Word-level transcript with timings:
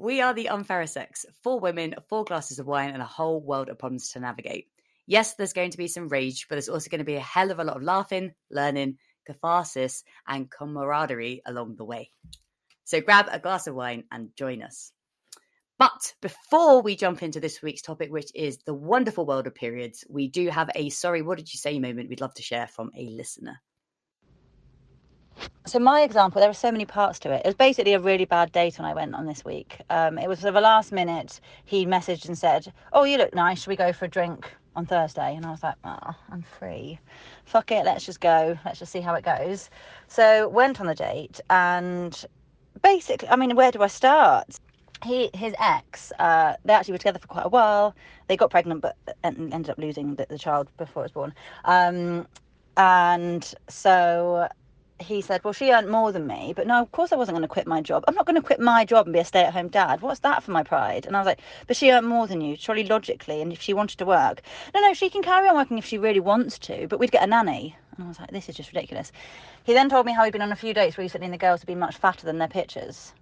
We 0.00 0.22
are 0.22 0.32
the 0.32 0.46
Unfairer 0.46 0.86
Sex. 0.86 1.26
Four 1.42 1.60
women, 1.60 1.94
four 2.08 2.24
glasses 2.24 2.58
of 2.58 2.66
wine, 2.66 2.94
and 2.94 3.02
a 3.02 3.04
whole 3.04 3.38
world 3.38 3.68
of 3.68 3.78
problems 3.78 4.08
to 4.12 4.20
navigate. 4.20 4.68
Yes, 5.06 5.34
there's 5.34 5.52
going 5.52 5.72
to 5.72 5.76
be 5.76 5.88
some 5.88 6.08
rage, 6.08 6.48
but 6.48 6.54
there's 6.54 6.70
also 6.70 6.88
going 6.88 7.00
to 7.00 7.04
be 7.04 7.16
a 7.16 7.20
hell 7.20 7.50
of 7.50 7.58
a 7.58 7.64
lot 7.64 7.76
of 7.76 7.82
laughing, 7.82 8.32
learning, 8.50 8.96
catharsis, 9.26 10.02
and 10.26 10.50
camaraderie 10.50 11.42
along 11.44 11.76
the 11.76 11.84
way. 11.84 12.10
So 12.84 13.02
grab 13.02 13.28
a 13.30 13.38
glass 13.38 13.66
of 13.66 13.74
wine 13.74 14.04
and 14.10 14.34
join 14.36 14.62
us. 14.62 14.90
But 15.78 16.14
before 16.22 16.80
we 16.80 16.96
jump 16.96 17.22
into 17.22 17.38
this 17.38 17.60
week's 17.60 17.82
topic, 17.82 18.10
which 18.10 18.32
is 18.34 18.56
the 18.64 18.72
wonderful 18.72 19.26
world 19.26 19.46
of 19.46 19.54
periods, 19.54 20.02
we 20.08 20.28
do 20.28 20.48
have 20.48 20.70
a 20.74 20.88
sorry, 20.88 21.20
what 21.20 21.36
did 21.36 21.52
you 21.52 21.58
say 21.58 21.78
moment 21.78 22.08
we'd 22.08 22.22
love 22.22 22.32
to 22.36 22.42
share 22.42 22.68
from 22.68 22.90
a 22.96 23.10
listener. 23.10 23.60
So 25.66 25.78
my 25.78 26.02
example, 26.02 26.40
there 26.40 26.50
are 26.50 26.54
so 26.54 26.72
many 26.72 26.84
parts 26.84 27.18
to 27.20 27.32
it. 27.32 27.42
It 27.44 27.46
was 27.46 27.54
basically 27.54 27.92
a 27.92 28.00
really 28.00 28.24
bad 28.24 28.50
date 28.50 28.78
when 28.78 28.86
I 28.86 28.94
went 28.94 29.14
on 29.14 29.26
this 29.26 29.44
week. 29.44 29.78
Um, 29.88 30.18
it 30.18 30.28
was 30.28 30.40
sort 30.40 30.48
of 30.50 30.56
a 30.56 30.60
last 30.60 30.90
minute. 30.90 31.40
He 31.64 31.86
messaged 31.86 32.26
and 32.26 32.36
said, 32.36 32.72
"Oh, 32.92 33.04
you 33.04 33.18
look 33.18 33.34
nice. 33.34 33.60
Should 33.60 33.68
we 33.68 33.76
go 33.76 33.92
for 33.92 34.06
a 34.06 34.08
drink 34.08 34.52
on 34.74 34.86
Thursday?" 34.86 35.34
And 35.36 35.46
I 35.46 35.50
was 35.50 35.62
like, 35.62 35.76
"Oh, 35.84 36.14
I'm 36.30 36.42
free. 36.42 36.98
Fuck 37.44 37.70
it. 37.70 37.84
Let's 37.84 38.04
just 38.04 38.20
go. 38.20 38.58
Let's 38.64 38.78
just 38.78 38.90
see 38.90 39.00
how 39.00 39.14
it 39.14 39.24
goes." 39.24 39.70
So 40.08 40.48
went 40.48 40.80
on 40.80 40.86
the 40.86 40.94
date, 40.94 41.40
and 41.50 42.24
basically, 42.82 43.28
I 43.28 43.36
mean, 43.36 43.54
where 43.54 43.70
do 43.70 43.82
I 43.82 43.88
start? 43.88 44.58
He, 45.04 45.30
his 45.32 45.54
ex, 45.58 46.12
uh, 46.18 46.56
they 46.64 46.74
actually 46.74 46.92
were 46.92 46.98
together 46.98 47.18
for 47.18 47.28
quite 47.28 47.46
a 47.46 47.48
while. 47.48 47.94
They 48.26 48.36
got 48.36 48.50
pregnant, 48.50 48.82
but 48.82 48.96
ended 49.24 49.70
up 49.70 49.78
losing 49.78 50.16
the, 50.16 50.26
the 50.28 50.38
child 50.38 50.68
before 50.76 51.04
it 51.04 51.06
was 51.06 51.12
born. 51.12 51.34
Um, 51.64 52.26
and 52.76 53.54
so 53.68 54.48
he 55.00 55.20
said, 55.20 55.42
Well, 55.42 55.52
she 55.52 55.70
earned 55.72 55.88
more 55.88 56.12
than 56.12 56.26
me. 56.26 56.52
But 56.54 56.66
no, 56.66 56.80
of 56.80 56.92
course 56.92 57.12
I 57.12 57.16
wasn't 57.16 57.36
going 57.36 57.42
to 57.42 57.48
quit 57.48 57.66
my 57.66 57.80
job. 57.80 58.04
I'm 58.06 58.14
not 58.14 58.26
going 58.26 58.36
to 58.36 58.42
quit 58.42 58.60
my 58.60 58.84
job 58.84 59.06
and 59.06 59.12
be 59.12 59.20
a 59.20 59.24
stay 59.24 59.42
at 59.42 59.52
home 59.52 59.68
dad. 59.68 60.00
What's 60.02 60.20
that 60.20 60.42
for 60.42 60.50
my 60.50 60.62
pride? 60.62 61.06
And 61.06 61.16
I 61.16 61.20
was 61.20 61.26
like, 61.26 61.40
But 61.66 61.76
she 61.76 61.90
earned 61.90 62.06
more 62.06 62.26
than 62.26 62.40
you, 62.40 62.56
surely 62.56 62.84
logically. 62.84 63.40
And 63.40 63.52
if 63.52 63.60
she 63.60 63.72
wanted 63.72 63.98
to 63.98 64.06
work, 64.06 64.42
no, 64.74 64.80
no, 64.80 64.94
she 64.94 65.10
can 65.10 65.22
carry 65.22 65.48
on 65.48 65.56
working 65.56 65.78
if 65.78 65.86
she 65.86 65.98
really 65.98 66.20
wants 66.20 66.58
to, 66.60 66.86
but 66.88 66.98
we'd 66.98 67.12
get 67.12 67.24
a 67.24 67.26
nanny. 67.26 67.76
And 67.96 68.04
I 68.04 68.08
was 68.08 68.20
like, 68.20 68.30
This 68.30 68.48
is 68.48 68.56
just 68.56 68.72
ridiculous. 68.72 69.12
He 69.64 69.72
then 69.72 69.88
told 69.88 70.06
me 70.06 70.12
how 70.12 70.24
he'd 70.24 70.32
been 70.32 70.42
on 70.42 70.52
a 70.52 70.56
few 70.56 70.74
dates 70.74 70.98
recently 70.98 71.26
and 71.26 71.34
the 71.34 71.38
girls 71.38 71.60
had 71.60 71.66
been 71.66 71.78
much 71.78 71.96
fatter 71.96 72.26
than 72.26 72.38
their 72.38 72.48
pictures. 72.48 73.12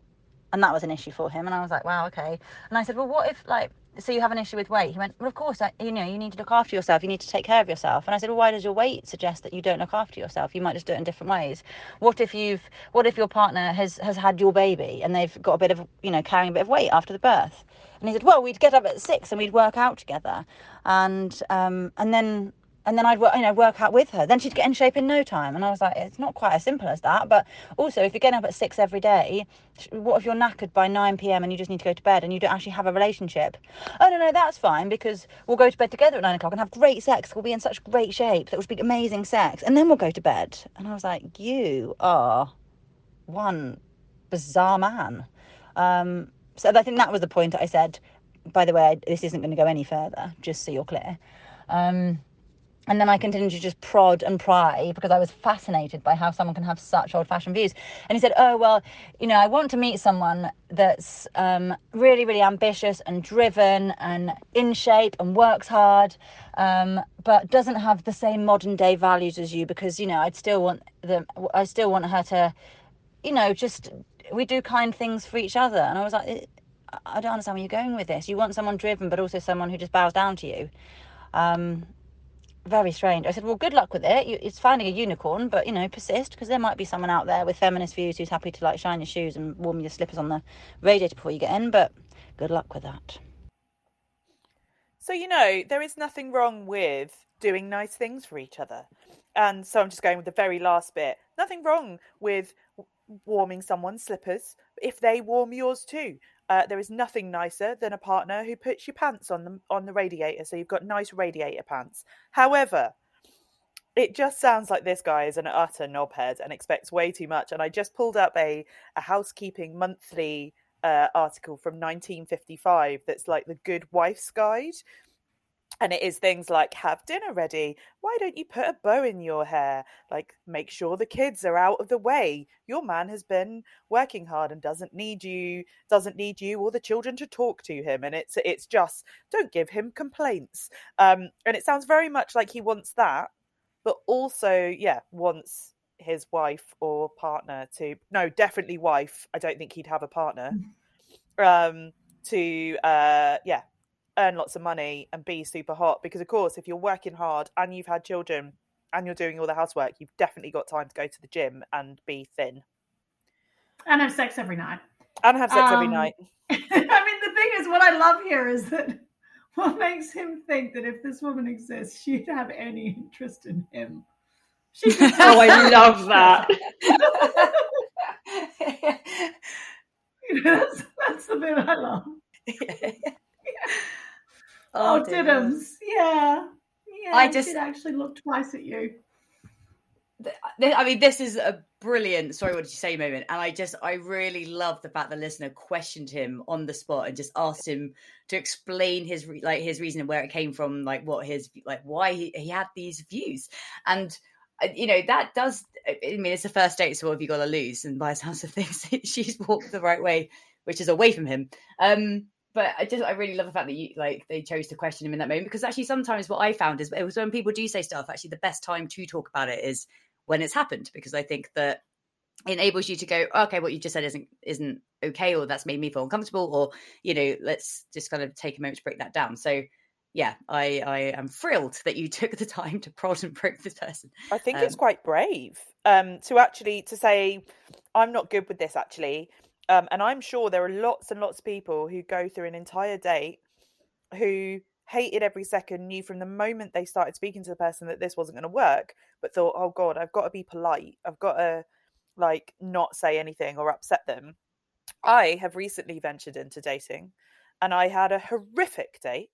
And 0.53 0.63
that 0.63 0.73
was 0.73 0.83
an 0.83 0.91
issue 0.91 1.13
for 1.13 1.31
him. 1.31 1.47
And 1.47 1.55
I 1.55 1.61
was 1.61 1.71
like, 1.71 1.85
Wow, 1.85 2.07
okay. 2.07 2.39
And 2.71 2.79
I 2.79 2.83
said, 2.83 2.97
Well, 2.97 3.09
what 3.09 3.31
if, 3.31 3.43
like, 3.47 3.71
so 3.99 4.13
you 4.13 4.21
have 4.21 4.33
an 4.33 4.39
issue 4.39 4.57
with 4.57 4.71
weight? 4.71 4.93
He 4.93 4.99
went 4.99 5.15
well 5.19 5.29
of 5.29 5.35
course 5.35 5.61
I, 5.61 5.73
you 5.81 5.93
know 5.93 6.05
you 6.05 6.19
need 6.19 6.33
to 6.33 6.39
look 6.39 6.51
after 6.51 6.77
yourself. 6.77 7.03
You 7.03 7.09
need 7.09 7.21
to 7.21 7.29
take 7.29 7.45
care 7.45 7.61
of 7.61 7.69
yourself. 7.69 8.07
And 8.07 8.15
i 8.15 8.19
said 8.19 8.31
well 8.31 8.39
why 8.39 8.51
does 8.51 8.65
your 8.65 8.73
weight 8.73 9.09
suggest 9.09 9.43
that 9.43 9.53
you 9.53 9.63
don't 9.63 9.79
look 9.79 9.95
after 9.95 10.21
yourself? 10.21 10.55
You 10.55 10.63
might 10.63 10.75
just 10.75 10.87
do 10.87 10.93
it 10.93 10.97
in 10.97 11.05
different 11.05 11.31
ways. 11.31 11.63
What 11.99 12.21
if 12.21 12.35
you've 12.35 12.63
what 12.93 13.07
if 13.07 13.17
your 13.17 13.29
partner 13.29 13.73
has 13.73 13.99
has 13.99 14.17
had 14.17 14.41
your 14.41 14.53
baby 14.53 15.03
and 15.03 15.15
they've 15.15 15.41
got 15.43 15.55
a 15.55 15.59
bit 15.59 15.71
of 15.71 15.87
you 16.03 16.11
know 16.11 16.23
carrying 16.23 16.51
a 16.51 16.53
bit 16.53 16.63
of 16.63 16.69
weight 16.69 16.91
after 16.91 17.13
the 17.13 17.19
birth? 17.19 17.65
And 18.01 18.09
he 18.09 18.15
said 18.15 18.23
well 18.23 18.43
we'd 18.43 18.61
get 18.61 18.75
up 18.75 18.85
at 18.85 19.01
six 19.01 19.33
and 19.33 19.39
we'd 19.39 19.53
work 19.53 19.77
out 19.77 19.99
together. 19.99 20.47
And 20.85 21.41
um 21.51 21.93
and 21.97 22.15
then 22.15 22.53
and 22.89 22.97
then 22.97 23.05
I'd 23.05 23.21
you 23.21 23.43
know 23.43 23.53
work 23.53 23.83
out 23.83 23.93
with 23.93 24.09
her. 24.11 24.27
Then 24.27 24.39
she'd 24.39 24.55
get 24.55 24.65
in 24.65 24.73
shape 24.73 24.97
in 24.97 25.07
no 25.07 25.23
time. 25.23 25.55
And 25.55 25.63
I 25.63 25.69
was 25.69 25.83
like, 25.83 25.95
it's 25.95 26.19
not 26.19 26.33
quite 26.33 26.55
as 26.55 26.65
simple 26.65 26.89
as 26.89 27.03
that. 27.03 27.29
But 27.29 27.47
also, 27.77 28.03
if 28.03 28.15
you're 28.15 28.19
getting 28.19 28.39
up 28.39 28.47
at 28.47 28.55
six 28.55 28.79
every 28.79 28.99
day, 28.99 29.47
what 29.91 30.17
if 30.17 30.25
you're 30.25 30.35
knackered 30.35 30.73
by 30.73 30.89
9 30.89 31.19
p.m. 31.19 31.43
and 31.43 31.53
you 31.53 31.59
just 31.59 31.69
need 31.69 31.81
to 31.81 31.85
go 31.85 31.93
to 31.93 32.03
bed 32.03 32.25
and 32.25 32.33
you 32.33 32.41
don't 32.41 32.51
actually 32.51 32.73
have 32.73 32.87
a 32.87 32.93
relationship? 32.93 33.59
Oh 34.01 34.09
no, 34.09 34.17
no, 34.17 34.33
that's 34.33 34.57
fine 34.57 34.89
because 34.89 35.29
we'll 35.47 35.59
go 35.59 35.69
to 35.69 35.77
bed 35.77 35.91
together 35.91 36.17
at 36.17 36.23
nine 36.23 36.35
o'clock 36.37 36.55
and 36.55 36.61
have 36.61 36.71
great 36.71 37.03
sex. 37.03 37.35
We'll 37.35 37.43
be 37.43 37.53
in 37.53 37.61
such 37.61 37.85
great 37.85 38.15
shape. 38.15 38.49
That 38.49 38.59
we'll 38.59 38.67
be 38.67 38.81
amazing 38.81 39.27
sex, 39.27 39.63
and 39.63 39.77
then 39.77 39.87
we'll 39.89 39.99
go 39.99 40.11
to 40.11 40.21
bed. 40.23 40.59
And 40.77 40.89
I 40.89 40.95
was 40.95 41.05
like, 41.05 41.39
you 41.39 41.95
are 42.01 42.51
one 43.27 43.79
bizarre 44.31 44.79
man. 44.79 45.27
Um, 45.77 46.29
so 46.57 46.71
I 46.75 46.83
think 46.83 46.97
that 46.97 47.13
was 47.13 47.21
the 47.21 47.29
point 47.29 47.55
I 47.55 47.67
said. 47.67 47.99
By 48.51 48.65
the 48.65 48.73
way, 48.73 48.99
this 49.07 49.25
isn't 49.25 49.43
going 49.43 49.51
to 49.51 49.57
go 49.57 49.67
any 49.67 49.85
further, 49.85 50.33
just 50.41 50.65
so 50.65 50.73
you're 50.73 50.87
clear. 50.87 51.19
Um, 51.69 52.21
and 52.89 53.01
then 53.01 53.09
I 53.09 53.19
continued 53.19 53.53
to 53.53 53.61
just 53.61 53.81
prod 53.81 54.23
and 54.23 54.41
pry 54.41 54.93
because 54.95 55.11
I 55.11 55.19
was 55.19 55.31
fascinated 55.31 56.03
by 56.03 56.15
how 56.15 56.31
someone 56.31 56.55
can 56.55 56.65
have 56.65 56.81
such 56.81 57.15
old 57.15 57.29
fashioned 57.29 57.55
views. 57.55 57.75
And 58.09 58.17
he 58.17 58.21
said, 58.21 58.33
Oh, 58.37 58.57
well, 58.57 58.83
you 59.21 59.27
know, 59.27 59.37
I 59.37 59.47
want 59.47 59.71
to 59.73 59.77
meet 59.77 60.01
someone 60.01 60.51
that's 60.71 61.29
um, 61.35 61.77
really, 61.93 62.25
really 62.25 62.43
ambitious 62.43 63.01
and 63.03 63.23
driven 63.23 63.93
and 63.99 64.33
in 64.55 64.73
shape 64.73 65.17
and 65.21 65.37
works 65.37 65.69
hard, 65.69 66.17
um, 66.57 67.01
but 67.23 67.51
doesn't 67.51 67.77
have 67.77 68.05
the 68.05 68.13
same 68.13 68.45
modern 68.45 68.75
day 68.75 68.97
values 68.97 69.39
as 69.39 69.55
you 69.55 69.67
because, 69.67 70.01
you 70.01 70.07
know, 70.07 70.19
I'd 70.19 70.37
still 70.37 70.63
want 70.63 70.83
the, 71.03 71.27
I 71.53 71.65
still 71.65 71.91
want 71.91 72.07
her 72.07 72.23
to, 72.25 72.55
you 73.23 73.33
know, 73.33 73.53
just, 73.53 73.91
we 74.33 74.47
do 74.47 74.63
kind 74.63 74.95
things 74.95 75.27
for 75.27 75.37
each 75.37 75.57
other. 75.57 75.79
And 75.79 75.99
I 75.99 76.05
was 76.05 76.15
like, 76.15 76.49
I 77.05 77.21
don't 77.21 77.33
understand 77.33 77.57
where 77.57 77.63
you're 77.63 77.69
going 77.69 77.97
with 77.97 78.07
this. 78.07 78.29
You 78.29 78.39
want 78.39 78.55
someone 78.55 78.79
driven, 78.79 79.11
but 79.11 79.21
also 79.21 79.39
someone 79.39 79.69
who 79.69 79.77
just 79.77 79.93
bows 79.93 80.15
down 80.15 80.37
to 80.37 80.47
you. 80.47 80.71
Um, 81.35 81.87
very 82.69 82.93
strange. 82.93 83.27
I 83.27 83.31
said, 83.31 83.45
well, 83.45 83.57
good 83.57 83.73
luck 83.73 83.93
with 83.93 84.05
it. 84.05 84.27
It's 84.27 84.59
finding 84.59 84.87
a 84.87 84.91
unicorn, 84.91 85.49
but 85.49 85.67
you 85.67 85.73
know, 85.73 85.89
persist 85.89 86.33
because 86.33 86.49
there 86.49 86.59
might 86.59 86.77
be 86.77 86.85
someone 86.85 87.11
out 87.11 87.27
there 87.27 87.45
with 87.45 87.57
feminist 87.57 87.95
views 87.95 88.17
who's 88.19 88.29
happy 88.29 88.51
to 88.51 88.65
like 88.65 88.79
shine 88.79 89.01
your 89.01 89.07
shoes 89.07 89.37
and 89.37 89.57
warm 89.57 89.81
your 89.81 89.91
slippers 89.91 90.19
on 90.19 90.29
the 90.29 90.43
radiator 90.81 91.15
before 91.15 91.31
you 91.31 91.39
get 91.39 91.55
in. 91.61 91.71
But 91.71 91.93
good 92.37 92.51
luck 92.51 92.73
with 92.75 92.85
that. 92.85 93.19
So 95.01 95.13
you 95.13 95.29
know, 95.29 95.63
there 95.69 95.83
is 95.83 95.97
nothing 95.97 96.33
wrong 96.33 96.67
with 96.67 97.25
doing 97.41 97.69
nice 97.69 97.95
things 97.95 98.27
for 98.27 98.39
each 98.39 98.61
other, 98.61 98.85
and 99.35 99.67
so 99.67 99.81
I'm 99.81 99.91
just 99.91 100.03
going 100.03 100.17
with 100.19 100.27
the 100.27 100.33
very 100.33 100.59
last 100.59 100.95
bit. 100.95 101.17
Nothing 101.39 101.63
wrong 101.63 101.99
with 102.21 102.53
warming 103.25 103.63
someone's 103.63 104.05
slippers 104.05 104.55
if 104.83 105.01
they 105.01 105.21
warm 105.21 105.53
yours 105.53 105.85
too. 105.85 106.19
Uh, 106.49 106.67
there 106.67 106.79
is 106.79 106.91
nothing 106.91 107.31
nicer 107.31 107.77
than 107.81 107.93
a 107.93 107.99
partner 107.99 108.45
who 108.45 108.57
puts 108.57 108.87
your 108.87 108.95
pants 108.95 109.31
on 109.31 109.45
the 109.45 109.61
on 109.69 109.85
the 109.85 109.93
radiator, 109.93 110.45
so 110.45 110.57
you've 110.57 110.69
got 110.69 110.85
nice 110.85 111.13
radiator 111.13 111.63
pants. 111.63 112.05
However, 112.31 112.95
it 113.95 114.15
just 114.15 114.41
sounds 114.41 114.71
like 114.71 114.85
this 114.85 115.03
guy 115.03 115.25
is 115.25 115.37
an 115.37 115.47
utter 115.47 115.87
knobhead 115.87 116.41
and 116.41 116.53
expects 116.53 116.93
way 116.93 117.11
too 117.11 117.29
much. 117.29 117.53
And 117.53 117.61
I 117.61 117.69
just 117.69 117.95
pulled 117.95 118.17
up 118.17 118.33
a 118.37 118.65
a 118.97 119.01
housekeeping 119.01 119.77
monthly 119.79 120.55
uh, 120.85 121.09
article 121.15 121.57
from 121.57 121.75
1955 121.75 123.01
that's 123.07 123.29
like 123.29 123.47
the 123.47 123.59
Good 123.65 123.85
Wife's 123.91 124.31
Guide, 124.31 124.75
and 125.81 125.93
it 125.93 126.03
is 126.03 126.19
things 126.19 126.51
like 126.51 126.75
have 126.75 127.05
dinner 127.07 127.33
ready. 127.33 127.77
Why 128.01 128.17
don't 128.19 128.37
you 128.37 128.45
put 128.45 128.65
a 128.65 128.77
bow 128.83 129.05
in 129.05 129.21
your 129.21 129.45
hair? 129.45 129.85
Like 130.11 130.35
make 130.47 130.71
sure 130.71 130.97
the 130.97 131.07
kids 131.07 131.45
are 131.45 131.57
out 131.57 131.81
of 131.81 131.89
the 131.89 131.99
way. 131.99 132.49
Your 132.67 132.85
man 132.85 133.09
has 133.09 133.23
been 133.23 133.63
working 133.89 134.27
hard 134.27 134.51
and 134.51 134.61
doesn't 134.61 134.93
need 134.93 135.23
you 135.23 135.65
doesn't 135.89 136.17
need 136.17 136.41
you 136.41 136.59
or 136.59 136.71
the 136.71 136.81
children 136.81 137.17
to 137.17 137.27
talk 137.27 137.63
to 137.63 137.83
him 137.83 138.05
and 138.05 138.15
it's 138.15 138.37
it's 138.45 138.67
just 138.67 139.05
don't 139.31 139.53
give 139.53 139.71
him 139.71 139.93
complaints. 139.95 140.71
Um 140.99 141.31
and 141.47 141.57
it 141.57 141.65
sounds 141.65 141.85
very 141.85 142.09
much 142.09 142.35
like 142.35 142.51
he 142.51 142.61
wants 142.61 142.93
that 142.95 143.29
but 143.85 143.97
also 144.07 144.75
yeah 144.77 145.01
wants 145.13 145.75
his 145.99 146.27
wife 146.33 146.75
or 146.81 147.09
partner 147.09 147.69
to 147.79 147.95
no 148.11 148.29
definitely 148.29 148.79
wife. 148.79 149.29
I 149.33 149.39
don't 149.39 149.59
think 149.59 149.73
he'd 149.73 149.87
have 149.87 150.03
a 150.03 150.09
partner. 150.09 150.53
Mm. 151.39 151.87
um 151.87 151.93
to 152.25 152.77
uh 152.83 153.39
yeah 153.45 153.63
earn 154.19 154.35
lots 154.35 154.57
of 154.57 154.63
money 154.63 155.09
and 155.13 155.25
be 155.25 155.45
super 155.45 155.75
hot 155.75 156.03
because 156.03 156.21
of 156.21 156.27
course 156.27 156.59
if 156.59 156.67
you're 156.67 156.77
working 156.77 157.15
hard 157.15 157.49
and 157.57 157.75
you've 157.75 157.87
had 157.87 158.05
children 158.05 158.53
and 158.93 159.07
you're 159.07 159.15
doing 159.15 159.39
all 159.39 159.47
the 159.47 159.55
housework 159.55 159.93
you've 159.99 160.17
definitely 160.19 160.51
got 160.51 160.67
time 160.67 160.89
to 160.89 160.95
go 160.95 161.07
to 161.07 161.21
the 161.21 161.29
gym 161.29 161.63
and 161.73 162.01
be 162.07 162.29
thin. 162.37 162.63
And 163.87 164.03
have 164.03 164.13
sex 164.13 164.39
every 164.39 164.57
night. 164.57 164.81
And 165.23 165.37
have 165.37 165.51
sex 165.51 165.71
um, 165.71 165.75
every 165.75 165.89
night. 165.89 166.15
I 166.51 166.57
mean 166.57 166.71
the 166.71 167.33
thing 167.35 167.51
is 167.61 167.69
what 167.69 167.83
i 167.83 167.97
love 167.97 168.23
here 168.23 168.49
is 168.49 168.69
that 168.71 168.99
what 169.55 169.79
makes 169.79 170.13
him 170.13 170.43
think 170.47 170.75
that 170.75 170.85
if 170.85 171.03
this 171.03 171.23
woman 171.23 171.47
exists 171.47 172.03
she'd 172.03 172.27
have 172.27 172.51
any 172.51 172.97
interest 172.99 173.47
in 173.47 173.67
him. 173.73 174.05
She 174.73 174.91
oh 175.01 175.41
i 175.41 175.69
love 175.69 176.07
that. 176.07 176.49
You 180.31 180.43
know, 180.43 180.59
that's, 180.59 180.83
that's 181.07 181.27
the 181.27 181.37
bit 181.37 181.57
i 181.59 181.75
love. 181.75 182.05
yeah. 182.47 182.91
Oh, 184.79 185.01
oh 185.01 185.05
Diddums. 185.05 185.75
Yeah. 185.83 186.47
Yeah. 187.05 187.17
I 187.17 187.31
just 187.31 187.55
actually 187.55 187.95
look 187.95 188.17
twice 188.23 188.55
at 188.55 188.65
you. 188.65 188.95
I 190.63 190.85
mean, 190.85 190.99
this 190.99 191.21
is 191.21 191.37
a 191.37 191.65
brilliant 191.81 192.35
sorry, 192.35 192.55
what 192.55 192.65
did 192.65 192.73
you 192.73 192.77
say 192.77 192.97
moment. 192.97 193.27
And 193.29 193.41
I 193.41 193.51
just, 193.51 193.75
I 193.83 193.95
really 193.95 194.47
love 194.47 194.83
the 194.83 194.89
fact 194.89 195.11
the 195.11 195.17
listener 195.17 195.51
questioned 195.51 196.11
him 196.11 196.43
on 196.49 196.67
the 196.67 196.75
spot 196.75 197.07
and 197.07 197.17
just 197.17 197.33
asked 197.37 197.67
him 197.67 197.95
to 198.29 198.37
explain 198.37 199.05
his, 199.05 199.29
like, 199.43 199.63
his 199.63 199.81
reason 199.81 200.01
and 200.01 200.09
where 200.09 200.23
it 200.23 200.31
came 200.31 200.53
from, 200.53 200.85
like, 200.85 201.07
what 201.07 201.27
his, 201.27 201.51
like, 201.65 201.83
why 201.85 202.13
he, 202.13 202.33
he 202.35 202.49
had 202.49 202.67
these 202.75 203.05
views. 203.09 203.49
And, 203.87 204.17
uh, 204.63 204.69
you 204.75 204.87
know, 204.87 205.01
that 205.07 205.35
does, 205.35 205.65
I 205.87 206.17
mean, 206.17 206.27
it's 206.27 206.43
the 206.43 206.49
first 206.49 206.79
date, 206.79 206.95
so 206.95 207.07
what 207.07 207.15
have 207.15 207.23
you 207.23 207.29
got 207.29 207.39
to 207.39 207.47
lose? 207.47 207.85
And 207.85 207.99
by 207.99 208.13
the 208.13 208.17
sounds 208.17 208.45
of 208.45 208.51
things, 208.51 208.87
she's 209.05 209.39
walked 209.39 209.73
the 209.73 209.81
right 209.81 210.03
way, 210.03 210.31
which 210.65 210.81
is 210.81 210.89
away 210.89 211.13
from 211.13 211.27
him. 211.27 211.51
Um, 211.79 212.27
but 212.59 212.75
I 212.77 212.87
just 212.87 213.05
I 213.05 213.13
really 213.13 213.37
love 213.37 213.47
the 213.47 213.53
fact 213.53 213.69
that 213.69 213.77
you 213.77 213.91
like 213.97 214.27
they 214.29 214.43
chose 214.43 214.67
to 214.67 214.75
question 214.75 215.07
him 215.07 215.13
in 215.13 215.21
that 215.21 215.29
moment 215.29 215.47
because 215.47 215.63
actually 215.63 215.85
sometimes 215.85 216.29
what 216.29 216.39
I 216.39 216.53
found 216.53 216.81
is 216.81 216.91
it 216.91 217.05
was 217.05 217.17
when 217.17 217.31
people 217.31 217.53
do 217.53 217.69
say 217.69 217.83
stuff 217.83 218.07
actually 218.09 218.31
the 218.31 218.39
best 218.39 218.65
time 218.65 218.89
to 218.89 219.07
talk 219.07 219.29
about 219.29 219.49
it 219.49 219.63
is 219.63 219.87
when 220.27 220.43
it's 220.43 220.55
happened 220.55 220.91
because 220.93 221.15
I 221.15 221.23
think 221.23 221.51
that 221.55 221.83
enables 222.49 222.89
you 222.89 222.97
to 222.97 223.07
go 223.07 223.27
okay 223.33 223.61
what 223.61 223.73
you 223.73 223.79
just 223.79 223.93
said 223.93 224.03
isn't 224.03 224.27
isn't 224.43 224.81
okay 225.05 225.37
or 225.37 225.47
that's 225.47 225.67
made 225.67 225.79
me 225.79 225.89
feel 225.89 226.03
uncomfortable 226.03 226.51
or 226.53 226.71
you 227.05 227.15
know 227.15 227.37
let's 227.45 227.85
just 227.95 228.11
kind 228.11 228.25
of 228.25 228.35
take 228.35 228.59
a 228.59 228.61
moment 228.61 228.79
to 228.79 228.83
break 228.83 228.99
that 228.99 229.13
down. 229.13 229.37
So 229.37 229.63
yeah 230.15 230.35
i 230.49 230.83
i 230.85 230.99
am 231.15 231.29
thrilled 231.29 231.79
that 231.85 231.97
you 231.97 232.09
took 232.21 232.37
the 232.39 232.47
time 232.47 232.81
to 232.81 232.91
prod 232.91 233.23
and 233.23 233.37
probe 233.37 233.59
this 233.63 233.75
person. 233.75 234.11
I 234.33 234.39
think 234.39 234.59
Um, 234.59 234.65
it's 234.65 234.75
quite 234.75 235.05
brave. 235.05 235.61
Um, 235.85 236.19
to 236.23 236.39
actually 236.41 236.83
to 236.83 236.97
say, 236.97 237.45
I'm 237.95 238.11
not 238.11 238.31
good 238.31 238.49
with 238.49 238.59
this 238.59 238.75
actually, 238.75 239.31
um, 239.69 239.89
and 239.91 240.03
I'm 240.03 240.21
sure 240.21 240.51
there 240.51 240.65
are 240.65 240.71
lots 240.71 241.11
and 241.11 241.21
lots 241.21 241.39
of 241.39 241.45
people 241.45 241.89
who 241.89 242.03
go 242.03 242.29
through 242.29 242.49
an 242.49 242.55
entire 242.55 242.97
date 242.97 243.41
who 244.17 244.61
hated 244.89 245.23
every 245.23 245.45
second, 245.45 245.87
knew 245.87 246.03
from 246.03 246.19
the 246.19 246.27
moment 246.27 246.73
they 246.73 246.87
started 246.87 247.15
speaking 247.15 247.45
to 247.45 247.51
the 247.51 247.57
person 247.57 247.87
that 247.89 248.01
this 248.01 248.17
wasn't 248.17 248.35
going 248.35 248.43
to 248.43 248.49
work, 248.49 248.95
but 249.21 249.35
thought, 249.35 249.55
oh 249.57 249.71
god, 249.77 249.99
I've 249.99 250.13
got 250.13 250.23
to 250.23 250.31
be 250.31 250.43
polite, 250.43 250.97
I've 251.07 251.19
got 251.19 251.35
to 251.35 251.65
like 252.17 252.55
not 252.61 252.97
say 252.97 253.19
anything 253.19 253.59
or 253.59 253.71
upset 253.71 254.01
them. 254.07 254.37
I 255.05 255.39
have 255.41 255.57
recently 255.57 256.01
ventured 256.01 256.37
into 256.37 256.61
dating, 256.61 257.13
and 257.61 257.75
I 257.75 257.89
had 257.89 258.13
a 258.13 258.19
horrific 258.19 258.99
date 259.03 259.31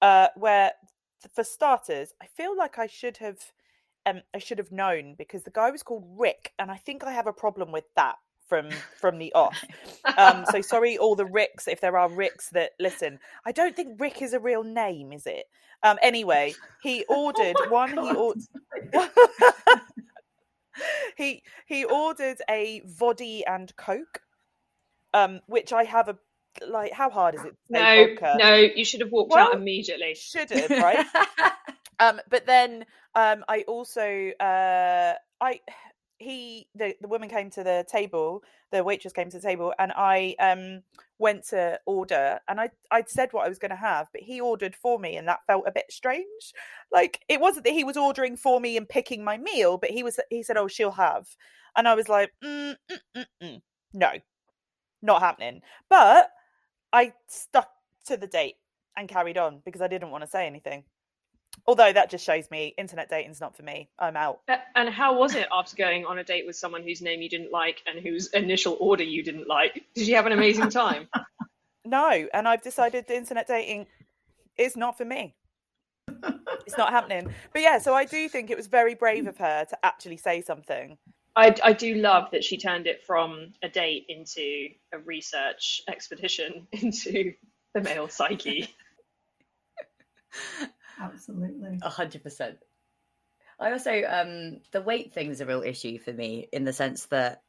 uh, 0.00 0.28
where, 0.36 0.72
for 1.34 1.42
starters, 1.42 2.12
I 2.22 2.26
feel 2.26 2.56
like 2.56 2.78
I 2.78 2.86
should 2.86 3.16
have 3.16 3.38
um, 4.06 4.20
I 4.34 4.38
should 4.38 4.58
have 4.58 4.70
known 4.70 5.14
because 5.16 5.42
the 5.42 5.50
guy 5.50 5.70
was 5.70 5.82
called 5.82 6.04
Rick, 6.16 6.52
and 6.58 6.70
I 6.70 6.76
think 6.76 7.02
I 7.02 7.12
have 7.12 7.26
a 7.26 7.32
problem 7.32 7.72
with 7.72 7.84
that 7.96 8.16
from 8.46 8.70
from 9.00 9.18
the 9.18 9.32
off. 9.34 9.62
Um, 10.16 10.44
so 10.50 10.60
sorry, 10.60 10.96
all 10.96 11.16
the 11.16 11.24
Ricks, 11.24 11.66
if 11.66 11.80
there 11.80 11.96
are 11.96 12.08
Ricks 12.08 12.50
that 12.50 12.72
listen. 12.78 13.18
I 13.44 13.50
don't 13.50 13.74
think 13.74 14.00
Rick 14.00 14.22
is 14.22 14.32
a 14.32 14.38
real 14.38 14.62
name, 14.62 15.12
is 15.12 15.26
it? 15.26 15.46
Um, 15.82 15.98
anyway, 16.02 16.54
he 16.82 17.04
ordered 17.08 17.56
Oh 17.58 17.68
one. 17.70 17.96
He 17.96 18.14
ordered. 18.14 18.42
he 21.16 21.42
he 21.66 21.84
ordered 21.84 22.36
a 22.48 22.82
voddy 22.84 23.44
and 23.46 23.74
coke, 23.76 24.20
um, 25.14 25.40
which 25.46 25.72
I 25.72 25.84
have 25.84 26.08
a 26.08 26.16
like. 26.64 26.92
How 26.92 27.10
hard 27.10 27.34
is 27.34 27.44
it? 27.44 27.56
No, 27.68 27.80
vodka? 27.80 28.34
no, 28.38 28.54
you 28.54 28.84
should 28.84 29.00
have 29.00 29.10
walked 29.10 29.34
out 29.34 29.54
immediately. 29.54 30.14
should 30.14 30.50
have 30.50 30.70
right. 30.70 31.06
Um, 32.00 32.20
but 32.28 32.46
then 32.46 32.84
um, 33.14 33.44
I 33.48 33.62
also 33.62 34.30
uh, 34.40 35.14
I 35.40 35.60
he 36.24 36.68
the 36.74 36.96
the 37.00 37.08
woman 37.08 37.28
came 37.28 37.50
to 37.50 37.62
the 37.64 37.84
table, 37.88 38.42
the 38.72 38.82
waitress 38.84 39.12
came 39.12 39.30
to 39.30 39.38
the 39.38 39.46
table, 39.46 39.74
and 39.78 39.92
I 39.96 40.34
um 40.40 40.82
went 41.18 41.44
to 41.48 41.80
order, 41.86 42.40
and 42.48 42.60
I 42.60 42.70
I'd 42.90 43.08
said 43.08 43.32
what 43.32 43.46
I 43.46 43.48
was 43.48 43.58
going 43.58 43.70
to 43.70 43.76
have, 43.76 44.08
but 44.12 44.22
he 44.22 44.40
ordered 44.40 44.74
for 44.74 44.98
me, 44.98 45.16
and 45.16 45.28
that 45.28 45.46
felt 45.46 45.64
a 45.66 45.72
bit 45.72 45.86
strange. 45.90 46.52
Like 46.92 47.20
it 47.28 47.40
wasn't 47.40 47.64
that 47.66 47.72
he 47.74 47.84
was 47.84 47.96
ordering 47.96 48.36
for 48.36 48.60
me 48.60 48.76
and 48.76 48.88
picking 48.88 49.24
my 49.24 49.38
meal, 49.38 49.78
but 49.78 49.90
he 49.90 50.02
was 50.02 50.18
he 50.30 50.42
said, 50.42 50.56
"Oh, 50.56 50.68
she'll 50.68 50.92
have," 50.92 51.28
and 51.76 51.86
I 51.88 51.94
was 51.94 52.08
like, 52.08 52.32
mm, 52.42 52.76
mm, 52.90 52.98
mm, 53.16 53.26
mm. 53.42 53.62
"No, 53.92 54.12
not 55.02 55.22
happening." 55.22 55.62
But 55.88 56.30
I 56.92 57.12
stuck 57.28 57.70
to 58.06 58.16
the 58.16 58.26
date 58.26 58.56
and 58.96 59.08
carried 59.08 59.38
on 59.38 59.60
because 59.64 59.82
I 59.82 59.88
didn't 59.88 60.10
want 60.10 60.24
to 60.24 60.30
say 60.30 60.46
anything. 60.46 60.84
Although 61.66 61.92
that 61.92 62.10
just 62.10 62.24
shows 62.24 62.50
me 62.50 62.74
internet 62.76 63.08
dating's 63.08 63.40
not 63.40 63.56
for 63.56 63.62
me. 63.62 63.88
I'm 63.98 64.16
out. 64.16 64.40
And 64.74 64.88
how 64.88 65.18
was 65.18 65.34
it 65.34 65.46
after 65.52 65.76
going 65.76 66.04
on 66.04 66.18
a 66.18 66.24
date 66.24 66.46
with 66.46 66.56
someone 66.56 66.82
whose 66.82 67.00
name 67.00 67.22
you 67.22 67.28
didn't 67.28 67.52
like 67.52 67.82
and 67.86 67.98
whose 67.98 68.28
initial 68.28 68.76
order 68.80 69.04
you 69.04 69.22
didn't 69.22 69.48
like? 69.48 69.84
Did 69.94 70.06
you 70.06 70.16
have 70.16 70.26
an 70.26 70.32
amazing 70.32 70.70
time? 70.70 71.08
No, 71.86 72.26
and 72.32 72.48
I've 72.48 72.62
decided 72.62 73.10
internet 73.10 73.46
dating 73.46 73.86
is 74.56 74.74
not 74.74 74.96
for 74.96 75.04
me. 75.04 75.34
It's 76.66 76.78
not 76.78 76.90
happening. 76.90 77.32
But 77.52 77.62
yeah, 77.62 77.78
so 77.78 77.92
I 77.94 78.06
do 78.06 78.28
think 78.28 78.50
it 78.50 78.56
was 78.56 78.68
very 78.68 78.94
brave 78.94 79.26
of 79.26 79.36
her 79.36 79.66
to 79.68 79.84
actually 79.84 80.16
say 80.16 80.40
something. 80.40 80.96
I, 81.36 81.54
I 81.62 81.72
do 81.72 81.96
love 81.96 82.30
that 82.30 82.44
she 82.44 82.56
turned 82.56 82.86
it 82.86 83.02
from 83.04 83.52
a 83.62 83.68
date 83.68 84.06
into 84.08 84.68
a 84.92 84.98
research 84.98 85.82
expedition 85.88 86.66
into 86.72 87.34
the 87.74 87.80
male 87.80 88.08
psyche. 88.08 88.68
Absolutely. 91.00 91.78
A 91.82 91.88
hundred 91.88 92.22
percent. 92.22 92.58
I 93.58 93.72
also 93.72 94.02
um 94.04 94.60
the 94.72 94.82
weight 94.82 95.12
thing 95.12 95.30
is 95.30 95.40
a 95.40 95.46
real 95.46 95.62
issue 95.62 95.98
for 95.98 96.12
me 96.12 96.48
in 96.52 96.64
the 96.64 96.72
sense 96.72 97.06
that 97.06 97.42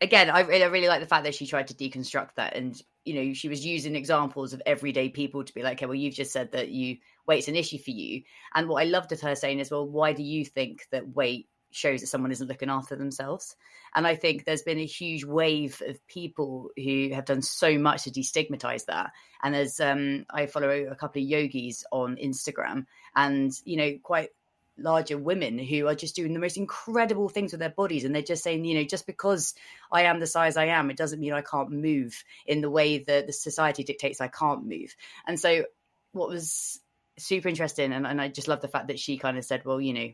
again 0.00 0.30
I 0.30 0.40
really, 0.40 0.64
I 0.64 0.66
really 0.66 0.88
like 0.88 1.00
the 1.00 1.06
fact 1.06 1.24
that 1.24 1.34
she 1.34 1.46
tried 1.46 1.68
to 1.68 1.74
deconstruct 1.74 2.34
that 2.36 2.56
and 2.56 2.80
you 3.04 3.14
know 3.14 3.32
she 3.34 3.48
was 3.48 3.64
using 3.64 3.94
examples 3.94 4.52
of 4.52 4.62
everyday 4.66 5.08
people 5.08 5.44
to 5.44 5.54
be 5.54 5.62
like 5.62 5.78
okay 5.78 5.86
well 5.86 5.94
you've 5.94 6.14
just 6.14 6.32
said 6.32 6.52
that 6.52 6.70
you 6.70 6.96
weight's 7.26 7.48
an 7.48 7.56
issue 7.56 7.78
for 7.78 7.92
you 7.92 8.22
and 8.54 8.68
what 8.68 8.82
I 8.82 8.86
loved 8.86 9.12
at 9.12 9.20
her 9.20 9.36
saying 9.36 9.60
is 9.60 9.70
well 9.70 9.86
why 9.86 10.12
do 10.12 10.22
you 10.22 10.44
think 10.44 10.86
that 10.90 11.08
weight 11.14 11.48
shows 11.76 12.00
that 12.00 12.06
someone 12.06 12.32
isn't 12.32 12.48
looking 12.48 12.70
after 12.70 12.96
themselves. 12.96 13.54
And 13.94 14.06
I 14.06 14.16
think 14.16 14.44
there's 14.44 14.62
been 14.62 14.78
a 14.78 14.86
huge 14.86 15.24
wave 15.24 15.82
of 15.86 16.04
people 16.06 16.70
who 16.76 17.10
have 17.12 17.24
done 17.24 17.42
so 17.42 17.78
much 17.78 18.04
to 18.04 18.10
destigmatize 18.10 18.86
that. 18.86 19.12
And 19.42 19.54
as 19.54 19.78
um 19.80 20.26
I 20.30 20.46
follow 20.46 20.70
a 20.70 20.94
couple 20.94 21.22
of 21.22 21.28
yogis 21.28 21.84
on 21.92 22.16
Instagram 22.16 22.86
and 23.14 23.52
you 23.64 23.76
know 23.76 23.98
quite 24.02 24.30
larger 24.78 25.16
women 25.16 25.58
who 25.58 25.86
are 25.86 25.94
just 25.94 26.16
doing 26.16 26.34
the 26.34 26.38
most 26.38 26.58
incredible 26.58 27.28
things 27.28 27.52
with 27.52 27.60
their 27.60 27.70
bodies. 27.70 28.04
And 28.04 28.14
they're 28.14 28.22
just 28.22 28.42
saying 28.42 28.64
you 28.64 28.74
know 28.74 28.84
just 28.84 29.06
because 29.06 29.54
i 29.90 30.02
am 30.02 30.20
the 30.20 30.26
size 30.26 30.56
i 30.56 30.66
am 30.66 30.90
it 30.90 30.96
doesn't 30.96 31.20
mean 31.20 31.32
i 31.32 31.40
can't 31.40 31.70
move 31.70 32.22
in 32.46 32.60
the 32.60 32.70
way 32.70 32.98
that 32.98 33.26
the 33.26 33.32
society 33.32 33.84
dictates 33.84 34.20
i 34.20 34.28
can't 34.28 34.66
move. 34.66 34.94
And 35.26 35.38
so 35.38 35.64
what 36.12 36.28
was 36.28 36.80
super 37.18 37.48
interesting 37.48 37.92
and, 37.92 38.06
and 38.06 38.20
i 38.20 38.28
just 38.28 38.48
love 38.48 38.60
the 38.60 38.68
fact 38.68 38.88
that 38.88 38.98
she 38.98 39.16
kind 39.16 39.38
of 39.38 39.44
said 39.44 39.64
well 39.64 39.80
you 39.80 39.94
know 39.94 40.08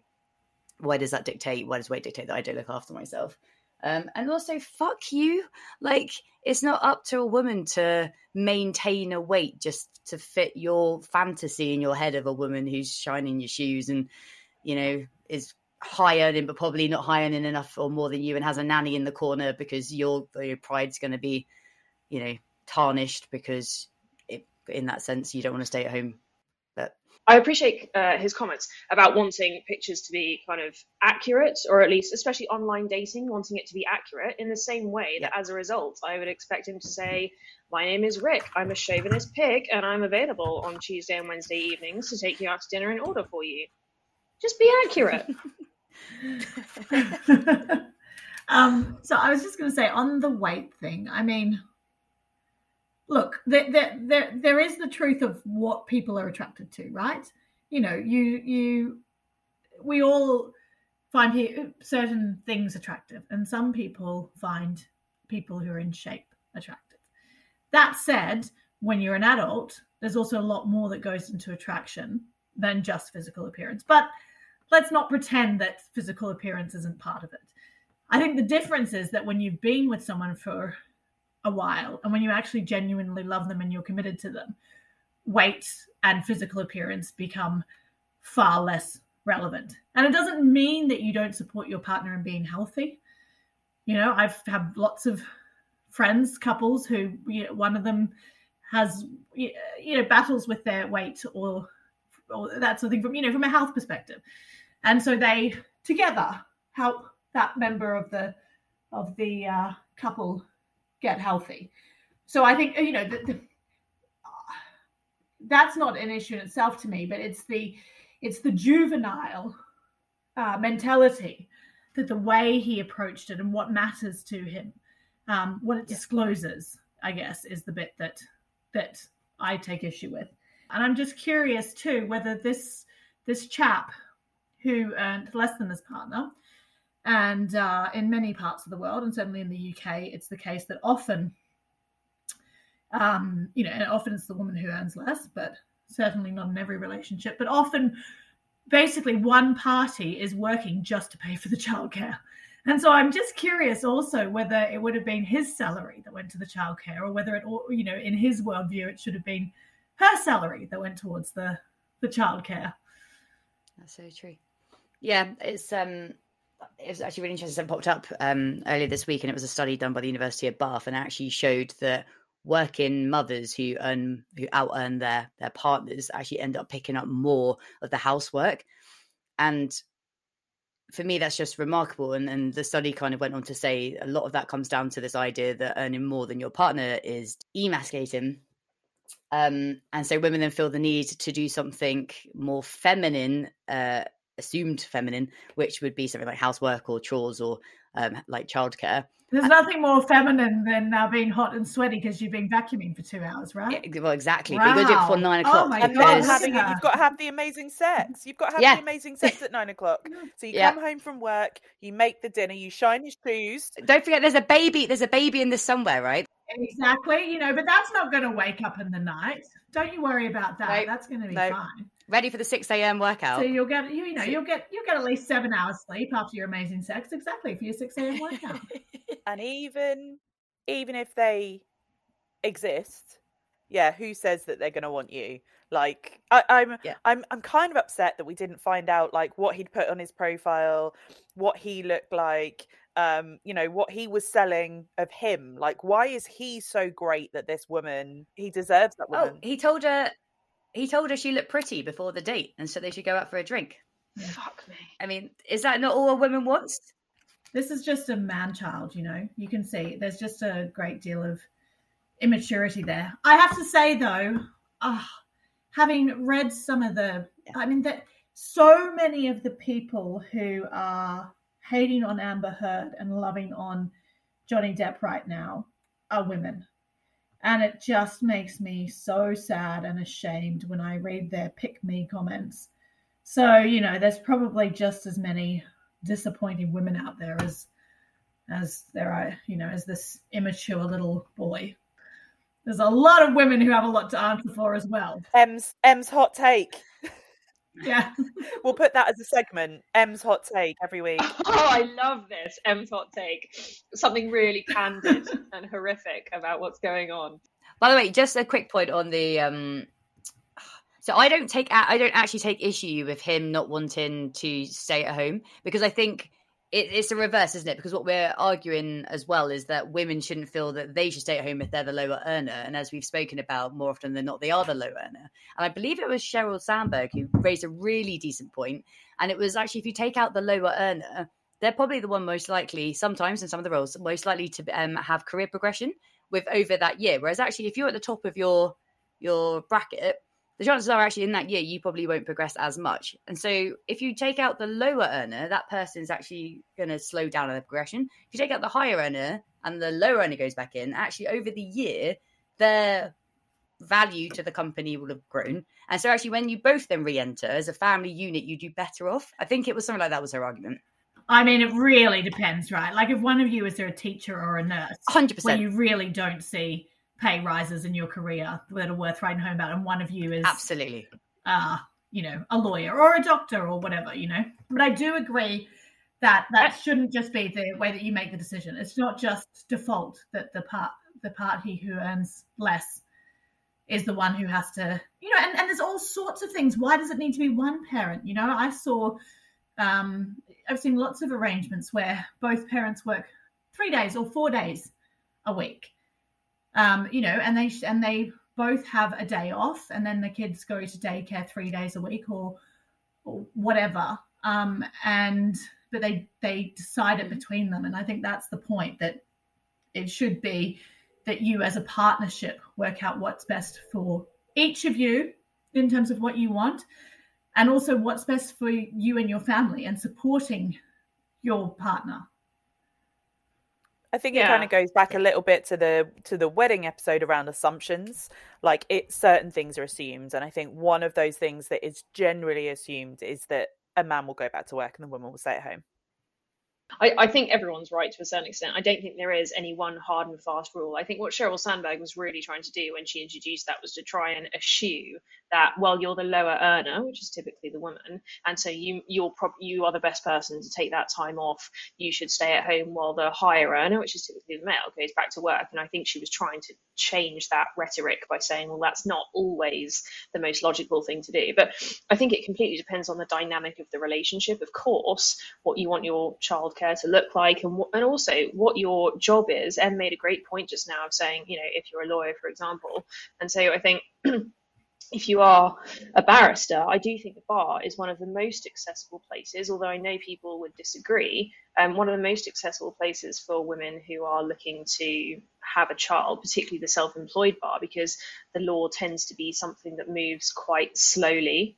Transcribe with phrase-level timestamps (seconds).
[0.82, 3.36] why does that dictate why does weight dictate that i don't look after myself?
[3.82, 5.44] Um, and also fuck you.
[5.80, 6.12] Like
[6.44, 11.72] it's not up to a woman to maintain a weight just to fit your fantasy
[11.72, 14.08] in your head of a woman who's shining your shoes and
[14.64, 18.36] you know is high earning but probably not high earning enough or more than you
[18.36, 21.46] and has a nanny in the corner because your your pride's going to be
[22.08, 22.34] you know
[22.66, 23.88] tarnished because
[24.28, 26.14] it, in that sense you don't want to stay at home
[27.26, 31.90] I appreciate uh, his comments about wanting pictures to be kind of accurate, or at
[31.90, 35.48] least, especially online dating, wanting it to be accurate in the same way that as
[35.48, 37.30] a result, I would expect him to say,
[37.70, 41.58] My name is Rick, I'm a chauvinist pig, and I'm available on Tuesday and Wednesday
[41.58, 43.66] evenings to take you out to dinner and order for you.
[44.40, 45.26] Just be accurate.
[48.48, 51.08] um, so I was just going to say on the weight thing.
[51.10, 51.62] I mean,
[53.12, 57.30] look, there, there, there, is the truth of what people are attracted to, right?
[57.68, 58.98] You know, you, you,
[59.82, 60.50] we all
[61.12, 64.82] find certain things attractive, and some people find
[65.28, 66.24] people who are in shape
[66.56, 67.00] attractive.
[67.70, 68.48] That said,
[68.80, 72.22] when you're an adult, there's also a lot more that goes into attraction
[72.56, 73.84] than just physical appearance.
[73.86, 74.08] But
[74.70, 77.40] let's not pretend that physical appearance isn't part of it.
[78.10, 80.74] I think the difference is that when you've been with someone for
[81.44, 84.54] a while and when you actually genuinely love them and you're committed to them,
[85.26, 85.66] weight
[86.02, 87.64] and physical appearance become
[88.20, 89.76] far less relevant.
[89.94, 93.00] And it doesn't mean that you don't support your partner in being healthy.
[93.86, 95.22] You know, I've had lots of
[95.90, 98.10] friends, couples who you know, one of them
[98.70, 99.52] has you
[99.96, 101.68] know battles with their weight or
[102.30, 104.20] or that sort of thing from you know from a health perspective,
[104.84, 106.40] and so they together
[106.72, 108.34] help that member of the
[108.92, 110.44] of the uh, couple
[111.02, 111.70] get healthy.
[112.26, 113.40] So I think you know the, the,
[115.48, 117.76] that's not an issue in itself to me, but it's the
[118.22, 119.54] it's the juvenile
[120.36, 121.48] uh, mentality
[121.94, 124.72] that the way he approached it and what matters to him,
[125.28, 128.18] um, what it discloses, I guess, is the bit that
[128.72, 128.98] that
[129.38, 130.28] I take issue with.
[130.70, 132.86] And I'm just curious too whether this
[133.26, 133.92] this chap
[134.62, 136.30] who earned less than his partner,
[137.04, 140.36] and uh, in many parts of the world, and certainly in the UK, it's the
[140.36, 141.32] case that often,
[142.92, 145.56] um, you know, and often it's the woman who earns less, but
[145.88, 147.96] certainly not in every relationship, but often
[148.68, 152.18] basically one party is working just to pay for the childcare.
[152.66, 156.30] And so I'm just curious also whether it would have been his salary that went
[156.30, 159.50] to the childcare or whether it, you know, in his worldview, it should have been
[159.96, 161.58] her salary that went towards the,
[162.00, 162.72] the childcare.
[163.76, 164.36] That's so true.
[165.00, 166.14] Yeah, it's um
[166.78, 167.54] it was actually really interesting.
[167.54, 170.06] Something popped up um, earlier this week, and it was a study done by the
[170.06, 172.06] University of Bath, and actually showed that
[172.44, 177.06] working mothers who earn who out earn their their partners actually end up picking up
[177.06, 178.64] more of the housework
[179.38, 179.82] and
[180.92, 183.96] for me that's just remarkable and, and the study kind of went on to say
[184.00, 186.98] a lot of that comes down to this idea that earning more than your partner
[187.04, 188.38] is emasculating
[189.30, 194.04] um, and so women then feel the need to do something more feminine uh,
[194.38, 197.58] assumed feminine which would be something like housework or chores or
[197.94, 202.32] um, like childcare there's nothing more feminine than uh, being hot and sweaty because you've
[202.32, 203.80] been vacuuming for two hours, right?
[203.82, 204.58] Yeah, well, exactly.
[204.58, 204.64] Wow.
[204.64, 205.64] But you've got to do it before nine oh o'clock.
[205.64, 206.24] Oh my and God.
[206.24, 208.26] having it, you've got to have the amazing sex.
[208.26, 208.74] You've got to have Yeah.
[208.76, 210.06] the amazing sex at nine o'clock.
[210.36, 210.74] So you Yeah.
[210.74, 213.70] come home from work, you make the dinner, you shine your shoes.
[213.86, 214.84] Don't forget, there's a baby.
[214.84, 216.26] There's a baby in this somewhere, right?
[216.50, 217.32] Exactly.
[217.32, 219.46] You know, but that's not going to wake up in the night.
[219.72, 220.68] Don't you worry about that.
[220.80, 220.86] Nope.
[220.88, 221.52] That's going to be Nope.
[221.52, 221.86] fine.
[222.12, 222.98] Ready for the six a.m.
[222.98, 223.38] workout.
[223.38, 226.10] So you'll get you, you know you'll get you'll get at least seven hours sleep
[226.14, 227.08] after your amazing sex.
[227.10, 228.20] Exactly for your six a.m.
[228.20, 228.60] workout.
[229.26, 230.18] And even
[230.66, 231.62] even if they
[232.42, 233.18] exist,
[233.68, 235.38] yeah, who says that they're going to want you?
[235.70, 236.94] Like, I, I'm, Yeah.
[237.04, 239.98] I'm, I'm kind of upset that we didn't find out like what he'd put on
[239.98, 240.94] his profile,
[241.34, 242.66] what he looked like,
[242.96, 245.56] um, you know, what he was selling of him.
[245.58, 249.38] Like, why is he so great that this woman he deserves that oh, woman?
[249.42, 250.10] he told her.
[250.72, 253.30] He told her she looked pretty before the date, and so they should go out
[253.30, 253.76] for a drink.
[254.18, 254.76] Fuck me.
[255.00, 256.92] I mean, is that not all a woman wants?
[257.52, 258.94] this is just a man child.
[258.94, 261.40] You know, you can see there's just a great deal of
[262.20, 263.12] immaturity there.
[263.24, 264.38] I have to say though,
[264.80, 265.08] ah,
[265.70, 271.32] having read some of the, I mean that so many of the people who are
[271.68, 273.90] hating on Amber Heard and loving on
[274.48, 275.66] Johnny Depp right now
[276.10, 276.66] are women.
[277.44, 282.08] And it just makes me so sad and ashamed when I read their pick me
[282.10, 282.68] comments.
[283.24, 285.64] So, you know, there's probably just as many
[286.04, 287.66] disappointing women out there as
[288.50, 291.74] as there are, you know, as this immature little boy.
[292.64, 295.20] There's a lot of women who have a lot to answer for as well.
[295.34, 296.74] M's M's hot take.
[297.80, 298.12] Yeah.
[298.64, 299.82] We'll put that as a segment.
[299.94, 301.20] M's hot take every week.
[301.20, 302.58] Oh, I love this.
[302.64, 303.48] M's hot take.
[303.92, 307.40] Something really candid and horrific about what's going on.
[307.80, 309.40] By the way, just a quick point on the.
[309.40, 309.86] um
[311.00, 311.68] So I don't take.
[311.72, 315.88] I don't actually take issue with him not wanting to stay at home because I
[315.88, 316.30] think
[316.72, 317.76] it, it's the reverse, isn't it?
[317.76, 321.38] Because what we're arguing as well is that women shouldn't feel that they should stay
[321.38, 324.24] at home if they're the lower earner, and as we've spoken about more often than
[324.24, 325.30] not, they are the low earner.
[325.56, 328.84] And I believe it was Sheryl Sandberg who raised a really decent point,
[329.20, 331.28] and it was actually if you take out the lower earner,
[331.60, 334.64] they're probably the one most likely, sometimes in some of the roles, most likely to
[334.70, 335.92] um, have career progression
[336.30, 337.20] with over that year.
[337.20, 338.74] Whereas actually, if you're at the top of your
[339.20, 340.16] your bracket,
[340.62, 343.16] the chances are actually in that year you probably won't progress as much.
[343.26, 347.28] And so if you take out the lower earner, that person's actually going to slow
[347.28, 348.02] down on their progression.
[348.02, 351.28] If you take out the higher earner and the lower earner goes back in, actually
[351.28, 352.14] over the year,
[352.58, 353.16] their
[353.80, 355.64] value to the company will have grown.
[355.88, 359.08] And so actually when you both then re-enter as a family unit, you do better
[359.08, 359.32] off.
[359.40, 360.78] I think it was something like that was her argument.
[361.28, 362.94] I mean, it really depends, right?
[362.94, 365.44] Like if one of you is a teacher or a nurse, 100%.
[365.44, 366.88] where you really don't see
[367.22, 370.32] pay rises in your career that are worth writing home about, and one of you
[370.32, 371.06] is Absolutely.
[371.46, 371.76] uh,
[372.10, 374.44] you know, a lawyer or a doctor or whatever, you know.
[374.68, 375.68] But I do agree
[376.20, 378.76] that that shouldn't just be the way that you make the decision.
[378.76, 380.90] It's not just default that the part
[381.22, 383.02] the party who earns less
[383.88, 386.76] is the one who has to, you know, and, and there's all sorts of things.
[386.76, 388.26] Why does it need to be one parent?
[388.26, 389.16] You know, I saw
[389.78, 390.36] um
[390.68, 393.26] I've seen lots of arrangements where both parents work
[393.74, 394.90] three days or four days
[395.46, 395.91] a week.
[396.74, 400.28] Um, you know, and they and they both have a day off and then the
[400.28, 402.56] kids go to daycare three days a week or,
[403.24, 405.56] or whatever um, and
[405.90, 409.24] but they they decide it between them and i think that's the point that
[409.94, 410.78] it should be
[411.24, 415.32] that you as a partnership work out what's best for each of you
[415.74, 416.82] in terms of what you want
[417.56, 420.78] and also what's best for you and your family and supporting
[421.42, 422.20] your partner.
[424.12, 424.44] I think yeah.
[424.44, 427.48] it kind of goes back a little bit to the to the wedding episode around
[427.48, 428.28] assumptions.
[428.62, 432.04] Like it certain things are assumed and I think one of those things that is
[432.12, 435.38] generally assumed is that a man will go back to work and the woman will
[435.38, 435.82] stay at home.
[437.00, 438.74] I, I, think everyone's right to a certain extent.
[438.76, 440.96] I don't think there is any one hard and fast rule.
[440.98, 443.92] I think what Sheryl Sandberg was really trying to do when she introduced that was
[443.94, 445.18] to try and eschew
[445.50, 449.30] that well you're the lower earner, which is typically the woman, and so you you're
[449.30, 451.70] prob- you are the best person to take that time off.
[451.98, 455.12] You should stay at home while the higher earner, which is typically the male, goes
[455.14, 455.66] back to work.
[455.70, 459.26] And I think she was trying to change that rhetoric by saying, well, that's not
[459.34, 461.52] always the most logical thing to do.
[461.56, 461.72] But
[462.10, 464.62] I think it completely depends on the dynamic of the relationship.
[464.62, 466.36] Of course, what you want your
[466.82, 469.78] childcare to look like, and and also what your job is.
[469.78, 472.34] Em made a great point just now of saying, you know, if you're a lawyer,
[472.40, 473.06] for example,
[473.40, 474.02] and so I think.
[475.12, 475.76] if you are
[476.14, 479.86] a barrister, I do think the bar is one of the most accessible places, although
[479.86, 481.52] I know people would disagree.
[481.78, 485.40] Um, one of the most accessible places for women who are looking to
[485.74, 488.16] have a child, particularly the self employed bar, because
[488.54, 491.76] the law tends to be something that moves quite slowly.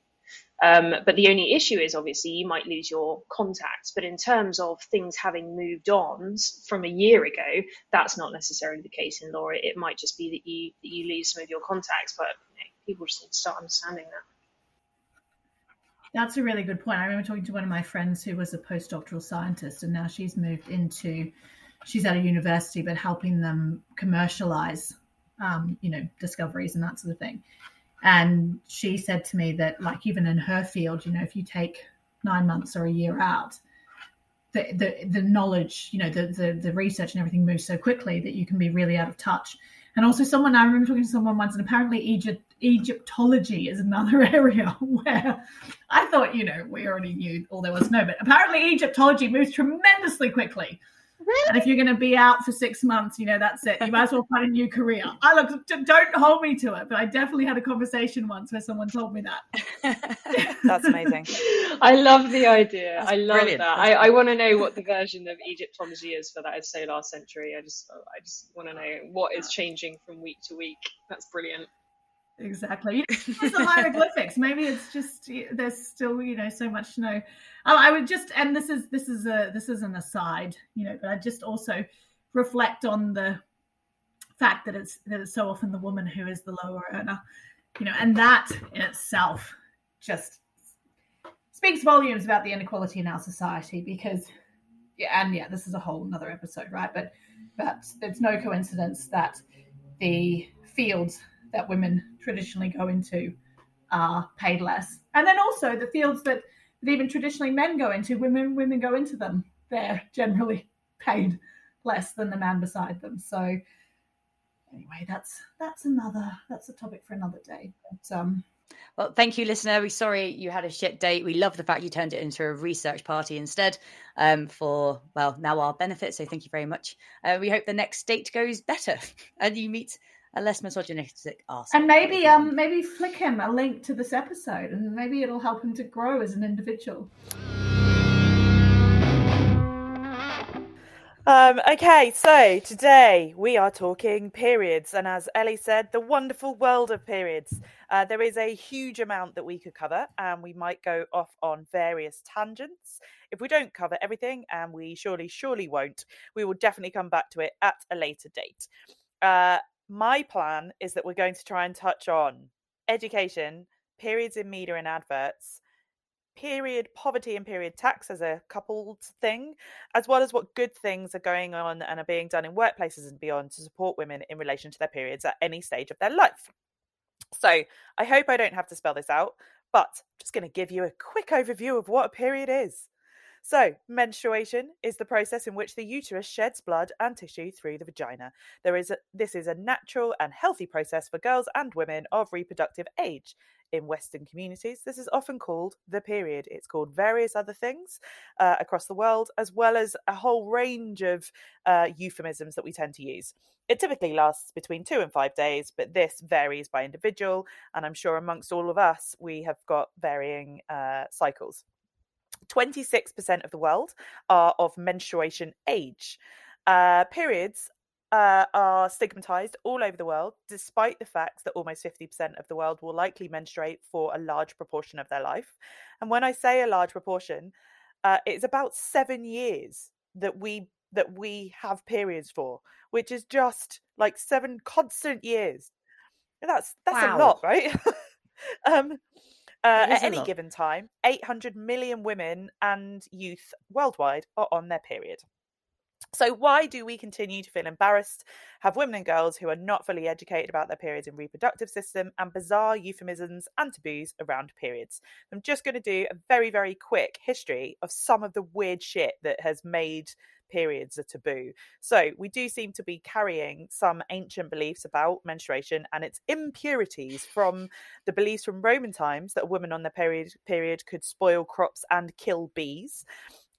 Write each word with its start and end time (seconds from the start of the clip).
Um, 0.62 0.94
but 1.04 1.16
the 1.16 1.28
only 1.28 1.52
issue 1.52 1.78
is 1.78 1.94
obviously 1.94 2.30
you 2.30 2.46
might 2.46 2.66
lose 2.66 2.90
your 2.90 3.23
contacts. 3.30 3.92
But 3.94 4.04
in 4.04 4.16
terms 4.16 4.61
of 4.61 4.80
things 4.90 5.16
having 5.16 5.56
moved 5.56 5.88
on 5.88 6.37
from 6.66 6.84
a 6.84 6.88
year 6.88 7.25
ago, 7.25 7.66
that's 7.92 8.16
not 8.16 8.32
necessarily 8.32 8.82
the 8.82 8.88
case 8.88 9.23
in 9.23 9.32
law. 9.32 9.49
It, 9.49 9.76
might 9.76 9.99
just 9.99 10.16
be 10.16 10.30
that 10.30 10.49
you 10.49 10.70
that 10.82 10.88
you 10.88 11.16
lose 11.16 11.32
some 11.32 11.42
of 11.42 11.50
your 11.50 11.61
contacts, 11.61 12.14
but 12.16 12.28
you 12.50 12.56
know, 12.56 12.70
people 12.87 13.06
just 13.06 13.23
need 13.23 13.32
to 13.32 13.37
start 13.37 13.56
understanding 13.58 14.04
that. 14.04 14.23
That's 16.14 16.37
a 16.37 16.42
really 16.44 16.62
good 16.62 16.82
point. 16.82 17.00
I 17.00 17.06
remember 17.06 17.26
talking 17.26 17.44
to 17.44 17.52
one 17.52 17.64
of 17.64 17.68
my 17.68 17.82
friends 17.82 18.23
who 18.23 18.37
was 18.37 18.54
a 18.54 18.58
postdoctoral 18.58 19.20
scientist, 19.20 19.82
and 19.82 19.92
now 19.92 20.06
she's 20.06 20.37
moved 20.37 20.68
into, 20.68 21.32
she's 21.84 22.04
at 22.04 22.16
a 22.16 22.20
university, 22.20 22.82
but 22.82 22.96
helping 22.96 23.40
them 23.40 23.82
commercialize, 23.96 24.94
um, 25.44 25.76
you 25.80 25.90
know, 25.90 26.06
discoveries 26.20 26.76
and 26.76 26.84
that 26.84 27.00
sort 27.00 27.12
of 27.12 27.18
thing. 27.18 27.42
And 28.04 28.61
she 28.68 28.99
said 28.99 29.25
to 29.26 29.37
me 29.37 29.52
that, 29.52 29.80
like, 29.80 30.06
even 30.06 30.26
in 30.26 30.37
her 30.37 30.62
field, 30.62 31.06
you 31.06 31.12
know, 31.12 31.23
if 31.23 31.34
you 31.34 31.42
take 31.42 31.87
nine 32.23 32.46
months 32.46 32.76
or 32.76 32.84
a 32.84 32.90
year 32.90 33.18
out, 33.18 33.58
the, 34.52 34.66
the, 34.75 35.07
the 35.09 35.22
knowledge, 35.22 35.88
you 35.90 35.98
know, 35.98 36.11
the, 36.11 36.26
the, 36.26 36.52
the 36.52 36.72
research 36.72 37.14
and 37.14 37.20
everything 37.20 37.46
moves 37.46 37.66
so 37.66 37.78
quickly 37.78 38.20
that 38.20 38.35
you 38.35 38.44
can 38.44 38.59
be 38.59 38.68
really 38.68 38.98
out 38.98 39.09
of 39.09 39.16
touch. 39.16 39.57
And 39.96 40.05
also, 40.05 40.22
someone 40.22 40.55
I 40.55 40.64
remember 40.64 40.87
talking 40.87 41.05
to 41.05 41.09
someone 41.09 41.38
once, 41.38 41.55
and 41.55 41.64
apparently 41.64 41.98
Egypt 41.98 42.55
Egyptology 42.61 43.68
is 43.68 43.81
another 43.81 44.22
area 44.35 44.76
where 44.81 45.42
I 45.88 46.07
thought, 46.07 46.35
you 46.35 46.44
know, 46.44 46.66
we 46.68 46.87
already 46.87 47.14
knew 47.14 47.46
all 47.48 47.62
there 47.62 47.72
was 47.72 47.90
know, 47.90 48.05
but 48.05 48.16
apparently 48.20 48.72
Egyptology 48.72 49.28
moves 49.28 49.52
tremendously 49.52 50.31
quickly. 50.31 50.81
Really? 51.26 51.48
And 51.48 51.56
if 51.56 51.66
you're 51.66 51.76
going 51.76 51.88
to 51.88 51.94
be 51.94 52.16
out 52.16 52.44
for 52.44 52.52
six 52.52 52.82
months, 52.82 53.18
you 53.18 53.26
know, 53.26 53.38
that's 53.38 53.66
it. 53.66 53.78
You 53.80 53.92
might 53.92 54.04
as 54.04 54.12
well 54.12 54.26
find 54.30 54.46
a 54.46 54.50
new 54.50 54.68
career. 54.68 55.04
I 55.22 55.34
look, 55.34 55.66
don't 55.66 56.14
hold 56.14 56.42
me 56.42 56.54
to 56.56 56.74
it, 56.74 56.88
but 56.88 56.98
I 56.98 57.06
definitely 57.06 57.46
had 57.46 57.56
a 57.56 57.62
conversation 57.62 58.28
once 58.28 58.52
where 58.52 58.60
someone 58.60 58.88
told 58.88 59.14
me 59.14 59.22
that. 59.22 60.58
that's 60.64 60.84
amazing. 60.84 61.26
I 61.80 61.94
love 61.96 62.30
the 62.30 62.46
idea. 62.46 62.96
That's 62.98 63.12
I 63.12 63.16
love 63.16 63.38
brilliant. 63.38 63.60
that. 63.60 63.78
I, 63.78 63.92
I 63.92 64.10
want 64.10 64.28
to 64.28 64.34
know 64.34 64.58
what 64.58 64.74
the 64.74 64.82
version 64.82 65.26
of 65.28 65.37
Egyptology 65.48 66.10
is 66.10 66.30
for 66.30 66.42
that. 66.42 66.52
I'd 66.52 66.64
say 66.64 66.87
last 66.87 67.10
century. 67.10 67.54
I 67.58 67.62
just, 67.62 67.90
I 67.90 68.20
just 68.20 68.50
want 68.54 68.68
to 68.68 68.74
know 68.74 68.98
what 69.12 69.34
is 69.37 69.48
changing 69.48 69.96
from 70.04 70.20
week 70.20 70.38
to 70.48 70.56
week. 70.56 70.78
That's 71.08 71.26
brilliant. 71.32 71.68
Exactly. 72.38 73.05
It's 73.11 73.57
the 73.57 73.64
hieroglyphics. 73.64 74.37
Maybe 74.37 74.64
it's 74.64 74.92
just 74.92 75.31
there's 75.53 75.87
still 75.87 76.20
you 76.20 76.37
know 76.37 76.49
so 76.49 76.68
much 76.68 76.94
to 76.97 77.01
know. 77.01 77.23
I 77.64 77.90
would 77.90 78.07
just 78.07 78.33
and 78.37 78.55
this 78.55 78.68
is 78.68 78.88
this 78.90 79.09
is 79.09 79.27
a 79.27 79.51
this 79.53 79.68
is 79.68 79.83
an 79.83 79.97
aside, 79.97 80.57
you 80.75 80.85
know, 80.85 80.99
but 81.01 81.11
I 81.11 81.16
just 81.16 81.42
also 81.42 81.85
reflect 82.33 82.85
on 82.85 83.12
the 83.12 83.38
fact 84.38 84.66
that 84.66 84.75
it's 84.75 84.99
that 85.07 85.20
it's 85.20 85.33
so 85.33 85.49
often 85.49 85.70
the 85.70 85.79
woman 85.79 86.07
who 86.07 86.27
is 86.27 86.42
the 86.42 86.57
lower 86.64 86.83
earner, 86.92 87.20
you 87.79 87.87
know, 87.87 87.94
and 88.01 88.16
that 88.16 88.51
in 88.73 88.83
itself 88.83 89.55
just 90.01 90.40
speaks 91.53 91.83
volumes 91.83 92.25
about 92.25 92.44
the 92.44 92.53
inequality 92.53 93.01
in 93.01 93.07
our 93.07 93.20
society 93.20 93.81
because 93.81 94.27
yeah, 94.99 95.23
and 95.23 95.35
yeah, 95.35 95.49
this 95.49 95.66
is 95.66 95.75
a 95.75 95.79
whole 95.79 96.05
another 96.05 96.31
episode, 96.31 96.70
right? 96.70 96.92
But 96.92 97.12
but 97.57 97.85
it's 98.03 98.20
no 98.20 98.40
coincidence 98.40 99.07
that 99.09 99.40
the 100.01 100.49
fields 100.75 101.20
that 101.54 101.68
women 101.68 102.02
traditionally 102.20 102.68
go 102.68 102.88
into 102.88 103.32
are 103.92 104.28
paid 104.36 104.60
less. 104.60 104.98
And 105.14 105.26
then 105.26 105.38
also 105.38 105.76
the 105.76 105.86
fields 105.86 106.22
that, 106.24 106.42
that 106.82 106.90
even 106.90 107.08
traditionally 107.08 107.52
men 107.52 107.78
go 107.78 107.92
into, 107.92 108.18
women 108.18 108.54
women 108.54 108.80
go 108.80 108.94
into 108.94 109.16
them, 109.16 109.44
they're 109.70 110.02
generally 110.12 110.68
paid 111.00 111.38
less 111.84 112.12
than 112.12 112.28
the 112.28 112.36
man 112.36 112.60
beside 112.60 113.00
them. 113.00 113.18
So 113.18 113.38
anyway, 113.38 115.06
that's 115.08 115.40
that's 115.60 115.84
another 115.84 116.30
that's 116.50 116.68
a 116.68 116.74
topic 116.74 117.04
for 117.06 117.14
another 117.14 117.40
day. 117.46 117.72
But 117.90 118.18
um 118.18 118.44
well, 118.96 119.12
thank 119.12 119.38
you, 119.38 119.44
listener. 119.44 119.80
We're 119.80 119.88
sorry 119.88 120.28
you 120.28 120.50
had 120.50 120.64
a 120.64 120.70
shit 120.70 120.98
date. 120.98 121.24
We 121.24 121.34
love 121.34 121.56
the 121.56 121.62
fact 121.62 121.82
you 121.82 121.90
turned 121.90 122.12
it 122.12 122.22
into 122.22 122.44
a 122.44 122.52
research 122.52 123.04
party 123.04 123.36
instead 123.36 123.78
um, 124.16 124.46
for, 124.46 125.00
well, 125.14 125.36
now 125.38 125.60
our 125.60 125.74
benefit. 125.74 126.14
So 126.14 126.24
thank 126.24 126.44
you 126.44 126.50
very 126.50 126.66
much. 126.66 126.96
Uh, 127.22 127.38
we 127.40 127.50
hope 127.50 127.66
the 127.66 127.72
next 127.72 128.06
date 128.06 128.30
goes 128.32 128.60
better 128.60 128.96
and 129.38 129.56
you 129.56 129.68
meet 129.68 129.98
a 130.37 130.40
less 130.40 130.62
misogynistic 130.62 131.44
ass. 131.49 131.70
And 131.73 131.87
maybe 131.87 132.27
um 132.27 132.55
maybe 132.55 132.83
flick 132.83 133.16
him 133.16 133.40
a 133.40 133.51
link 133.51 133.83
to 133.85 133.94
this 133.94 134.12
episode 134.12 134.70
and 134.70 134.94
maybe 134.94 135.23
it'll 135.23 135.40
help 135.40 135.62
him 135.62 135.75
to 135.75 135.85
grow 135.85 136.20
as 136.20 136.35
an 136.35 136.44
individual. 136.44 137.11
Um, 141.27 141.59
okay, 141.73 142.12
so 142.14 142.59
today 142.59 143.33
we 143.35 143.57
are 143.57 143.70
talking 143.70 144.31
periods, 144.31 144.92
and 144.92 145.09
as 145.09 145.27
Ellie 145.35 145.57
said, 145.57 145.88
the 145.90 145.99
wonderful 146.01 146.55
world 146.55 146.90
of 146.90 147.07
periods. 147.07 147.62
Uh, 147.88 148.05
there 148.05 148.20
is 148.20 148.37
a 148.37 148.55
huge 148.55 149.01
amount 149.01 149.35
that 149.37 149.44
we 149.44 149.59
could 149.59 149.73
cover, 149.73 150.07
and 150.18 150.42
we 150.42 150.53
might 150.53 150.83
go 150.83 151.07
off 151.14 151.35
on 151.42 151.66
various 151.73 152.20
tangents. 152.27 153.01
If 153.31 153.40
we 153.40 153.49
don't 153.49 153.73
cover 153.73 153.97
everything, 154.03 154.44
and 154.53 154.70
we 154.70 154.94
surely, 154.97 155.27
surely 155.27 155.66
won't, 155.66 156.05
we 156.37 156.44
will 156.44 156.53
definitely 156.53 156.90
come 156.90 157.09
back 157.09 157.31
to 157.31 157.40
it 157.40 157.53
at 157.62 157.77
a 157.90 157.97
later 157.97 158.29
date. 158.35 158.68
Uh, 159.23 159.61
my 159.88 160.23
plan 160.23 160.73
is 160.81 160.94
that 160.94 161.05
we're 161.05 161.14
going 161.14 161.35
to 161.35 161.44
try 161.44 161.64
and 161.64 161.75
touch 161.75 162.09
on 162.09 162.49
education, 162.88 163.66
periods 163.99 164.37
in 164.37 164.49
media 164.49 164.77
and 164.77 164.88
adverts, 164.88 165.61
period 166.37 166.88
poverty 166.94 167.37
and 167.37 167.47
period 167.47 167.77
tax 167.77 168.11
as 168.11 168.20
a 168.20 168.42
coupled 168.49 168.99
thing, 169.20 169.55
as 169.94 170.09
well 170.09 170.23
as 170.23 170.33
what 170.33 170.55
good 170.55 170.75
things 170.75 171.14
are 171.14 171.20
going 171.20 171.55
on 171.55 171.83
and 171.83 172.01
are 172.01 172.05
being 172.05 172.29
done 172.29 172.44
in 172.44 172.53
workplaces 172.53 173.09
and 173.09 173.20
beyond 173.20 173.51
to 173.53 173.62
support 173.62 173.99
women 173.99 174.23
in 174.29 174.38
relation 174.38 174.70
to 174.70 174.79
their 174.79 174.88
periods 174.88 175.25
at 175.25 175.37
any 175.40 175.61
stage 175.61 175.90
of 175.90 175.99
their 176.01 176.11
life. 176.11 176.51
So 177.33 177.62
I 177.99 178.05
hope 178.05 178.29
I 178.29 178.37
don't 178.37 178.55
have 178.55 178.68
to 178.68 178.77
spell 178.77 178.94
this 178.94 179.11
out, 179.11 179.35
but 179.73 179.88
I'm 179.88 180.18
just 180.20 180.33
going 180.33 180.42
to 180.42 180.49
give 180.49 180.70
you 180.70 180.85
a 180.85 180.90
quick 180.90 181.29
overview 181.29 181.79
of 181.79 181.88
what 181.88 182.07
a 182.07 182.11
period 182.11 182.49
is. 182.49 182.88
So, 183.46 183.74
menstruation 183.88 184.70
is 184.83 184.96
the 184.96 185.04
process 185.04 185.46
in 185.46 185.54
which 185.54 185.74
the 185.74 185.85
uterus 185.85 186.24
sheds 186.24 186.62
blood 186.62 186.92
and 186.98 187.14
tissue 187.14 187.52
through 187.52 187.76
the 187.76 187.85
vagina. 187.85 188.33
There 188.62 188.74
is 188.74 188.90
a, 188.90 188.96
this 189.12 189.35
is 189.35 189.46
a 189.46 189.54
natural 189.54 190.14
and 190.18 190.33
healthy 190.33 190.64
process 190.64 191.11
for 191.11 191.18
girls 191.18 191.46
and 191.54 191.74
women 191.74 192.07
of 192.11 192.33
reproductive 192.33 192.87
age. 192.98 193.37
In 193.70 193.87
Western 193.87 194.24
communities, 194.24 194.80
this 194.87 194.96
is 194.96 195.11
often 195.12 195.38
called 195.38 195.74
the 195.87 196.00
period. 196.00 196.48
It's 196.50 196.66
called 196.66 196.96
various 196.96 197.37
other 197.37 197.52
things 197.52 198.00
uh, 198.40 198.57
across 198.61 198.87
the 198.87 198.94
world, 198.94 199.30
as 199.37 199.52
well 199.52 199.76
as 199.76 199.94
a 200.09 200.14
whole 200.14 200.46
range 200.46 201.02
of 201.02 201.30
uh, 201.66 201.88
euphemisms 201.98 202.54
that 202.54 202.64
we 202.64 202.72
tend 202.72 202.94
to 202.94 203.02
use. 203.02 203.35
It 203.68 203.78
typically 203.78 204.14
lasts 204.14 204.52
between 204.52 204.85
two 204.85 205.00
and 205.00 205.12
five 205.12 205.35
days, 205.35 205.70
but 205.76 205.92
this 205.92 206.22
varies 206.26 206.68
by 206.68 206.87
individual. 206.87 207.46
And 207.74 207.85
I'm 207.85 207.94
sure 207.94 208.16
amongst 208.16 208.52
all 208.52 208.70
of 208.70 208.78
us, 208.78 209.14
we 209.18 209.42
have 209.42 209.59
got 209.66 209.90
varying 210.00 210.62
uh, 210.70 211.04
cycles. 211.11 211.64
26% 212.48 213.44
of 213.44 213.50
the 213.50 213.59
world 213.59 213.94
are 214.28 214.54
of 214.59 214.76
menstruation 214.76 215.52
age. 215.68 216.18
Uh, 216.66 217.04
periods 217.04 217.70
uh, 218.12 218.44
are 218.54 218.88
stigmatized 218.88 219.57
all 219.64 219.83
over 219.83 219.96
the 219.96 220.04
world, 220.04 220.35
despite 220.48 220.98
the 220.98 221.04
fact 221.04 221.42
that 221.44 221.52
almost 221.52 221.85
50% 221.85 222.38
of 222.38 222.46
the 222.48 222.54
world 222.54 222.78
will 222.80 222.94
likely 222.94 223.28
menstruate 223.28 223.80
for 223.83 224.14
a 224.14 224.18
large 224.18 224.57
proportion 224.57 224.98
of 224.98 225.09
their 225.09 225.22
life. 225.22 225.59
And 226.00 226.09
when 226.09 226.22
I 226.22 226.33
say 226.33 226.62
a 226.62 226.66
large 226.66 226.92
proportion, 226.92 227.52
uh, 228.04 228.18
it's 228.26 228.44
about 228.44 228.74
seven 228.74 229.24
years 229.24 229.90
that 230.14 230.38
we 230.38 230.68
that 230.92 231.18
we 231.18 231.52
have 231.61 231.85
periods 231.87 232.30
for, 232.30 232.61
which 232.92 233.11
is 233.11 233.24
just 233.24 233.80
like 233.98 234.16
seven 234.16 234.59
constant 234.64 235.24
years. 235.24 235.72
That's 236.40 236.76
that's 236.87 237.02
wow. 237.02 237.16
a 237.16 237.18
lot, 237.18 237.40
right? 237.42 237.76
um, 238.70 238.92
uh, 239.64 239.87
at 239.90 240.03
any 240.03 240.18
lot. 240.18 240.27
given 240.27 240.50
time, 240.50 240.90
800 241.05 241.57
million 241.57 242.03
women 242.03 242.50
and 242.61 243.05
youth 243.11 243.55
worldwide 243.72 244.27
are 244.37 244.48
on 244.53 244.68
their 244.68 244.81
period. 244.81 245.20
So, 246.14 246.33
why 246.33 246.66
do 246.66 246.85
we 246.85 246.96
continue 246.96 247.42
to 247.42 247.50
feel 247.50 247.66
embarrassed, 247.66 248.24
have 248.61 248.77
women 248.77 248.94
and 248.94 249.05
girls 249.05 249.37
who 249.37 249.48
are 249.48 249.57
not 249.57 249.87
fully 249.87 250.07
educated 250.07 250.48
about 250.48 250.68
their 250.68 250.77
periods 250.77 251.09
and 251.09 251.18
reproductive 251.18 251.70
system, 251.70 252.12
and 252.18 252.33
bizarre 252.33 252.77
euphemisms 252.77 253.48
and 253.59 253.72
taboos 253.72 254.14
around 254.20 254.53
periods? 254.61 255.00
I'm 255.33 255.42
just 255.42 255.64
going 255.64 255.74
to 255.74 255.81
do 255.81 256.07
a 256.11 256.16
very, 256.29 256.50
very 256.50 256.74
quick 256.74 257.18
history 257.24 257.79
of 257.83 257.90
some 257.90 258.22
of 258.22 258.35
the 258.35 258.42
weird 258.42 258.83
shit 258.83 259.14
that 259.22 259.40
has 259.40 259.64
made 259.64 260.11
periods 260.50 260.98
are 260.98 261.04
taboo. 261.04 261.52
So, 261.80 262.11
we 262.16 262.28
do 262.28 262.48
seem 262.48 262.72
to 262.74 262.83
be 262.83 263.00
carrying 263.00 263.68
some 263.70 264.02
ancient 264.11 264.50
beliefs 264.50 264.85
about 264.85 265.24
menstruation 265.24 265.87
and 265.92 266.04
its 266.04 266.20
impurities 266.28 267.24
from 267.24 267.68
the 268.07 268.12
beliefs 268.12 268.44
from 268.44 268.62
Roman 268.62 268.92
times 268.92 269.35
that 269.35 269.44
a 269.44 269.46
woman 269.46 269.72
on 269.72 269.83
their 269.83 269.92
period 269.92 270.33
period 270.46 270.87
could 270.87 271.04
spoil 271.04 271.44
crops 271.44 271.85
and 271.90 272.16
kill 272.16 272.50
bees 272.54 273.04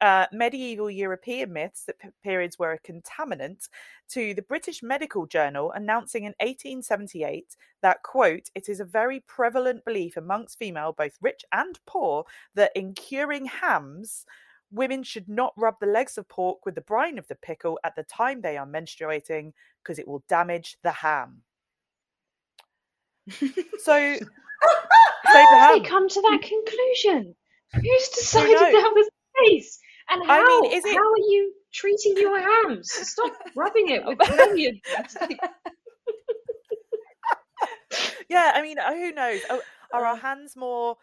uh, 0.01 0.27
medieval 0.31 0.89
European 0.89 1.53
myths 1.53 1.85
that 1.85 1.99
p- 1.99 2.09
periods 2.23 2.59
were 2.59 2.73
a 2.73 2.79
contaminant 2.79 3.69
to 4.09 4.33
the 4.33 4.41
British 4.41 4.83
Medical 4.83 5.25
Journal 5.25 5.71
announcing 5.71 6.25
in 6.25 6.33
1878 6.39 7.55
that, 7.81 8.03
quote, 8.03 8.49
it 8.55 8.67
is 8.69 8.79
a 8.79 8.85
very 8.85 9.21
prevalent 9.21 9.85
belief 9.85 10.17
amongst 10.17 10.59
female, 10.59 10.93
both 10.93 11.17
rich 11.21 11.43
and 11.51 11.79
poor, 11.85 12.25
that 12.55 12.71
in 12.75 12.93
curing 12.93 13.45
hams, 13.45 14.25
women 14.71 15.03
should 15.03 15.29
not 15.29 15.53
rub 15.57 15.79
the 15.79 15.85
legs 15.85 16.17
of 16.17 16.27
pork 16.27 16.65
with 16.65 16.75
the 16.75 16.81
brine 16.81 17.17
of 17.17 17.27
the 17.27 17.35
pickle 17.35 17.79
at 17.83 17.95
the 17.95 18.03
time 18.03 18.41
they 18.41 18.57
are 18.57 18.65
menstruating 18.65 19.53
because 19.83 19.99
it 19.99 20.07
will 20.07 20.23
damage 20.27 20.77
the 20.83 20.91
ham. 20.91 21.41
so, 23.79 24.17
how 25.23 25.73
did 25.73 25.83
they 25.83 25.87
come 25.87 26.07
to 26.07 26.21
that 26.21 26.41
conclusion? 26.41 27.35
Who's 27.73 28.09
decided 28.15 28.57
that 28.57 28.91
was 28.95 29.07
the 29.07 29.45
case? 29.45 29.79
And 30.09 30.25
how, 30.25 30.39
I 30.39 30.61
mean, 30.61 30.71
it... 30.71 30.83
how 30.85 31.11
are 31.11 31.17
you 31.17 31.53
treating 31.73 32.15
your 32.17 32.39
hams? 32.39 32.91
Stop 32.91 33.33
rubbing 33.55 33.89
it 33.89 34.05
with 34.05 34.21
onion. 34.21 34.79
yeah, 38.29 38.51
I 38.53 38.61
mean, 38.61 38.77
uh, 38.77 38.93
who 38.93 39.11
knows? 39.11 39.41
Oh, 39.49 39.61
are 39.91 40.05
our 40.05 40.17
hands 40.17 40.55
more, 40.55 40.97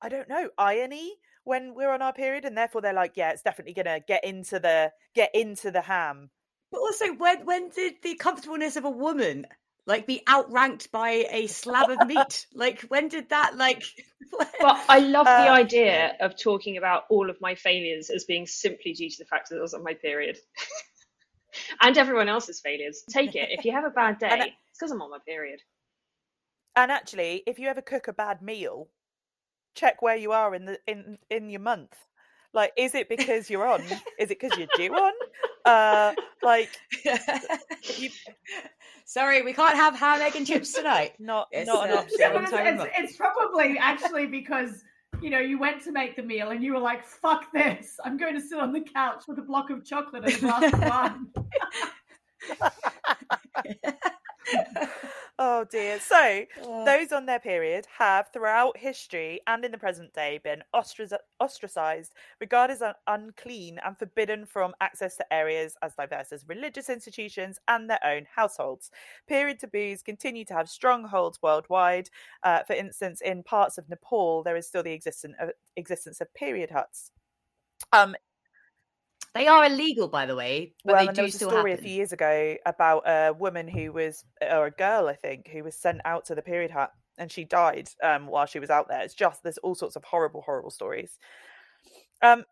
I 0.00 0.08
don't 0.08 0.28
know, 0.28 0.50
irony 0.58 1.14
when 1.44 1.74
we're 1.74 1.92
on 1.92 2.02
our 2.02 2.12
period, 2.12 2.44
and 2.44 2.56
therefore 2.56 2.80
they're 2.80 2.92
like, 2.92 3.16
yeah, 3.16 3.30
it's 3.30 3.42
definitely 3.42 3.74
gonna 3.74 4.00
get 4.06 4.24
into 4.24 4.58
the 4.58 4.92
get 5.14 5.30
into 5.34 5.70
the 5.70 5.82
ham. 5.82 6.30
But 6.70 6.80
also, 6.80 7.12
when 7.14 7.44
when 7.44 7.68
did 7.70 7.94
the 8.02 8.14
comfortableness 8.14 8.76
of 8.76 8.84
a 8.84 8.90
woman 8.90 9.46
like 9.86 10.06
be 10.06 10.22
outranked 10.28 10.92
by 10.92 11.26
a 11.30 11.46
slab 11.46 11.90
of 11.90 12.06
meat? 12.06 12.46
Like 12.54 12.82
when 12.82 13.08
did 13.08 13.28
that 13.30 13.56
like 13.56 13.84
well 14.60 14.80
i 14.88 14.98
love 14.98 15.26
uh, 15.26 15.44
the 15.44 15.50
idea 15.50 16.16
of 16.20 16.38
talking 16.38 16.76
about 16.76 17.04
all 17.10 17.28
of 17.28 17.40
my 17.40 17.54
failures 17.54 18.10
as 18.10 18.24
being 18.24 18.46
simply 18.46 18.92
due 18.92 19.10
to 19.10 19.18
the 19.18 19.24
fact 19.24 19.50
that 19.50 19.58
i 19.58 19.60
was 19.60 19.74
on 19.74 19.82
my 19.82 19.94
period. 19.94 20.38
And 21.82 21.98
everyone 21.98 22.30
else's 22.30 22.62
failures. 22.62 23.04
Take 23.10 23.34
it. 23.34 23.50
If 23.50 23.66
you 23.66 23.72
have 23.72 23.84
a 23.84 23.90
bad 23.90 24.18
day 24.18 24.54
it's 24.70 24.78
because 24.78 24.90
i'm 24.90 25.02
on 25.02 25.10
my 25.10 25.18
period. 25.26 25.60
And 26.74 26.90
actually 26.90 27.42
if 27.46 27.58
you 27.58 27.68
ever 27.68 27.82
cook 27.82 28.08
a 28.08 28.14
bad 28.14 28.40
meal 28.40 28.88
check 29.74 30.02
where 30.02 30.16
you 30.16 30.32
are 30.32 30.54
in 30.54 30.66
the 30.66 30.78
in 30.86 31.18
in 31.30 31.50
your 31.50 31.60
month 31.60 31.96
like, 32.54 32.72
is 32.76 32.94
it 32.94 33.08
because 33.08 33.48
you're 33.48 33.66
on? 33.66 33.80
is 34.18 34.30
it 34.30 34.40
because 34.40 34.56
you're 34.58 34.68
due 34.76 34.94
on? 34.94 35.12
Uh, 35.64 36.12
like, 36.42 36.70
you... 37.96 38.10
sorry, 39.04 39.42
we 39.42 39.52
can't 39.52 39.74
have 39.74 39.96
ham, 39.96 40.20
egg, 40.20 40.36
and 40.36 40.46
chips 40.46 40.72
tonight. 40.72 41.14
Not, 41.18 41.48
it's, 41.50 41.66
not 41.66 41.88
an 41.88 41.96
uh, 41.96 42.00
option. 42.00 42.18
It's, 42.20 42.52
it's, 42.52 42.84
it's 42.98 43.16
probably 43.16 43.78
actually 43.78 44.26
because 44.26 44.82
you 45.20 45.30
know, 45.30 45.38
you 45.38 45.58
went 45.58 45.82
to 45.84 45.92
make 45.92 46.16
the 46.16 46.22
meal 46.22 46.50
and 46.50 46.64
you 46.64 46.72
were 46.72 46.80
like, 46.80 47.04
fuck 47.04 47.52
this. 47.52 47.96
I'm 48.04 48.16
going 48.16 48.34
to 48.34 48.40
sit 48.40 48.58
on 48.58 48.72
the 48.72 48.80
couch 48.80 49.24
with 49.28 49.38
a 49.38 49.42
block 49.42 49.70
of 49.70 49.84
chocolate 49.84 50.24
and 50.24 50.34
a 50.34 50.38
glass 50.38 50.72
of 50.72 50.80
wine. 50.80 51.26
Oh 55.44 55.64
dear. 55.64 55.98
So, 55.98 56.44
those 56.86 57.10
on 57.10 57.26
their 57.26 57.40
period 57.40 57.88
have, 57.98 58.28
throughout 58.32 58.76
history 58.76 59.40
and 59.48 59.64
in 59.64 59.72
the 59.72 59.76
present 59.76 60.14
day, 60.14 60.38
been 60.38 60.62
ostracized, 60.72 62.14
regarded 62.40 62.80
as 62.80 62.94
unclean, 63.08 63.80
and 63.84 63.98
forbidden 63.98 64.46
from 64.46 64.72
access 64.80 65.16
to 65.16 65.32
areas 65.32 65.74
as 65.82 65.96
diverse 65.96 66.30
as 66.30 66.44
religious 66.46 66.88
institutions 66.88 67.58
and 67.66 67.90
their 67.90 67.98
own 68.04 68.24
households. 68.32 68.92
Period 69.26 69.58
taboos 69.58 70.00
continue 70.00 70.44
to 70.44 70.54
have 70.54 70.70
strongholds 70.70 71.42
worldwide. 71.42 72.08
Uh, 72.44 72.62
for 72.62 72.74
instance, 72.74 73.20
in 73.20 73.42
parts 73.42 73.78
of 73.78 73.88
Nepal, 73.88 74.44
there 74.44 74.54
is 74.54 74.68
still 74.68 74.84
the 74.84 74.92
existence 74.92 75.34
of, 75.40 75.50
existence 75.76 76.20
of 76.20 76.32
period 76.34 76.70
huts. 76.70 77.10
Um, 77.92 78.14
they 79.34 79.46
are 79.46 79.64
illegal, 79.64 80.08
by 80.08 80.26
the 80.26 80.36
way, 80.36 80.74
but 80.84 80.94
well, 80.94 81.06
they 81.06 81.08
do 81.08 81.14
there 81.14 81.24
was 81.24 81.34
still 81.34 81.48
a 81.48 81.52
story 81.52 81.70
happen. 81.70 81.84
a 81.84 81.88
few 81.88 81.96
years 81.96 82.12
ago 82.12 82.56
about 82.66 83.02
a 83.06 83.32
woman 83.32 83.66
who 83.68 83.92
was, 83.92 84.24
or 84.40 84.66
a 84.66 84.70
girl, 84.70 85.08
I 85.08 85.14
think, 85.14 85.48
who 85.48 85.64
was 85.64 85.74
sent 85.74 86.00
out 86.04 86.26
to 86.26 86.34
the 86.34 86.42
period 86.42 86.70
hut 86.70 86.90
and 87.18 87.30
she 87.30 87.44
died 87.44 87.88
um, 88.02 88.26
while 88.26 88.46
she 88.46 88.58
was 88.58 88.70
out 88.70 88.88
there. 88.88 89.02
It's 89.02 89.14
just 89.14 89.42
there's 89.42 89.58
all 89.58 89.74
sorts 89.74 89.96
of 89.96 90.04
horrible, 90.04 90.42
horrible 90.42 90.70
stories. 90.70 91.18
Um, 92.20 92.44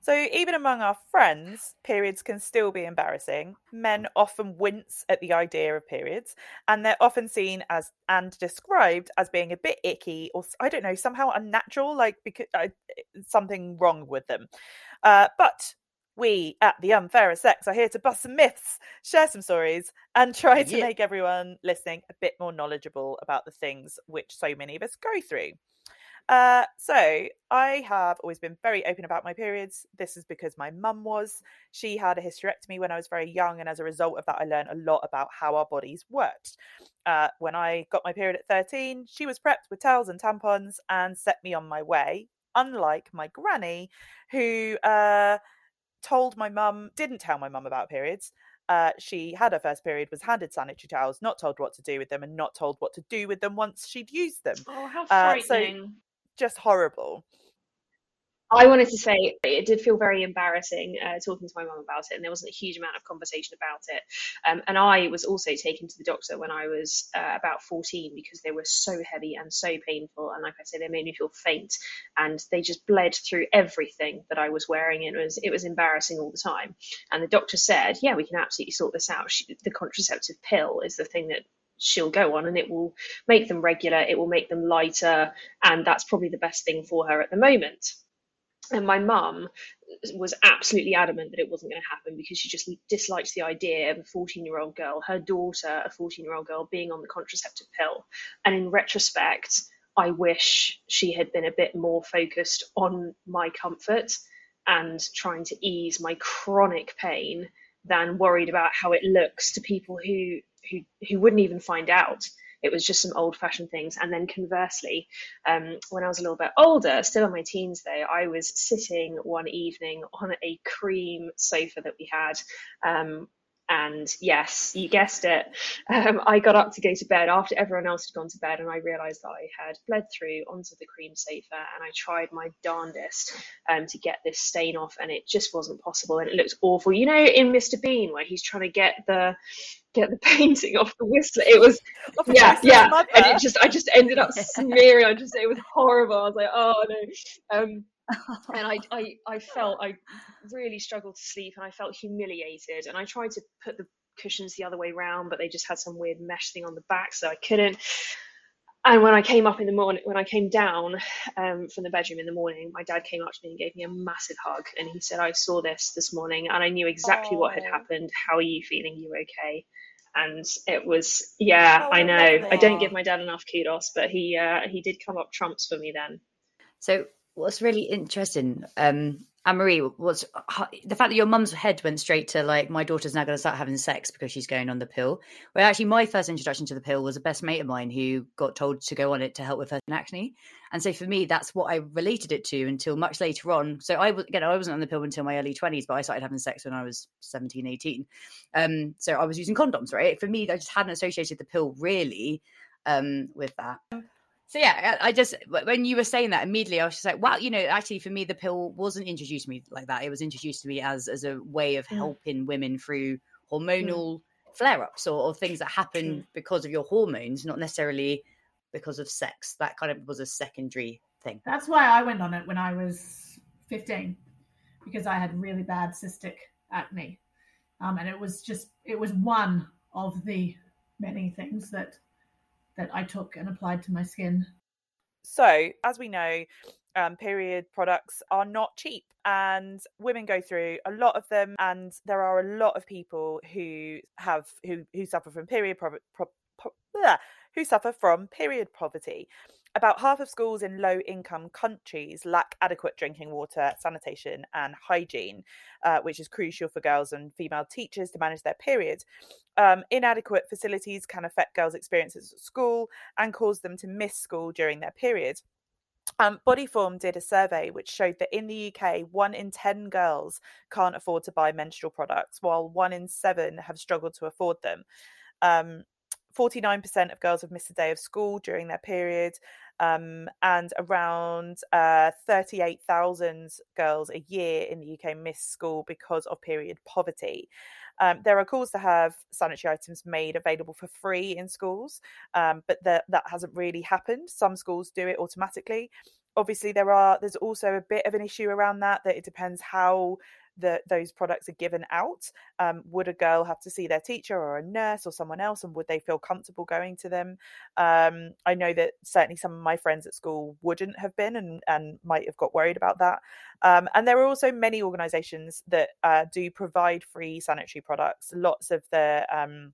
so 0.00 0.26
even 0.32 0.54
among 0.56 0.82
our 0.82 0.96
friends, 1.12 1.76
periods 1.84 2.22
can 2.22 2.40
still 2.40 2.72
be 2.72 2.84
embarrassing. 2.84 3.54
Men 3.70 4.08
often 4.16 4.56
wince 4.58 5.04
at 5.08 5.20
the 5.20 5.32
idea 5.32 5.76
of 5.76 5.86
periods, 5.86 6.34
and 6.66 6.84
they're 6.84 6.96
often 7.00 7.28
seen 7.28 7.64
as 7.70 7.92
and 8.08 8.36
described 8.38 9.12
as 9.16 9.30
being 9.30 9.52
a 9.52 9.56
bit 9.56 9.78
icky 9.84 10.32
or 10.34 10.44
I 10.58 10.68
don't 10.68 10.82
know, 10.82 10.96
somehow 10.96 11.30
unnatural, 11.30 11.96
like 11.96 12.16
because 12.24 12.46
uh, 12.52 12.68
something 13.28 13.78
wrong 13.78 14.08
with 14.08 14.26
them. 14.26 14.48
Uh, 15.04 15.28
but 15.38 15.72
we 16.16 16.56
at 16.60 16.74
the 16.80 16.92
Unfairer 16.92 17.36
Sex 17.36 17.66
are 17.66 17.74
here 17.74 17.88
to 17.88 17.98
bust 17.98 18.22
some 18.22 18.36
myths, 18.36 18.78
share 19.02 19.28
some 19.28 19.42
stories, 19.42 19.92
and 20.14 20.34
try 20.34 20.62
to 20.62 20.76
yeah. 20.76 20.84
make 20.84 21.00
everyone 21.00 21.56
listening 21.62 22.02
a 22.10 22.14
bit 22.20 22.34
more 22.38 22.52
knowledgeable 22.52 23.18
about 23.22 23.44
the 23.44 23.50
things 23.50 23.98
which 24.06 24.34
so 24.34 24.54
many 24.54 24.76
of 24.76 24.82
us 24.82 24.96
go 24.96 25.20
through. 25.20 25.52
Uh, 26.28 26.64
so 26.78 27.26
I 27.50 27.84
have 27.88 28.18
always 28.22 28.38
been 28.38 28.56
very 28.62 28.86
open 28.86 29.04
about 29.04 29.24
my 29.24 29.32
periods. 29.32 29.86
This 29.98 30.16
is 30.16 30.24
because 30.24 30.56
my 30.56 30.70
mum 30.70 31.02
was. 31.02 31.42
She 31.72 31.96
had 31.96 32.16
a 32.16 32.22
hysterectomy 32.22 32.78
when 32.78 32.92
I 32.92 32.96
was 32.96 33.08
very 33.08 33.30
young, 33.30 33.60
and 33.60 33.68
as 33.68 33.80
a 33.80 33.84
result 33.84 34.18
of 34.18 34.26
that, 34.26 34.38
I 34.40 34.44
learned 34.44 34.68
a 34.70 34.76
lot 34.76 35.00
about 35.02 35.28
how 35.38 35.56
our 35.56 35.66
bodies 35.66 36.04
worked. 36.10 36.56
Uh, 37.06 37.28
when 37.40 37.54
I 37.54 37.86
got 37.90 38.02
my 38.04 38.12
period 38.12 38.36
at 38.36 38.46
13, 38.48 39.06
she 39.10 39.26
was 39.26 39.38
prepped 39.40 39.68
with 39.70 39.80
towels 39.82 40.08
and 40.08 40.20
tampons 40.20 40.76
and 40.88 41.18
set 41.18 41.38
me 41.42 41.54
on 41.54 41.68
my 41.68 41.82
way. 41.82 42.28
Unlike 42.54 43.08
my 43.12 43.28
granny, 43.28 43.90
who 44.30 44.76
uh, 44.84 45.38
told 46.02 46.36
my 46.36 46.48
mum, 46.48 46.90
didn't 46.96 47.20
tell 47.20 47.38
my 47.38 47.48
mum 47.48 47.66
about 47.66 47.88
periods. 47.88 48.32
Uh, 48.68 48.92
she 48.98 49.34
had 49.34 49.52
her 49.52 49.58
first 49.58 49.84
period, 49.84 50.08
was 50.10 50.22
handed 50.22 50.52
sanitary 50.52 50.88
towels, 50.88 51.20
not 51.20 51.38
told 51.38 51.58
what 51.58 51.72
to 51.74 51.82
do 51.82 51.98
with 51.98 52.08
them, 52.08 52.22
and 52.22 52.36
not 52.36 52.54
told 52.54 52.76
what 52.78 52.92
to 52.94 53.04
do 53.08 53.26
with 53.28 53.40
them 53.40 53.56
once 53.56 53.86
she'd 53.86 54.10
used 54.10 54.44
them. 54.44 54.56
Oh, 54.68 54.86
how 54.86 55.06
frightening! 55.06 55.76
Uh, 55.76 55.86
so 55.86 55.90
just 56.36 56.58
horrible. 56.58 57.24
I 58.54 58.66
wanted 58.66 58.88
to 58.90 58.98
say 58.98 59.38
it 59.42 59.66
did 59.66 59.80
feel 59.80 59.96
very 59.96 60.22
embarrassing 60.22 60.96
uh, 61.02 61.18
talking 61.24 61.48
to 61.48 61.54
my 61.56 61.64
mum 61.64 61.82
about 61.82 62.04
it, 62.10 62.16
and 62.16 62.22
there 62.22 62.30
wasn't 62.30 62.50
a 62.50 62.54
huge 62.54 62.76
amount 62.76 62.96
of 62.96 63.04
conversation 63.04 63.56
about 63.56 63.80
it. 63.88 64.02
Um, 64.46 64.62
and 64.66 64.76
I 64.76 65.08
was 65.08 65.24
also 65.24 65.52
taken 65.56 65.88
to 65.88 65.94
the 65.96 66.04
doctor 66.04 66.38
when 66.38 66.50
I 66.50 66.66
was 66.66 67.08
uh, 67.16 67.34
about 67.36 67.62
14 67.62 68.12
because 68.14 68.42
they 68.42 68.50
were 68.50 68.64
so 68.66 69.02
heavy 69.10 69.36
and 69.36 69.52
so 69.52 69.74
painful. 69.88 70.32
And 70.32 70.42
like 70.42 70.54
I 70.60 70.64
say, 70.64 70.78
they 70.78 70.88
made 70.88 71.06
me 71.06 71.14
feel 71.14 71.30
faint, 71.34 71.74
and 72.18 72.38
they 72.50 72.60
just 72.60 72.86
bled 72.86 73.14
through 73.14 73.46
everything 73.54 74.24
that 74.28 74.38
I 74.38 74.50
was 74.50 74.68
wearing. 74.68 75.04
It 75.04 75.16
was 75.16 75.38
it 75.42 75.50
was 75.50 75.64
embarrassing 75.64 76.18
all 76.18 76.30
the 76.30 76.36
time. 76.36 76.74
And 77.10 77.22
the 77.22 77.28
doctor 77.28 77.56
said, 77.56 77.98
"Yeah, 78.02 78.16
we 78.16 78.26
can 78.26 78.38
absolutely 78.38 78.72
sort 78.72 78.92
this 78.92 79.08
out. 79.08 79.30
She, 79.30 79.46
the 79.64 79.70
contraceptive 79.70 80.36
pill 80.42 80.80
is 80.80 80.96
the 80.96 81.06
thing 81.06 81.28
that 81.28 81.42
she'll 81.78 82.10
go 82.10 82.36
on 82.36 82.46
and 82.46 82.56
it 82.56 82.70
will 82.70 82.94
make 83.26 83.48
them 83.48 83.60
regular 83.60 83.98
it 83.98 84.16
will 84.16 84.28
make 84.28 84.48
them 84.48 84.68
lighter 84.68 85.32
and 85.64 85.84
that's 85.84 86.04
probably 86.04 86.28
the 86.28 86.38
best 86.38 86.64
thing 86.64 86.84
for 86.84 87.08
her 87.08 87.20
at 87.20 87.30
the 87.30 87.36
moment 87.36 87.94
and 88.72 88.86
my 88.86 88.98
mum 88.98 89.48
was 90.14 90.34
absolutely 90.42 90.94
adamant 90.94 91.30
that 91.30 91.40
it 91.40 91.50
wasn't 91.50 91.72
going 91.72 91.82
to 91.82 91.88
happen 91.88 92.16
because 92.16 92.38
she 92.38 92.48
just 92.48 92.70
disliked 92.88 93.34
the 93.34 93.42
idea 93.42 93.90
of 93.90 93.98
a 93.98 94.04
14 94.04 94.44
year 94.44 94.58
old 94.58 94.74
girl, 94.76 95.02
her 95.06 95.18
daughter, 95.18 95.82
a 95.84 95.90
14 95.90 96.24
year 96.24 96.34
old 96.34 96.46
girl, 96.46 96.68
being 96.70 96.90
on 96.90 97.02
the 97.02 97.08
contraceptive 97.08 97.66
pill. 97.78 98.06
And 98.44 98.54
in 98.54 98.70
retrospect, 98.70 99.60
I 99.96 100.10
wish 100.10 100.80
she 100.88 101.12
had 101.12 101.32
been 101.32 101.44
a 101.44 101.52
bit 101.56 101.74
more 101.74 102.02
focused 102.02 102.64
on 102.76 103.14
my 103.26 103.50
comfort 103.50 104.16
and 104.66 105.00
trying 105.14 105.44
to 105.44 105.66
ease 105.66 106.00
my 106.00 106.16
chronic 106.18 106.96
pain 106.96 107.48
than 107.84 108.18
worried 108.18 108.48
about 108.48 108.70
how 108.72 108.92
it 108.92 109.02
looks 109.02 109.52
to 109.54 109.60
people 109.60 109.98
who 110.04 110.38
who 110.70 110.80
who 111.08 111.20
wouldn't 111.20 111.40
even 111.40 111.58
find 111.58 111.90
out 111.90 112.24
it 112.62 112.72
was 112.72 112.84
just 112.84 113.02
some 113.02 113.12
old 113.16 113.36
fashioned 113.36 113.70
things. 113.70 113.96
And 114.00 114.12
then 114.12 114.26
conversely, 114.26 115.08
um, 115.46 115.78
when 115.90 116.04
I 116.04 116.08
was 116.08 116.18
a 116.18 116.22
little 116.22 116.36
bit 116.36 116.52
older, 116.56 117.02
still 117.02 117.26
in 117.26 117.32
my 117.32 117.42
teens 117.44 117.82
though, 117.84 118.04
I 118.12 118.28
was 118.28 118.52
sitting 118.54 119.16
one 119.22 119.48
evening 119.48 120.04
on 120.20 120.32
a 120.42 120.60
cream 120.64 121.30
sofa 121.36 121.80
that 121.82 121.94
we 121.98 122.08
had. 122.10 122.40
Um, 122.86 123.28
and 123.68 124.06
yes, 124.20 124.72
you 124.74 124.88
guessed 124.88 125.24
it. 125.24 125.46
Um, 125.92 126.20
I 126.26 126.38
got 126.38 126.56
up 126.56 126.72
to 126.72 126.80
go 126.80 126.94
to 126.94 127.04
bed 127.06 127.28
after 127.28 127.56
everyone 127.56 127.86
else 127.86 128.06
had 128.06 128.18
gone 128.18 128.28
to 128.28 128.38
bed, 128.38 128.60
and 128.60 128.68
I 128.68 128.76
realised 128.76 129.22
that 129.22 129.28
I 129.28 129.48
had 129.58 129.76
bled 129.88 130.04
through 130.16 130.42
onto 130.50 130.74
the 130.78 130.86
cream 130.86 131.12
sofa. 131.14 131.40
And 131.52 131.82
I 131.82 131.90
tried 131.94 132.28
my 132.32 132.48
darndest 132.62 133.32
um, 133.68 133.86
to 133.86 133.98
get 133.98 134.18
this 134.24 134.40
stain 134.40 134.76
off, 134.76 134.96
and 135.00 135.10
it 135.10 135.26
just 135.26 135.54
wasn't 135.54 135.80
possible. 135.80 136.18
And 136.18 136.28
it 136.28 136.34
looked 136.34 136.54
awful. 136.62 136.92
You 136.92 137.06
know, 137.06 137.24
in 137.24 137.52
Mr. 137.52 137.80
Bean, 137.80 138.12
where 138.12 138.24
he's 138.24 138.42
trying 138.42 138.62
to 138.62 138.68
get 138.68 138.94
the 139.06 139.36
get 139.94 140.10
the 140.10 140.16
painting 140.22 140.76
off 140.76 140.94
the 140.98 141.06
whistler. 141.06 141.44
It 141.46 141.60
was 141.60 141.78
yeah, 142.26 142.58
yeah, 142.62 142.90
and 143.14 143.26
it 143.26 143.40
just 143.40 143.58
I 143.62 143.68
just 143.68 143.90
ended 143.94 144.18
up 144.18 144.30
smearing. 144.32 145.04
I 145.04 145.14
just 145.14 145.34
it 145.34 145.48
was 145.48 145.58
horrible. 145.72 146.16
I 146.16 146.22
was 146.22 146.34
like, 146.34 146.50
oh 146.52 146.84
no. 146.88 147.58
Um, 147.58 147.84
and 148.08 148.66
I, 148.66 148.78
I, 148.90 149.14
I 149.26 149.38
felt 149.38 149.78
I 149.80 149.94
really 150.50 150.78
struggled 150.78 151.16
to 151.16 151.22
sleep 151.22 151.54
and 151.56 151.64
I 151.64 151.70
felt 151.70 151.94
humiliated. 151.94 152.86
And 152.86 152.96
I 152.96 153.04
tried 153.04 153.32
to 153.32 153.42
put 153.64 153.76
the 153.78 153.86
cushions 154.20 154.54
the 154.56 154.64
other 154.64 154.76
way 154.76 154.92
round 154.92 155.30
but 155.30 155.38
they 155.38 155.48
just 155.48 155.68
had 155.68 155.78
some 155.78 155.98
weird 155.98 156.18
mesh 156.20 156.52
thing 156.52 156.64
on 156.64 156.74
the 156.74 156.82
back 156.88 157.14
so 157.14 157.28
I 157.28 157.36
couldn't. 157.36 157.78
And 158.84 159.00
when 159.00 159.14
I 159.14 159.22
came 159.22 159.46
up 159.46 159.60
in 159.60 159.66
the 159.66 159.72
morning 159.72 160.02
when 160.04 160.16
I 160.16 160.24
came 160.24 160.50
down 160.50 160.96
um, 161.36 161.68
from 161.74 161.84
the 161.84 161.90
bedroom 161.90 162.18
in 162.18 162.26
the 162.26 162.32
morning 162.32 162.72
my 162.74 162.82
dad 162.82 163.04
came 163.04 163.22
up 163.22 163.32
to 163.32 163.38
me 163.42 163.50
and 163.50 163.58
gave 163.58 163.74
me 163.74 163.84
a 163.84 163.88
massive 163.88 164.36
hug. 164.44 164.64
And 164.78 164.88
he 164.92 165.00
said 165.00 165.18
I 165.18 165.32
saw 165.32 165.62
this 165.62 165.92
this 165.94 166.12
morning 166.12 166.48
and 166.52 166.62
I 166.62 166.68
knew 166.68 166.86
exactly 166.86 167.36
oh. 167.36 167.40
what 167.40 167.54
had 167.54 167.64
happened. 167.64 168.10
How 168.28 168.36
are 168.36 168.42
you 168.42 168.62
feeling? 168.68 168.96
You 168.96 169.14
okay? 169.14 169.64
And 170.14 170.44
it 170.66 170.84
was 170.84 171.34
yeah 171.38 171.86
oh, 171.86 171.92
I 171.92 172.02
know. 172.02 172.48
I 172.50 172.56
don't 172.56 172.78
give 172.78 172.92
my 172.92 173.02
dad 173.02 173.20
enough 173.20 173.44
kudos 173.50 173.92
but 173.94 174.10
he 174.10 174.36
uh, 174.36 174.68
he 174.68 174.82
did 174.82 174.96
come 175.04 175.16
up 175.16 175.32
trumps 175.32 175.68
for 175.68 175.78
me 175.78 175.92
then. 175.94 176.20
So 176.80 177.06
what's 177.34 177.62
really 177.62 177.82
interesting, 177.82 178.64
um, 178.76 179.24
Anne 179.44 179.56
Marie, 179.56 179.78
what's 179.80 180.24
the 180.84 180.94
fact 180.94 181.10
that 181.10 181.16
your 181.16 181.26
mum's 181.26 181.52
head 181.52 181.82
went 181.82 181.98
straight 181.98 182.28
to 182.28 182.44
like 182.44 182.70
my 182.70 182.84
daughter's 182.84 183.14
now 183.14 183.24
going 183.24 183.34
to 183.34 183.38
start 183.38 183.56
having 183.56 183.76
sex 183.76 184.08
because 184.08 184.30
she's 184.30 184.46
going 184.46 184.70
on 184.70 184.78
the 184.78 184.86
pill. 184.86 185.20
Well, 185.54 185.68
actually, 185.68 185.86
my 185.86 186.06
first 186.06 186.28
introduction 186.28 186.64
to 186.66 186.74
the 186.74 186.80
pill 186.80 187.02
was 187.02 187.16
a 187.16 187.20
best 187.20 187.42
mate 187.42 187.60
of 187.60 187.66
mine 187.66 187.90
who 187.90 188.24
got 188.36 188.54
told 188.54 188.82
to 188.82 188.94
go 188.94 189.14
on 189.14 189.20
it 189.20 189.34
to 189.36 189.42
help 189.42 189.58
with 189.58 189.70
her 189.70 189.80
acne, 189.90 190.36
and 190.72 190.80
so 190.80 190.92
for 190.92 191.06
me, 191.06 191.24
that's 191.24 191.56
what 191.56 191.72
I 191.72 191.80
related 191.92 192.30
it 192.30 192.44
to 192.46 192.68
until 192.68 192.96
much 192.96 193.20
later 193.20 193.50
on. 193.50 193.80
So 193.80 193.94
I 193.94 194.12
was 194.12 194.26
again, 194.26 194.44
I 194.44 194.56
wasn't 194.56 194.74
on 194.74 194.80
the 194.80 194.86
pill 194.86 195.02
until 195.02 195.24
my 195.24 195.36
early 195.38 195.54
twenties, 195.54 195.86
but 195.86 195.94
I 195.94 196.02
started 196.02 196.22
having 196.22 196.38
sex 196.38 196.64
when 196.64 196.74
I 196.74 196.84
was 196.84 197.08
17, 197.20 197.66
18. 197.66 198.06
Um, 198.54 198.94
so 198.98 199.14
I 199.14 199.24
was 199.24 199.40
using 199.40 199.56
condoms, 199.56 199.92
right? 199.92 200.20
For 200.20 200.28
me, 200.28 200.48
I 200.48 200.56
just 200.56 200.72
hadn't 200.72 200.92
associated 200.92 201.38
the 201.38 201.44
pill 201.44 201.74
really 201.78 202.42
um, 202.86 203.28
with 203.34 203.56
that. 203.56 203.80
So 204.48 204.58
yeah, 204.58 204.98
I 205.00 205.12
just 205.12 205.34
when 205.48 205.84
you 205.84 205.96
were 205.96 206.04
saying 206.04 206.30
that 206.30 206.46
immediately, 206.46 206.80
I 206.80 206.84
was 206.84 206.94
just 206.94 207.06
like, 207.06 207.22
wow, 207.22 207.36
you 207.36 207.50
know, 207.50 207.58
actually 207.58 208.00
for 208.00 208.10
me, 208.10 208.24
the 208.24 208.34
pill 208.34 208.72
wasn't 208.72 209.08
introduced 209.08 209.46
to 209.46 209.50
me 209.50 209.62
like 209.70 209.86
that. 209.86 210.02
It 210.02 210.10
was 210.10 210.20
introduced 210.20 210.62
to 210.62 210.68
me 210.68 210.80
as 210.80 211.08
as 211.08 211.24
a 211.24 211.40
way 211.42 211.76
of 211.76 211.86
helping 211.86 212.44
women 212.44 212.78
through 212.78 213.18
hormonal 213.50 214.20
flare 214.54 214.82
ups 214.82 215.06
or, 215.06 215.18
or, 215.18 215.34
things 215.34 215.58
that 215.58 215.68
happen 215.68 216.26
because 216.34 216.64
of 216.64 216.70
your 216.70 216.84
hormones, 216.84 217.44
not 217.44 217.58
necessarily 217.58 218.22
because 218.72 218.98
of 218.98 219.08
sex. 219.08 219.56
That 219.58 219.76
kind 219.76 219.92
of 219.92 220.06
was 220.06 220.20
a 220.20 220.26
secondary 220.26 221.00
thing. 221.22 221.40
That's 221.44 221.68
why 221.68 221.86
I 221.86 222.02
went 222.02 222.20
on 222.20 222.34
it 222.34 222.46
when 222.46 222.58
I 222.58 222.72
was 222.72 223.38
15 223.68 224.16
because 224.84 225.06
I 225.06 225.14
had 225.14 225.38
really 225.40 225.62
bad 225.62 225.90
cystic 225.90 226.34
acne. 226.72 227.18
Um, 227.80 227.98
and 227.98 228.08
it 228.08 228.18
was 228.18 228.42
just, 228.42 228.68
it 228.84 228.98
was 228.98 229.12
one 229.12 229.66
of 229.94 230.24
the 230.24 230.54
many 231.00 231.30
things 231.30 231.70
that 231.70 231.94
that 232.76 232.90
I 232.92 233.04
took 233.04 233.36
and 233.36 233.48
applied 233.48 233.82
to 233.84 233.92
my 233.92 234.02
skin. 234.02 234.46
So, 235.24 235.68
as 235.84 235.98
we 235.98 236.08
know, 236.08 236.44
um, 236.96 237.16
period 237.16 237.66
products 237.72 238.22
are 238.30 238.44
not 238.44 238.76
cheap 238.76 239.04
and 239.24 239.80
women 239.98 240.26
go 240.26 240.40
through 240.40 240.78
a 240.84 240.90
lot 240.90 241.16
of 241.16 241.28
them 241.28 241.54
and 241.58 241.92
there 242.06 242.22
are 242.22 242.40
a 242.40 242.58
lot 242.58 242.76
of 242.76 242.86
people 242.86 243.40
who 243.52 243.98
have 244.18 244.46
who 244.64 244.84
who 244.92 245.06
suffer 245.06 245.30
from 245.30 245.46
period 245.46 245.78
pro- 245.78 245.98
pro- 246.12 246.26
pro- 246.58 247.16
who 247.54 247.64
suffer 247.64 247.92
from 247.92 248.26
period 248.26 248.72
poverty 248.72 249.28
about 249.74 250.00
half 250.00 250.20
of 250.20 250.28
schools 250.28 250.62
in 250.62 250.80
low 250.80 250.98
income 251.00 251.48
countries 251.50 252.26
lack 252.26 252.56
adequate 252.60 252.96
drinking 252.96 253.30
water, 253.30 253.72
sanitation, 253.78 254.44
and 254.54 254.74
hygiene, 254.74 255.42
uh, 255.82 256.00
which 256.00 256.20
is 256.20 256.28
crucial 256.28 256.68
for 256.68 256.80
girls 256.80 257.12
and 257.12 257.32
female 257.34 257.64
teachers 257.64 258.10
to 258.10 258.18
manage 258.18 258.42
their 258.42 258.56
periods. 258.60 259.06
Um, 259.56 259.84
inadequate 259.90 260.44
facilities 260.48 261.06
can 261.06 261.24
affect 261.24 261.56
girls' 261.56 261.74
experiences 261.74 262.32
at 262.32 262.40
school 262.40 262.88
and 263.18 263.32
cause 263.32 263.60
them 263.60 263.76
to 263.78 263.86
miss 263.86 264.14
school 264.14 264.52
during 264.52 264.80
their 264.80 264.92
period. 264.92 265.40
Um, 266.18 266.40
Bodyform 266.46 266.98
did 266.98 267.16
a 267.16 267.20
survey 267.20 267.70
which 267.70 267.90
showed 267.90 268.18
that 268.18 268.36
in 268.36 268.46
the 268.46 268.74
UK, 268.74 269.02
one 269.10 269.34
in 269.34 269.50
10 269.50 269.88
girls 269.88 270.40
can't 270.70 270.96
afford 270.96 271.22
to 271.24 271.32
buy 271.32 271.52
menstrual 271.52 271.90
products, 271.90 272.38
while 272.42 272.68
one 272.68 272.92
in 272.92 273.08
seven 273.08 273.56
have 273.58 273.78
struggled 273.78 274.14
to 274.14 274.26
afford 274.26 274.56
them. 274.62 274.84
Um, 275.40 275.84
49% 276.36 277.12
of 277.12 277.20
girls 277.20 277.42
have 277.42 277.50
missed 277.50 277.70
a 277.70 277.74
day 277.74 277.90
of 277.90 277.98
school 277.98 278.38
during 278.38 278.68
their 278.68 278.78
period, 278.78 279.34
um, 279.80 280.28
and 280.42 280.72
around 280.78 281.58
uh, 281.72 282.10
38,000 282.26 283.50
girls 283.76 284.10
a 284.10 284.24
year 284.28 284.66
in 284.70 284.80
the 284.80 284.98
UK 284.98 285.16
miss 285.16 285.40
school 285.40 285.84
because 285.86 286.26
of 286.26 286.40
period 286.40 286.78
poverty. 286.86 287.48
Um, 288.00 288.20
there 288.24 288.38
are 288.38 288.44
calls 288.44 288.70
to 288.70 288.78
have 288.78 289.14
sanitary 289.30 289.74
items 289.74 290.04
made 290.06 290.36
available 290.36 290.74
for 290.74 290.88
free 290.88 291.36
in 291.36 291.48
schools, 291.48 292.00
um, 292.34 292.62
but 292.66 292.82
that 292.84 293.04
that 293.08 293.24
hasn't 293.26 293.54
really 293.54 293.82
happened. 293.82 294.30
Some 294.30 294.56
schools 294.56 294.90
do 294.90 295.06
it 295.08 295.18
automatically. 295.18 295.90
Obviously, 296.36 296.72
there 296.72 296.90
are 296.90 297.18
there's 297.20 297.36
also 297.36 297.74
a 297.74 297.84
bit 297.88 298.06
of 298.06 298.14
an 298.14 298.22
issue 298.22 298.48
around 298.48 298.80
that. 298.80 299.02
That 299.04 299.16
it 299.16 299.24
depends 299.24 299.60
how 299.60 300.16
that 300.58 300.82
those 300.88 301.12
products 301.12 301.48
are 301.48 301.52
given 301.52 301.84
out. 301.90 302.30
Um, 302.58 302.82
would 302.90 303.08
a 303.08 303.12
girl 303.12 303.44
have 303.44 303.60
to 303.60 303.70
see 303.70 303.86
their 303.86 304.00
teacher 304.00 304.36
or 304.36 304.58
a 304.58 304.62
nurse 304.62 305.06
or 305.06 305.12
someone 305.12 305.40
else, 305.40 305.64
and 305.64 305.74
would 305.74 305.88
they 305.88 305.98
feel 305.98 306.18
comfortable 306.18 306.64
going 306.64 306.96
to 306.98 307.08
them? 307.08 307.38
Um, 307.76 308.32
I 308.46 308.54
know 308.54 308.72
that 308.74 308.92
certainly 309.04 309.36
some 309.36 309.52
of 309.52 309.60
my 309.60 309.76
friends 309.76 310.06
at 310.06 310.14
school 310.14 310.56
wouldn't 310.62 310.98
have 310.98 311.14
been 311.16 311.36
and, 311.36 311.62
and 311.66 311.98
might 312.04 312.26
have 312.26 312.36
got 312.36 312.54
worried 312.54 312.76
about 312.76 312.98
that. 312.98 313.20
Um, 313.62 313.88
and 313.94 314.06
there 314.06 314.18
are 314.18 314.26
also 314.26 314.52
many 314.52 314.82
organisations 314.82 315.62
that 315.68 315.90
uh, 316.02 316.26
do 316.32 316.50
provide 316.50 317.04
free 317.04 317.40
sanitary 317.40 317.82
products. 317.82 318.32
Lots 318.34 318.70
of 318.70 318.82
the 318.90 319.26
um, 319.30 319.72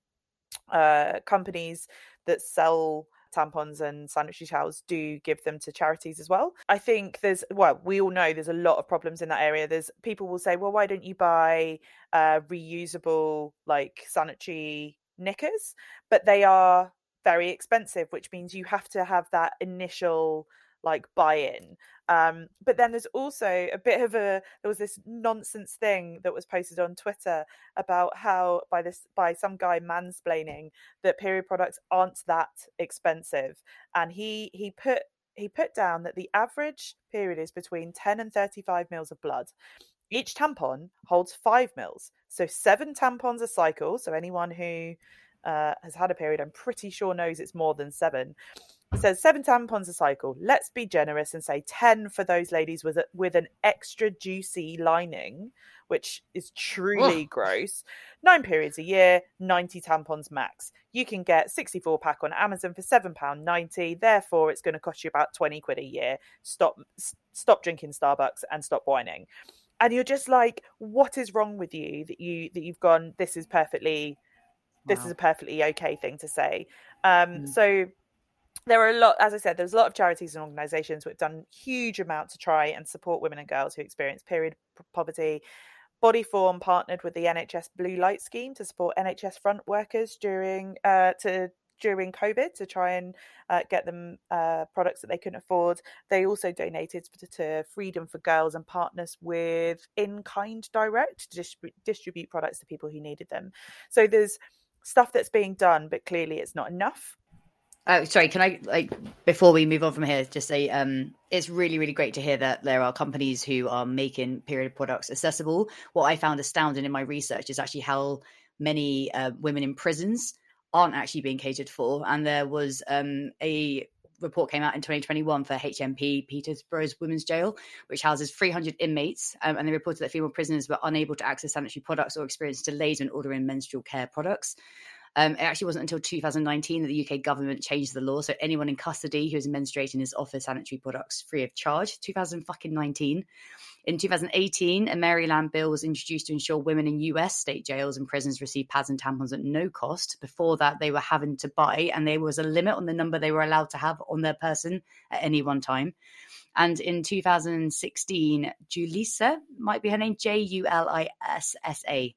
uh, 0.71 1.19
companies 1.25 1.87
that 2.25 2.41
sell 2.41 3.07
tampons 3.35 3.81
and 3.81 4.09
sanitary 4.09 4.47
towels 4.47 4.83
do 4.87 5.19
give 5.19 5.43
them 5.43 5.59
to 5.59 5.71
charities 5.71 6.19
as 6.19 6.29
well. 6.29 6.53
I 6.67 6.77
think 6.77 7.19
there's, 7.21 7.43
well, 7.51 7.79
we 7.83 8.01
all 8.01 8.11
know 8.11 8.33
there's 8.33 8.47
a 8.47 8.53
lot 8.53 8.77
of 8.77 8.87
problems 8.87 9.21
in 9.21 9.29
that 9.29 9.41
area. 9.41 9.67
There's 9.67 9.91
people 10.03 10.27
will 10.27 10.39
say, 10.39 10.55
well, 10.55 10.71
why 10.71 10.87
don't 10.87 11.03
you 11.03 11.15
buy 11.15 11.79
uh, 12.13 12.41
reusable 12.49 13.53
like 13.65 14.05
sanitary 14.07 14.97
knickers? 15.17 15.75
But 16.09 16.25
they 16.25 16.43
are 16.43 16.91
very 17.23 17.49
expensive, 17.49 18.07
which 18.11 18.31
means 18.31 18.53
you 18.53 18.65
have 18.65 18.87
to 18.89 19.03
have 19.03 19.27
that 19.31 19.53
initial 19.59 20.47
like 20.83 21.05
buy-in 21.15 21.75
um, 22.07 22.47
but 22.65 22.75
then 22.77 22.91
there's 22.91 23.05
also 23.07 23.67
a 23.71 23.77
bit 23.77 24.01
of 24.01 24.15
a 24.15 24.41
there 24.63 24.69
was 24.69 24.77
this 24.77 24.99
nonsense 25.05 25.77
thing 25.79 26.19
that 26.23 26.33
was 26.33 26.45
posted 26.45 26.79
on 26.79 26.95
twitter 26.95 27.45
about 27.77 28.15
how 28.15 28.61
by 28.71 28.81
this 28.81 29.07
by 29.15 29.33
some 29.33 29.57
guy 29.57 29.79
mansplaining 29.79 30.69
that 31.03 31.19
period 31.19 31.47
products 31.47 31.79
aren't 31.91 32.19
that 32.27 32.49
expensive. 32.77 33.61
And 33.95 34.11
he 34.11 34.49
he 34.53 34.71
put 34.71 35.03
he 35.35 35.47
put 35.47 35.73
down 35.73 36.03
that 36.03 36.15
the 36.15 36.29
average 36.33 36.95
period 37.11 37.39
is 37.39 37.51
between 37.51 37.93
10 37.93 38.19
and 38.19 38.33
35 38.33 38.87
mils 38.91 39.11
of 39.11 39.21
blood. 39.21 39.47
Each 40.11 40.33
tampon 40.33 40.89
holds 41.05 41.33
five 41.33 41.71
mils. 41.77 42.11
So 42.27 42.45
seven 42.45 42.93
tampons 42.93 43.41
a 43.41 43.47
cycle. 43.47 43.97
So 43.97 44.13
anyone 44.13 44.51
who 44.51 44.95
uh, 45.45 45.73
has 45.83 45.95
had 45.95 46.11
a 46.11 46.15
period 46.15 46.41
i'm 46.41 46.51
pretty 46.51 46.89
sure 46.89 47.13
knows 47.13 47.39
it's 47.39 47.55
more 47.55 47.73
than 47.73 47.89
seven 47.89 48.35
it 48.93 49.01
says 49.01 49.21
seven 49.21 49.43
tampons 49.43 49.87
a 49.87 49.93
cycle. 49.93 50.35
Let's 50.41 50.69
be 50.69 50.85
generous 50.85 51.33
and 51.33 51.43
say 51.43 51.63
10 51.67 52.09
for 52.09 52.23
those 52.23 52.51
ladies 52.51 52.83
with, 52.83 52.97
a, 52.97 53.05
with 53.13 53.35
an 53.35 53.47
extra 53.63 54.09
juicy 54.09 54.77
lining, 54.77 55.51
which 55.89 56.23
is 56.33 56.49
truly 56.51 57.25
gross. 57.25 57.83
Nine 58.23 58.41
periods 58.41 58.79
a 58.79 58.83
year, 58.83 59.21
90 59.39 59.79
tampons 59.81 60.31
max. 60.31 60.71
You 60.91 61.05
can 61.05 61.21
get 61.21 61.51
64 61.51 61.99
pack 61.99 62.19
on 62.23 62.33
Amazon 62.33 62.73
for 62.73 62.81
£7.90. 62.81 63.99
Therefore, 63.99 64.49
it's 64.49 64.61
going 64.61 64.73
to 64.73 64.79
cost 64.79 65.03
you 65.03 65.09
about 65.09 65.35
20 65.35 65.61
quid 65.61 65.77
a 65.77 65.83
year. 65.83 66.17
Stop, 66.41 66.79
stop 67.33 67.61
drinking 67.61 67.91
Starbucks 67.91 68.43
and 68.51 68.65
stop 68.65 68.83
whining. 68.85 69.27
And 69.81 69.93
you're 69.93 70.03
just 70.03 70.27
like, 70.27 70.63
what 70.79 71.17
is 71.17 71.35
wrong 71.35 71.57
with 71.57 71.75
you 71.75 72.05
that 72.05 72.19
you 72.19 72.49
that 72.53 72.63
you've 72.63 72.79
gone? 72.81 73.13
This 73.17 73.37
is 73.37 73.45
perfectly, 73.45 74.17
wow. 74.85 74.95
this 74.95 75.05
is 75.05 75.11
a 75.11 75.15
perfectly 75.15 75.63
okay 75.63 75.95
thing 75.95 76.17
to 76.17 76.27
say. 76.27 76.67
Um, 77.03 77.29
mm. 77.29 77.47
So 77.47 77.85
there 78.65 78.81
are 78.81 78.89
a 78.89 78.99
lot, 78.99 79.15
as 79.19 79.33
I 79.33 79.37
said, 79.37 79.57
there's 79.57 79.73
a 79.73 79.77
lot 79.77 79.87
of 79.87 79.93
charities 79.93 80.35
and 80.35 80.43
organisations 80.43 81.05
which 81.05 81.17
have 81.19 81.31
done 81.31 81.45
huge 81.53 81.99
amount 81.99 82.29
to 82.31 82.37
try 82.37 82.67
and 82.67 82.87
support 82.87 83.21
women 83.21 83.39
and 83.39 83.47
girls 83.47 83.75
who 83.75 83.81
experience 83.81 84.23
period 84.23 84.55
poverty. 84.93 85.41
Bodyform 86.03 86.61
partnered 86.61 87.03
with 87.03 87.13
the 87.13 87.25
NHS 87.25 87.69
Blue 87.77 87.97
Light 87.97 88.21
Scheme 88.21 88.53
to 88.55 88.63
support 88.63 88.95
NHS 88.97 89.39
front 89.41 89.61
workers 89.67 90.17
during 90.19 90.77
uh, 90.85 91.13
to 91.21 91.51
during 91.79 92.11
COVID 92.11 92.53
to 92.55 92.65
try 92.65 92.93
and 92.93 93.15
uh, 93.49 93.61
get 93.69 93.85
them 93.85 94.17
uh, 94.31 94.65
products 94.73 95.01
that 95.01 95.07
they 95.07 95.17
couldn't 95.17 95.37
afford. 95.37 95.81
They 96.09 96.25
also 96.25 96.51
donated 96.51 97.07
to 97.31 97.63
Freedom 97.73 98.07
for 98.07 98.19
Girls 98.19 98.55
and 98.55 98.65
partners 98.65 99.17
with 99.21 99.87
In 99.95 100.23
Kind 100.23 100.69
Direct 100.71 101.31
to 101.31 101.45
distribute 101.85 102.29
products 102.29 102.59
to 102.59 102.65
people 102.65 102.89
who 102.89 102.99
needed 102.99 103.27
them. 103.29 103.51
So 103.89 104.07
there's 104.07 104.37
stuff 104.83 105.11
that's 105.11 105.29
being 105.29 105.55
done, 105.55 105.87
but 105.89 106.05
clearly 106.05 106.39
it's 106.39 106.55
not 106.55 106.69
enough. 106.69 107.17
Oh, 107.91 108.03
sorry. 108.03 108.27
Can 108.27 108.41
I 108.43 108.59
like 108.65 108.93
before 109.25 109.51
we 109.51 109.65
move 109.65 109.83
on 109.83 109.93
from 109.93 110.03
here, 110.03 110.23
just 110.23 110.47
say 110.47 110.69
um, 110.69 111.15
it's 111.31 111.49
really, 111.49 111.79
really 111.79 111.93
great 111.93 112.13
to 112.13 112.21
hear 112.21 112.37
that 112.37 112.63
there 112.63 112.83
are 112.83 112.93
companies 112.93 113.43
who 113.43 113.67
are 113.67 113.83
making 113.83 114.41
period 114.41 114.75
products 114.75 115.09
accessible. 115.09 115.69
What 115.93 116.03
I 116.03 116.15
found 116.15 116.39
astounding 116.39 116.85
in 116.85 116.91
my 116.91 117.01
research 117.01 117.49
is 117.49 117.57
actually 117.57 117.81
how 117.81 118.19
many 118.59 119.11
uh, 119.11 119.31
women 119.39 119.63
in 119.63 119.73
prisons 119.73 120.35
aren't 120.71 120.93
actually 120.93 121.21
being 121.21 121.39
catered 121.39 121.67
for. 121.67 122.03
And 122.05 122.27
there 122.27 122.45
was 122.45 122.83
um, 122.87 123.31
a 123.41 123.87
report 124.21 124.51
came 124.51 124.61
out 124.61 124.75
in 124.75 124.81
2021 124.81 125.43
for 125.43 125.55
HMP 125.55 126.27
Peterborough's 126.27 126.95
Women's 127.01 127.23
Jail, 127.23 127.57
which 127.87 128.03
houses 128.03 128.29
300 128.29 128.75
inmates, 128.77 129.35
um, 129.41 129.57
and 129.57 129.67
they 129.67 129.71
reported 129.71 130.03
that 130.03 130.11
female 130.11 130.29
prisoners 130.29 130.69
were 130.69 130.77
unable 130.83 131.15
to 131.15 131.25
access 131.25 131.53
sanitary 131.53 131.81
products 131.81 132.17
or 132.17 132.23
experienced 132.23 132.65
delays 132.65 132.99
when 132.99 133.09
ordering 133.09 133.47
menstrual 133.47 133.81
care 133.81 134.05
products. 134.05 134.55
Um, 135.19 135.33
it 135.33 135.41
actually 135.41 135.65
wasn't 135.65 135.83
until 135.83 135.99
2019 135.99 136.83
that 136.83 136.87
the 136.87 137.05
UK 137.05 137.21
government 137.21 137.61
changed 137.61 137.93
the 137.93 137.99
law, 137.99 138.21
so 138.21 138.33
anyone 138.39 138.69
in 138.69 138.77
custody 138.77 139.29
who 139.29 139.35
is 139.35 139.49
menstruating 139.49 140.01
is 140.01 140.13
offered 140.13 140.41
sanitary 140.41 140.79
products 140.79 141.23
free 141.23 141.43
of 141.43 141.53
charge. 141.53 141.99
2019. 141.99 143.25
In 143.83 143.97
2018, 143.97 144.87
a 144.87 144.95
Maryland 144.95 145.51
bill 145.51 145.71
was 145.71 145.83
introduced 145.83 146.27
to 146.27 146.31
ensure 146.31 146.57
women 146.57 146.87
in 146.87 147.01
US 147.01 147.35
state 147.35 147.65
jails 147.65 147.97
and 147.97 148.07
prisons 148.07 148.39
receive 148.39 148.69
pads 148.69 148.89
and 148.89 148.97
tampons 148.97 149.33
at 149.33 149.43
no 149.43 149.67
cost. 149.69 150.15
Before 150.21 150.55
that, 150.55 150.79
they 150.79 150.89
were 150.89 150.99
having 150.99 151.35
to 151.37 151.49
buy, 151.49 151.91
and 151.93 152.07
there 152.07 152.21
was 152.21 152.39
a 152.39 152.43
limit 152.43 152.75
on 152.75 152.85
the 152.85 152.93
number 152.93 153.19
they 153.19 153.33
were 153.33 153.43
allowed 153.43 153.71
to 153.71 153.77
have 153.77 154.01
on 154.09 154.21
their 154.21 154.35
person 154.35 154.83
at 155.11 155.21
any 155.21 155.41
one 155.41 155.59
time. 155.59 155.95
And 156.55 156.79
in 156.79 157.03
2016, 157.03 158.53
Julissa 158.69 159.35
might 159.57 159.81
be 159.81 159.89
her 159.89 159.97
name, 159.97 160.15
J 160.17 160.39
U 160.39 160.65
L 160.65 160.87
I 160.87 161.09
S 161.27 161.57
S 161.61 161.83
A, 161.89 162.15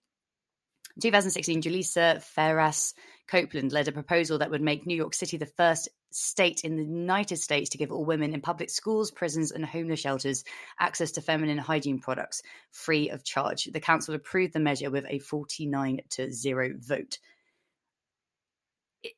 2016, 1.00 1.62
Julissa 1.62 2.22
Ferreras 2.36 2.94
Copeland 3.28 3.72
led 3.72 3.88
a 3.88 3.92
proposal 3.92 4.38
that 4.38 4.50
would 4.50 4.60
make 4.60 4.86
New 4.86 4.96
York 4.96 5.14
City 5.14 5.36
the 5.36 5.46
first 5.46 5.88
state 6.10 6.62
in 6.64 6.76
the 6.76 6.84
United 6.84 7.36
States 7.36 7.70
to 7.70 7.78
give 7.78 7.90
all 7.90 8.04
women 8.04 8.34
in 8.34 8.40
public 8.40 8.68
schools, 8.68 9.10
prisons, 9.10 9.52
and 9.52 9.64
homeless 9.64 10.00
shelters 10.00 10.44
access 10.78 11.12
to 11.12 11.22
feminine 11.22 11.58
hygiene 11.58 11.98
products 11.98 12.42
free 12.70 13.10
of 13.10 13.24
charge. 13.24 13.64
The 13.64 13.80
council 13.80 14.14
approved 14.14 14.52
the 14.52 14.60
measure 14.60 14.90
with 14.90 15.06
a 15.08 15.18
49 15.18 16.00
to 16.10 16.30
0 16.30 16.74
vote. 16.78 17.18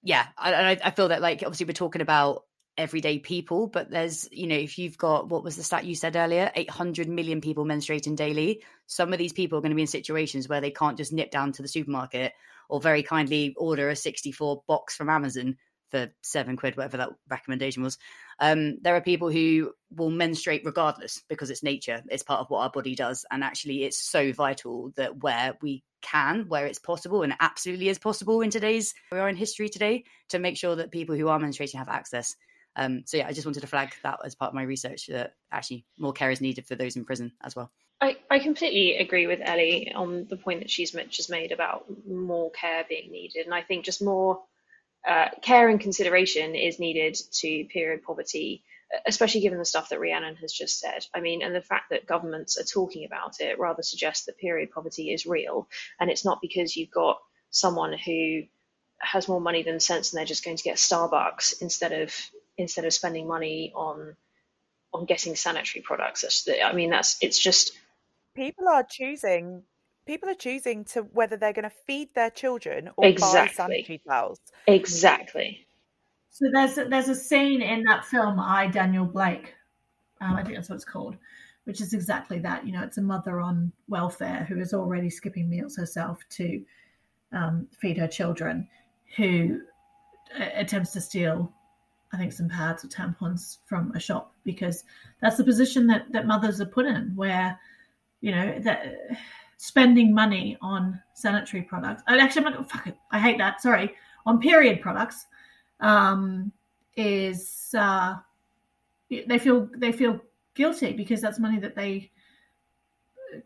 Yeah, 0.02 0.26
I, 0.38 0.78
I 0.82 0.90
feel 0.92 1.08
that, 1.08 1.20
like, 1.20 1.42
obviously, 1.42 1.66
we're 1.66 1.72
talking 1.72 2.02
about 2.02 2.44
everyday 2.76 3.18
people 3.18 3.66
but 3.68 3.90
there's 3.90 4.28
you 4.32 4.46
know 4.46 4.56
if 4.56 4.78
you've 4.78 4.98
got 4.98 5.28
what 5.28 5.44
was 5.44 5.56
the 5.56 5.62
stat 5.62 5.84
you 5.84 5.94
said 5.94 6.16
earlier? 6.16 6.50
800 6.54 7.08
million 7.08 7.40
people 7.40 7.64
menstruating 7.64 8.16
daily. 8.16 8.62
Some 8.86 9.12
of 9.12 9.18
these 9.18 9.32
people 9.32 9.58
are 9.58 9.62
going 9.62 9.70
to 9.70 9.76
be 9.76 9.82
in 9.82 9.88
situations 9.88 10.48
where 10.48 10.60
they 10.60 10.70
can't 10.70 10.96
just 10.96 11.12
nip 11.12 11.30
down 11.30 11.52
to 11.52 11.62
the 11.62 11.68
supermarket 11.68 12.32
or 12.68 12.80
very 12.80 13.02
kindly 13.02 13.54
order 13.56 13.90
a 13.90 13.96
64 13.96 14.62
box 14.66 14.96
from 14.96 15.08
amazon 15.08 15.56
for 15.90 16.10
seven 16.22 16.56
quid 16.56 16.76
whatever 16.76 16.96
that 16.96 17.10
recommendation 17.30 17.82
was. 17.82 17.98
Um, 18.40 18.78
there 18.82 18.96
are 18.96 19.00
people 19.00 19.30
who 19.30 19.72
will 19.94 20.10
menstruate 20.10 20.62
regardless 20.64 21.22
because 21.28 21.50
it's 21.50 21.62
nature 21.62 22.02
it's 22.08 22.24
part 22.24 22.40
of 22.40 22.50
what 22.50 22.60
our 22.60 22.70
body 22.70 22.96
does 22.96 23.24
and 23.30 23.44
actually 23.44 23.84
it's 23.84 24.00
so 24.00 24.32
vital 24.32 24.90
that 24.96 25.22
where 25.22 25.56
we 25.62 25.84
can 26.02 26.46
where 26.48 26.66
it's 26.66 26.80
possible 26.80 27.22
and 27.22 27.34
absolutely 27.38 27.88
is 27.88 27.98
possible 27.98 28.40
in 28.40 28.50
today's 28.50 28.92
we 29.12 29.18
are 29.18 29.28
in 29.28 29.36
history 29.36 29.68
today 29.68 30.04
to 30.28 30.38
make 30.38 30.56
sure 30.56 30.76
that 30.76 30.90
people 30.90 31.14
who 31.14 31.28
are 31.28 31.38
menstruating 31.38 31.76
have 31.76 31.88
access 31.88 32.34
um, 32.76 33.02
so 33.06 33.16
yeah, 33.16 33.26
I 33.28 33.32
just 33.32 33.46
wanted 33.46 33.60
to 33.60 33.66
flag 33.66 33.94
that 34.02 34.20
as 34.24 34.34
part 34.34 34.48
of 34.48 34.54
my 34.54 34.62
research 34.62 35.06
that 35.06 35.34
actually 35.52 35.84
more 35.98 36.12
care 36.12 36.30
is 36.30 36.40
needed 36.40 36.66
for 36.66 36.74
those 36.74 36.96
in 36.96 37.04
prison 37.04 37.32
as 37.42 37.54
well. 37.54 37.70
I, 38.00 38.16
I 38.30 38.38
completely 38.40 38.96
agree 38.96 39.26
with 39.26 39.40
Ellie 39.42 39.92
on 39.94 40.26
the 40.28 40.36
point 40.36 40.60
that 40.60 40.70
she's 40.70 40.90
just 40.90 41.30
made 41.30 41.52
about 41.52 41.86
more 42.06 42.50
care 42.50 42.84
being 42.88 43.10
needed, 43.10 43.46
and 43.46 43.54
I 43.54 43.62
think 43.62 43.84
just 43.84 44.02
more 44.02 44.42
uh, 45.08 45.28
care 45.42 45.68
and 45.68 45.80
consideration 45.80 46.54
is 46.54 46.78
needed 46.78 47.16
to 47.32 47.64
period 47.66 48.02
poverty, 48.02 48.64
especially 49.06 49.42
given 49.42 49.58
the 49.58 49.64
stuff 49.64 49.90
that 49.90 50.00
Rhiannon 50.00 50.36
has 50.36 50.52
just 50.52 50.80
said. 50.80 51.06
I 51.14 51.20
mean, 51.20 51.42
and 51.42 51.54
the 51.54 51.60
fact 51.60 51.90
that 51.90 52.06
governments 52.06 52.58
are 52.58 52.64
talking 52.64 53.04
about 53.04 53.40
it 53.40 53.58
rather 53.58 53.82
suggests 53.82 54.26
that 54.26 54.38
period 54.38 54.72
poverty 54.72 55.12
is 55.12 55.24
real, 55.24 55.68
and 56.00 56.10
it's 56.10 56.24
not 56.24 56.40
because 56.42 56.76
you've 56.76 56.90
got 56.90 57.18
someone 57.50 57.96
who 57.96 58.42
has 58.98 59.28
more 59.28 59.40
money 59.40 59.62
than 59.62 59.78
sense 59.80 60.12
and 60.12 60.18
they're 60.18 60.26
just 60.26 60.44
going 60.44 60.56
to 60.56 60.62
get 60.62 60.76
Starbucks 60.76 61.62
instead 61.62 61.92
of 61.92 62.14
instead 62.56 62.84
of 62.84 62.92
spending 62.92 63.26
money 63.26 63.72
on 63.74 64.16
on 64.92 65.04
getting 65.06 65.34
sanitary 65.34 65.82
products. 65.82 66.48
I 66.62 66.72
mean, 66.72 66.90
that's 66.90 67.16
it's 67.20 67.38
just 67.38 67.72
people 68.34 68.68
are 68.68 68.84
choosing. 68.88 69.62
People 70.06 70.28
are 70.28 70.34
choosing 70.34 70.84
to 70.86 71.00
whether 71.00 71.36
they're 71.36 71.54
going 71.54 71.68
to 71.68 71.76
feed 71.86 72.08
their 72.14 72.30
children 72.30 72.90
or 72.96 73.06
exactly. 73.06 73.48
buy 73.48 73.52
sanitary 73.52 74.02
towels. 74.06 74.38
Exactly. 74.66 75.66
So 76.30 76.46
there's 76.52 76.76
a, 76.76 76.84
there's 76.84 77.08
a 77.08 77.14
scene 77.14 77.62
in 77.62 77.84
that 77.84 78.04
film, 78.04 78.38
I 78.38 78.66
Daniel 78.66 79.06
Blake. 79.06 79.54
Um, 80.20 80.34
I 80.34 80.42
think 80.42 80.56
that's 80.56 80.68
what 80.68 80.76
it's 80.76 80.84
called, 80.84 81.16
which 81.64 81.80
is 81.80 81.94
exactly 81.94 82.38
that. 82.40 82.66
You 82.66 82.72
know, 82.72 82.82
it's 82.82 82.98
a 82.98 83.02
mother 83.02 83.40
on 83.40 83.72
welfare 83.88 84.44
who 84.48 84.60
is 84.60 84.74
already 84.74 85.08
skipping 85.08 85.48
meals 85.48 85.76
herself 85.76 86.18
to 86.30 86.62
um, 87.32 87.66
feed 87.80 87.96
her 87.96 88.08
children, 88.08 88.68
who 89.16 89.60
uh, 90.38 90.48
attempts 90.54 90.92
to 90.92 91.00
steal 91.00 91.50
I 92.14 92.16
think 92.16 92.32
some 92.32 92.48
pads 92.48 92.84
or 92.84 92.88
tampons 92.88 93.58
from 93.66 93.90
a 93.92 94.00
shop 94.00 94.32
because 94.44 94.84
that's 95.20 95.36
the 95.36 95.44
position 95.44 95.86
that 95.88 96.10
that 96.12 96.26
mothers 96.26 96.60
are 96.60 96.66
put 96.66 96.86
in 96.86 97.12
where 97.16 97.58
you 98.20 98.30
know 98.30 98.58
that 98.60 98.94
spending 99.56 100.14
money 100.14 100.56
on 100.62 101.00
sanitary 101.14 101.62
products. 101.62 102.02
Actually, 102.06 102.46
I'm 102.46 102.52
not 102.52 102.70
fuck 102.70 102.86
it. 102.86 102.96
I 103.10 103.18
hate 103.18 103.38
that. 103.38 103.60
Sorry, 103.60 103.94
on 104.26 104.38
period 104.38 104.80
products 104.80 105.26
um, 105.80 106.52
is 106.96 107.74
uh, 107.76 108.14
they 109.10 109.38
feel 109.38 109.68
they 109.76 109.90
feel 109.90 110.20
guilty 110.54 110.92
because 110.92 111.20
that's 111.20 111.40
money 111.40 111.58
that 111.58 111.74
they 111.74 112.10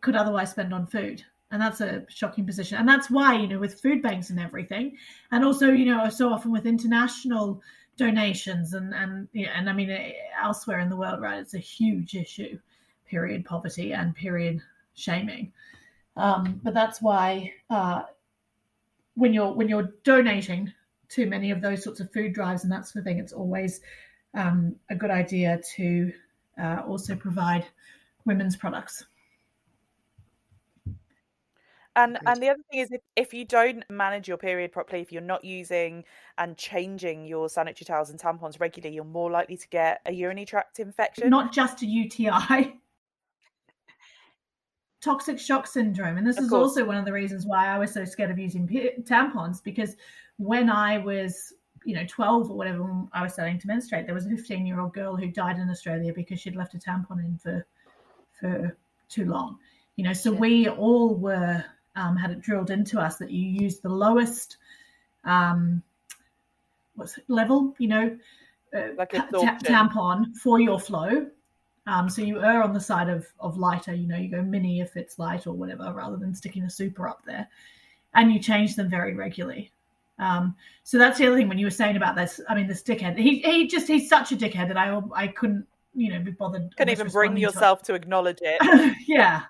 could 0.02 0.14
otherwise 0.14 0.50
spend 0.50 0.74
on 0.74 0.86
food 0.86 1.24
and 1.50 1.62
that's 1.62 1.80
a 1.80 2.04
shocking 2.08 2.44
position 2.44 2.76
and 2.76 2.86
that's 2.86 3.10
why 3.10 3.34
you 3.34 3.48
know 3.48 3.58
with 3.58 3.80
food 3.80 4.02
banks 4.02 4.28
and 4.28 4.38
everything 4.38 4.94
and 5.32 5.42
also 5.42 5.70
you 5.70 5.86
know 5.86 6.10
so 6.10 6.28
often 6.28 6.52
with 6.52 6.66
international 6.66 7.62
donations 7.98 8.72
and 8.72 8.94
and 8.94 9.28
know, 9.34 9.52
and 9.54 9.68
I 9.68 9.74
mean 9.74 9.90
elsewhere 10.42 10.78
in 10.78 10.88
the 10.88 10.96
world, 10.96 11.20
right? 11.20 11.40
It's 11.40 11.54
a 11.54 11.58
huge 11.58 12.14
issue, 12.14 12.58
period 13.06 13.44
poverty 13.44 13.92
and 13.92 14.14
period 14.14 14.62
shaming. 14.94 15.52
Um, 16.16 16.60
but 16.64 16.72
that's 16.72 17.02
why 17.02 17.52
uh, 17.68 18.02
when 19.14 19.34
you're 19.34 19.52
when 19.52 19.68
you're 19.68 19.92
donating 20.04 20.72
to 21.10 21.26
many 21.26 21.50
of 21.50 21.60
those 21.60 21.82
sorts 21.82 22.00
of 22.00 22.12
food 22.12 22.32
drives 22.32 22.62
and 22.62 22.72
that 22.72 22.86
sort 22.86 23.00
of 23.00 23.04
thing, 23.04 23.18
it's 23.18 23.32
always 23.32 23.80
um, 24.34 24.76
a 24.90 24.94
good 24.94 25.10
idea 25.10 25.60
to 25.76 26.12
uh, 26.60 26.82
also 26.86 27.14
provide 27.14 27.66
women's 28.24 28.56
products. 28.56 29.04
And 31.98 32.16
and 32.26 32.40
the 32.40 32.50
other 32.50 32.60
thing 32.70 32.80
is 32.80 32.92
if, 32.92 33.00
if 33.16 33.34
you 33.34 33.44
don't 33.44 33.84
manage 33.90 34.28
your 34.28 34.36
period 34.36 34.70
properly, 34.70 35.02
if 35.02 35.10
you're 35.10 35.20
not 35.20 35.44
using 35.44 36.04
and 36.38 36.56
changing 36.56 37.26
your 37.26 37.48
sanitary 37.48 37.86
towels 37.86 38.10
and 38.10 38.20
tampons 38.20 38.60
regularly, 38.60 38.94
you're 38.94 39.04
more 39.04 39.32
likely 39.32 39.56
to 39.56 39.68
get 39.68 40.00
a 40.06 40.12
urinary 40.12 40.46
tract 40.46 40.78
infection. 40.78 41.28
Not 41.28 41.52
just 41.52 41.82
a 41.82 41.86
UTI. 41.86 42.78
Toxic 45.02 45.40
shock 45.40 45.66
syndrome. 45.66 46.18
And 46.18 46.26
this 46.26 46.38
of 46.38 46.44
is 46.44 46.50
course. 46.50 46.70
also 46.70 46.84
one 46.84 46.96
of 46.96 47.04
the 47.04 47.12
reasons 47.12 47.46
why 47.46 47.66
I 47.66 47.78
was 47.78 47.92
so 47.92 48.04
scared 48.04 48.30
of 48.30 48.38
using 48.38 48.68
tampons 49.02 49.62
because 49.62 49.96
when 50.36 50.70
I 50.70 50.98
was, 50.98 51.52
you 51.84 51.96
know, 51.96 52.04
12 52.08 52.48
or 52.48 52.56
whatever, 52.56 52.84
when 52.84 53.08
I 53.12 53.24
was 53.24 53.32
starting 53.32 53.58
to 53.58 53.66
menstruate, 53.66 54.06
there 54.06 54.14
was 54.14 54.26
a 54.26 54.30
15 54.30 54.64
year 54.64 54.78
old 54.78 54.94
girl 54.94 55.16
who 55.16 55.26
died 55.26 55.58
in 55.58 55.68
Australia 55.68 56.12
because 56.14 56.38
she'd 56.38 56.54
left 56.54 56.74
a 56.74 56.78
tampon 56.78 57.24
in 57.24 57.38
for, 57.38 57.66
for 58.38 58.76
too 59.08 59.24
long. 59.24 59.58
You 59.96 60.04
know, 60.04 60.12
so 60.12 60.32
yeah. 60.32 60.38
we 60.38 60.68
all 60.68 61.16
were 61.16 61.64
um, 61.98 62.16
had 62.16 62.30
it 62.30 62.40
drilled 62.40 62.70
into 62.70 63.00
us 63.00 63.16
that 63.16 63.30
you 63.30 63.44
use 63.44 63.80
the 63.80 63.88
lowest 63.88 64.56
um, 65.24 65.82
what's 66.94 67.18
it, 67.18 67.24
level, 67.28 67.74
you 67.78 67.88
know, 67.88 68.18
uh, 68.74 68.88
like 68.96 69.10
ta- 69.10 69.58
tampon 69.64 70.36
for 70.36 70.60
your 70.60 70.78
flow. 70.78 71.26
Um, 71.86 72.08
so 72.10 72.20
you 72.20 72.42
err 72.42 72.62
on 72.62 72.74
the 72.74 72.80
side 72.80 73.08
of 73.08 73.26
of 73.40 73.56
lighter. 73.56 73.94
You 73.94 74.06
know, 74.06 74.16
you 74.16 74.28
go 74.30 74.42
mini 74.42 74.80
if 74.80 74.96
it's 74.96 75.18
light 75.18 75.46
or 75.46 75.54
whatever, 75.54 75.92
rather 75.92 76.16
than 76.16 76.34
sticking 76.34 76.64
a 76.64 76.70
super 76.70 77.08
up 77.08 77.22
there. 77.24 77.48
And 78.14 78.32
you 78.32 78.40
change 78.40 78.76
them 78.76 78.90
very 78.90 79.14
regularly. 79.14 79.72
Um, 80.18 80.54
so 80.84 80.98
that's 80.98 81.18
the 81.18 81.26
other 81.26 81.36
thing 81.36 81.48
when 81.48 81.58
you 81.58 81.66
were 81.66 81.70
saying 81.70 81.96
about 81.96 82.14
this. 82.14 82.40
I 82.48 82.54
mean, 82.54 82.66
this 82.66 82.82
dickhead. 82.82 83.16
He 83.18 83.40
he 83.40 83.66
just 83.66 83.86
he's 83.86 84.08
such 84.08 84.32
a 84.32 84.36
dickhead 84.36 84.68
that 84.68 84.76
I 84.76 85.00
I 85.14 85.28
couldn't 85.28 85.66
you 85.94 86.12
know 86.12 86.20
be 86.20 86.32
bothered. 86.32 86.76
Couldn't 86.76 86.92
even 86.92 87.08
bring 87.08 87.36
yourself 87.36 87.80
to, 87.82 87.92
to 87.92 87.94
acknowledge 87.94 88.38
it. 88.42 88.96
yeah, 89.08 89.44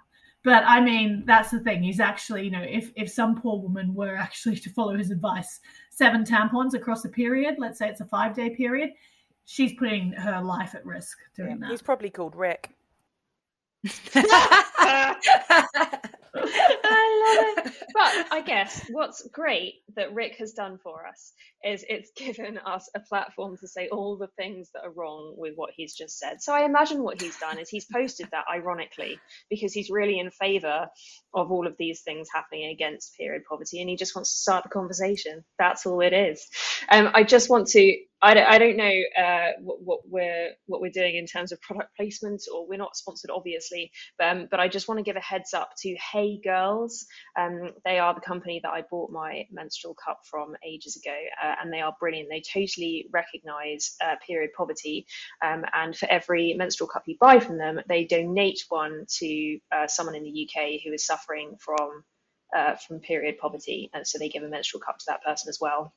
but 0.49 0.65
I 0.67 0.81
mean, 0.81 1.25
that's 1.27 1.51
the 1.51 1.61
thing. 1.61 1.83
He's 1.83 2.01
actually, 2.01 2.45
you 2.45 2.51
know, 2.51 2.65
if 2.67 2.91
if 2.97 3.11
some 3.11 3.39
poor 3.39 3.61
woman 3.61 3.95
were 3.95 4.17
actually 4.17 4.57
to 4.57 4.71
follow 4.71 4.97
his 4.97 5.11
advice, 5.11 5.61
seven 5.91 6.25
tampons 6.25 6.73
across 6.73 7.05
a 7.05 7.11
period, 7.11 7.57
let's 7.59 7.79
say 7.79 7.91
it's 7.91 8.01
a 8.01 8.07
five 8.07 8.35
day 8.35 8.49
period, 8.49 8.93
she's 9.45 9.75
putting 9.75 10.13
her 10.13 10.41
life 10.41 10.75
at 10.75 10.87
risk 10.87 11.19
doing 11.37 11.51
Yeah, 11.51 11.57
that. 11.61 11.71
He's 11.71 11.83
probably 11.83 12.09
called 12.09 12.35
Rick. 12.35 12.71
I 16.45 17.57
love 17.57 17.67
it. 17.67 17.75
But 17.95 18.15
I 18.31 18.43
guess 18.43 18.87
what's 18.91 19.27
great 19.29 19.77
that 19.97 20.15
Rick 20.15 20.37
has 20.39 20.53
done 20.53 20.79
for 20.83 21.07
us 21.07 21.33
is 21.65 21.85
it's 21.89 22.11
given 22.17 22.59
us 22.59 22.89
a 22.95 23.01
platform 23.01 23.57
to 23.59 23.69
say 23.69 23.89
all 23.89 24.17
the 24.17 24.29
things 24.39 24.71
that 24.75 24.85
are 24.85 24.93
wrong 24.93 25.35
with 25.37 25.55
what 25.57 25.73
he's 25.77 25.95
just 25.95 26.19
said. 26.19 26.43
So 26.43 26.55
I 26.55 26.65
imagine 26.65 27.03
what 27.03 27.21
he's 27.21 27.39
done 27.39 27.59
is 27.59 27.69
he's 27.71 27.87
posted 27.87 28.29
that 28.33 28.47
ironically 28.53 29.19
because 29.51 29.73
he's 29.73 29.91
really 29.91 30.19
in 30.21 30.31
favor 30.31 30.89
of 31.35 31.53
all 31.53 31.67
of 31.67 31.77
these 31.79 32.03
things 32.03 32.29
happening 32.35 32.71
against 32.71 33.17
period 33.17 33.43
poverty 33.49 33.81
and 33.81 33.91
he 33.91 33.97
just 33.97 34.15
wants 34.17 34.33
to 34.35 34.39
start 34.41 34.65
the 34.65 34.71
conversation. 34.71 35.45
That's 35.59 35.87
all 35.87 36.01
it 36.01 36.15
is. 36.15 36.47
Um, 36.91 37.11
I 37.15 37.25
just 37.25 37.51
want 37.51 37.69
to 37.69 37.97
I 38.21 38.35
don't, 38.35 38.47
I 38.47 38.59
don't 38.59 38.77
know 38.77 39.03
uh, 39.17 39.53
what, 39.61 39.83
what 39.83 40.01
we're 40.09 40.51
what 40.67 40.81
we're 40.81 40.91
doing 40.91 41.17
in 41.17 41.27
terms 41.27 41.53
of 41.53 41.61
product 41.61 41.97
placement, 41.97 42.43
or 42.53 42.67
we're 42.67 42.79
not 42.79 42.97
sponsored, 42.97 43.31
obviously. 43.31 43.93
Um, 44.21 44.49
but 44.51 44.59
I 44.59 44.67
just 44.69 44.89
want 44.89 44.99
to 44.99 45.05
give 45.05 45.17
a 45.17 45.21
heads 45.21 45.55
up 45.55 45.71
to 45.83 45.97
Hey 46.13 46.41
Girls. 46.43 47.07
Um, 47.39 47.71
they 47.85 47.99
are 48.01 48.15
the 48.15 48.21
company 48.21 48.61
that 48.65 48.71
I 48.71 48.83
bought 48.91 49.13
my 49.13 49.47
menstrual 49.53 49.95
cup 49.95 50.21
from 50.29 50.57
ages 50.67 50.97
ago, 50.97 51.17
uh, 51.43 51.55
and 51.63 51.73
they 51.73 51.81
are 51.81 51.95
brilliant. 52.01 52.29
They 52.29 52.43
totally 52.43 53.09
recognise 53.13 53.95
uh, 54.05 54.17
period 54.27 54.51
poverty, 54.57 55.07
um, 55.45 55.65
and 55.73 55.97
for 55.97 56.11
every 56.11 56.55
menstrual 56.55 56.89
cup 56.89 57.05
you 57.07 57.17
buy 57.21 57.39
from 57.39 57.57
them, 57.59 57.81
they 57.89 58.05
donate 58.05 58.65
one 58.69 59.07
to 59.19 59.59
uh, 59.71 59.87
someone 59.87 60.17
in 60.17 60.25
the 60.25 60.49
UK 60.49 60.81
who 60.85 60.93
is 60.93 61.07
suffering 61.07 61.57
from 61.61 62.03
uh, 62.57 62.75
from 62.77 62.99
period 62.99 63.39
poverty, 63.39 63.91
and 63.95 64.05
so 64.05 64.19
they 64.19 64.29
give 64.29 64.43
a 64.43 64.49
menstrual 64.49 64.81
cup 64.81 64.99
to 64.99 65.05
that 65.07 65.23
person 65.23 65.49
as 65.49 65.59
well. 65.61 65.93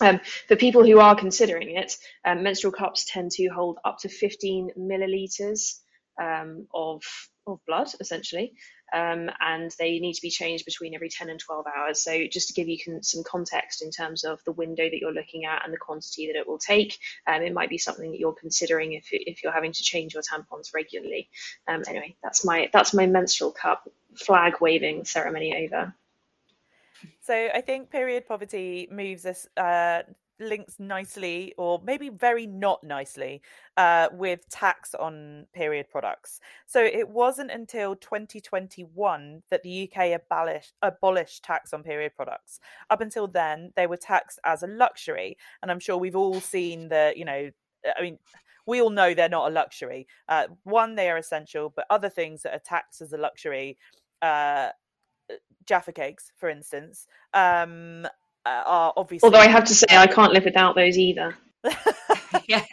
Um, 0.00 0.20
for 0.48 0.56
people 0.56 0.84
who 0.84 0.98
are 0.98 1.14
considering 1.14 1.76
it, 1.76 1.96
um, 2.24 2.42
menstrual 2.42 2.72
cups 2.72 3.04
tend 3.04 3.32
to 3.32 3.48
hold 3.48 3.78
up 3.84 3.98
to 4.00 4.08
15 4.08 4.72
milliliters 4.78 5.78
um, 6.20 6.66
of, 6.74 7.02
of 7.46 7.60
blood, 7.66 7.88
essentially, 8.00 8.54
um, 8.92 9.30
and 9.40 9.70
they 9.78 9.98
need 9.98 10.14
to 10.14 10.22
be 10.22 10.30
changed 10.30 10.64
between 10.64 10.94
every 10.94 11.08
10 11.08 11.30
and 11.30 11.38
12 11.38 11.66
hours. 11.66 12.02
So, 12.02 12.26
just 12.26 12.48
to 12.48 12.54
give 12.54 12.68
you 12.68 12.78
con- 12.84 13.02
some 13.02 13.22
context 13.24 13.82
in 13.82 13.90
terms 13.90 14.24
of 14.24 14.40
the 14.44 14.52
window 14.52 14.88
that 14.88 14.98
you're 14.98 15.12
looking 15.12 15.44
at 15.44 15.64
and 15.64 15.72
the 15.72 15.78
quantity 15.78 16.26
that 16.26 16.36
it 16.36 16.48
will 16.48 16.58
take, 16.58 16.98
um, 17.26 17.42
it 17.42 17.52
might 17.52 17.70
be 17.70 17.78
something 17.78 18.10
that 18.10 18.18
you're 18.18 18.32
considering 18.32 18.94
if, 18.94 19.08
if 19.12 19.42
you're 19.42 19.52
having 19.52 19.72
to 19.72 19.82
change 19.82 20.14
your 20.14 20.22
tampons 20.22 20.74
regularly. 20.74 21.28
Um, 21.68 21.82
anyway, 21.88 22.16
that's 22.22 22.44
my 22.44 22.68
that's 22.72 22.94
my 22.94 23.06
menstrual 23.06 23.52
cup 23.52 23.88
flag 24.16 24.54
waving 24.60 25.04
ceremony 25.04 25.66
over. 25.66 25.94
So 27.20 27.48
I 27.54 27.60
think 27.60 27.90
period 27.90 28.26
poverty 28.26 28.88
moves 28.90 29.24
us 29.26 29.46
uh, 29.56 30.02
links 30.40 30.80
nicely, 30.80 31.54
or 31.58 31.80
maybe 31.84 32.08
very 32.08 32.46
not 32.46 32.82
nicely, 32.82 33.42
uh, 33.76 34.08
with 34.12 34.48
tax 34.48 34.94
on 34.94 35.46
period 35.52 35.88
products. 35.90 36.40
So 36.66 36.82
it 36.82 37.08
wasn't 37.08 37.50
until 37.50 37.94
2021 37.96 39.42
that 39.50 39.62
the 39.62 39.90
UK 39.92 40.12
abolished 40.20 40.74
abolished 40.82 41.44
tax 41.44 41.72
on 41.72 41.82
period 41.82 42.12
products. 42.16 42.60
Up 42.88 43.00
until 43.00 43.28
then, 43.28 43.72
they 43.76 43.86
were 43.86 43.96
taxed 43.96 44.38
as 44.44 44.62
a 44.62 44.66
luxury, 44.66 45.36
and 45.62 45.70
I'm 45.70 45.80
sure 45.80 45.96
we've 45.98 46.16
all 46.16 46.40
seen 46.40 46.88
the, 46.88 47.12
you 47.16 47.24
know, 47.24 47.50
I 47.96 48.02
mean. 48.02 48.18
We 48.66 48.82
all 48.82 48.90
know 48.90 49.14
they're 49.14 49.28
not 49.28 49.50
a 49.50 49.54
luxury. 49.54 50.06
Uh, 50.28 50.46
one, 50.62 50.94
they 50.94 51.10
are 51.10 51.16
essential, 51.16 51.72
but 51.74 51.86
other 51.90 52.10
things 52.10 52.42
that 52.42 52.54
are 52.54 52.60
taxed 52.60 53.00
as 53.00 53.12
a 53.12 53.16
luxury, 53.16 53.78
uh, 54.22 54.68
Jaffa 55.66 55.92
cakes, 55.92 56.32
for 56.36 56.48
instance, 56.48 57.06
um, 57.34 58.06
uh, 58.46 58.62
are 58.66 58.92
obviously. 58.96 59.26
Although 59.26 59.38
I 59.38 59.48
have 59.48 59.64
to 59.64 59.74
say, 59.74 59.86
I 59.90 60.06
can't 60.06 60.32
live 60.32 60.44
without 60.44 60.74
those 60.74 60.98
either. 60.98 61.36
yeah. 62.48 62.64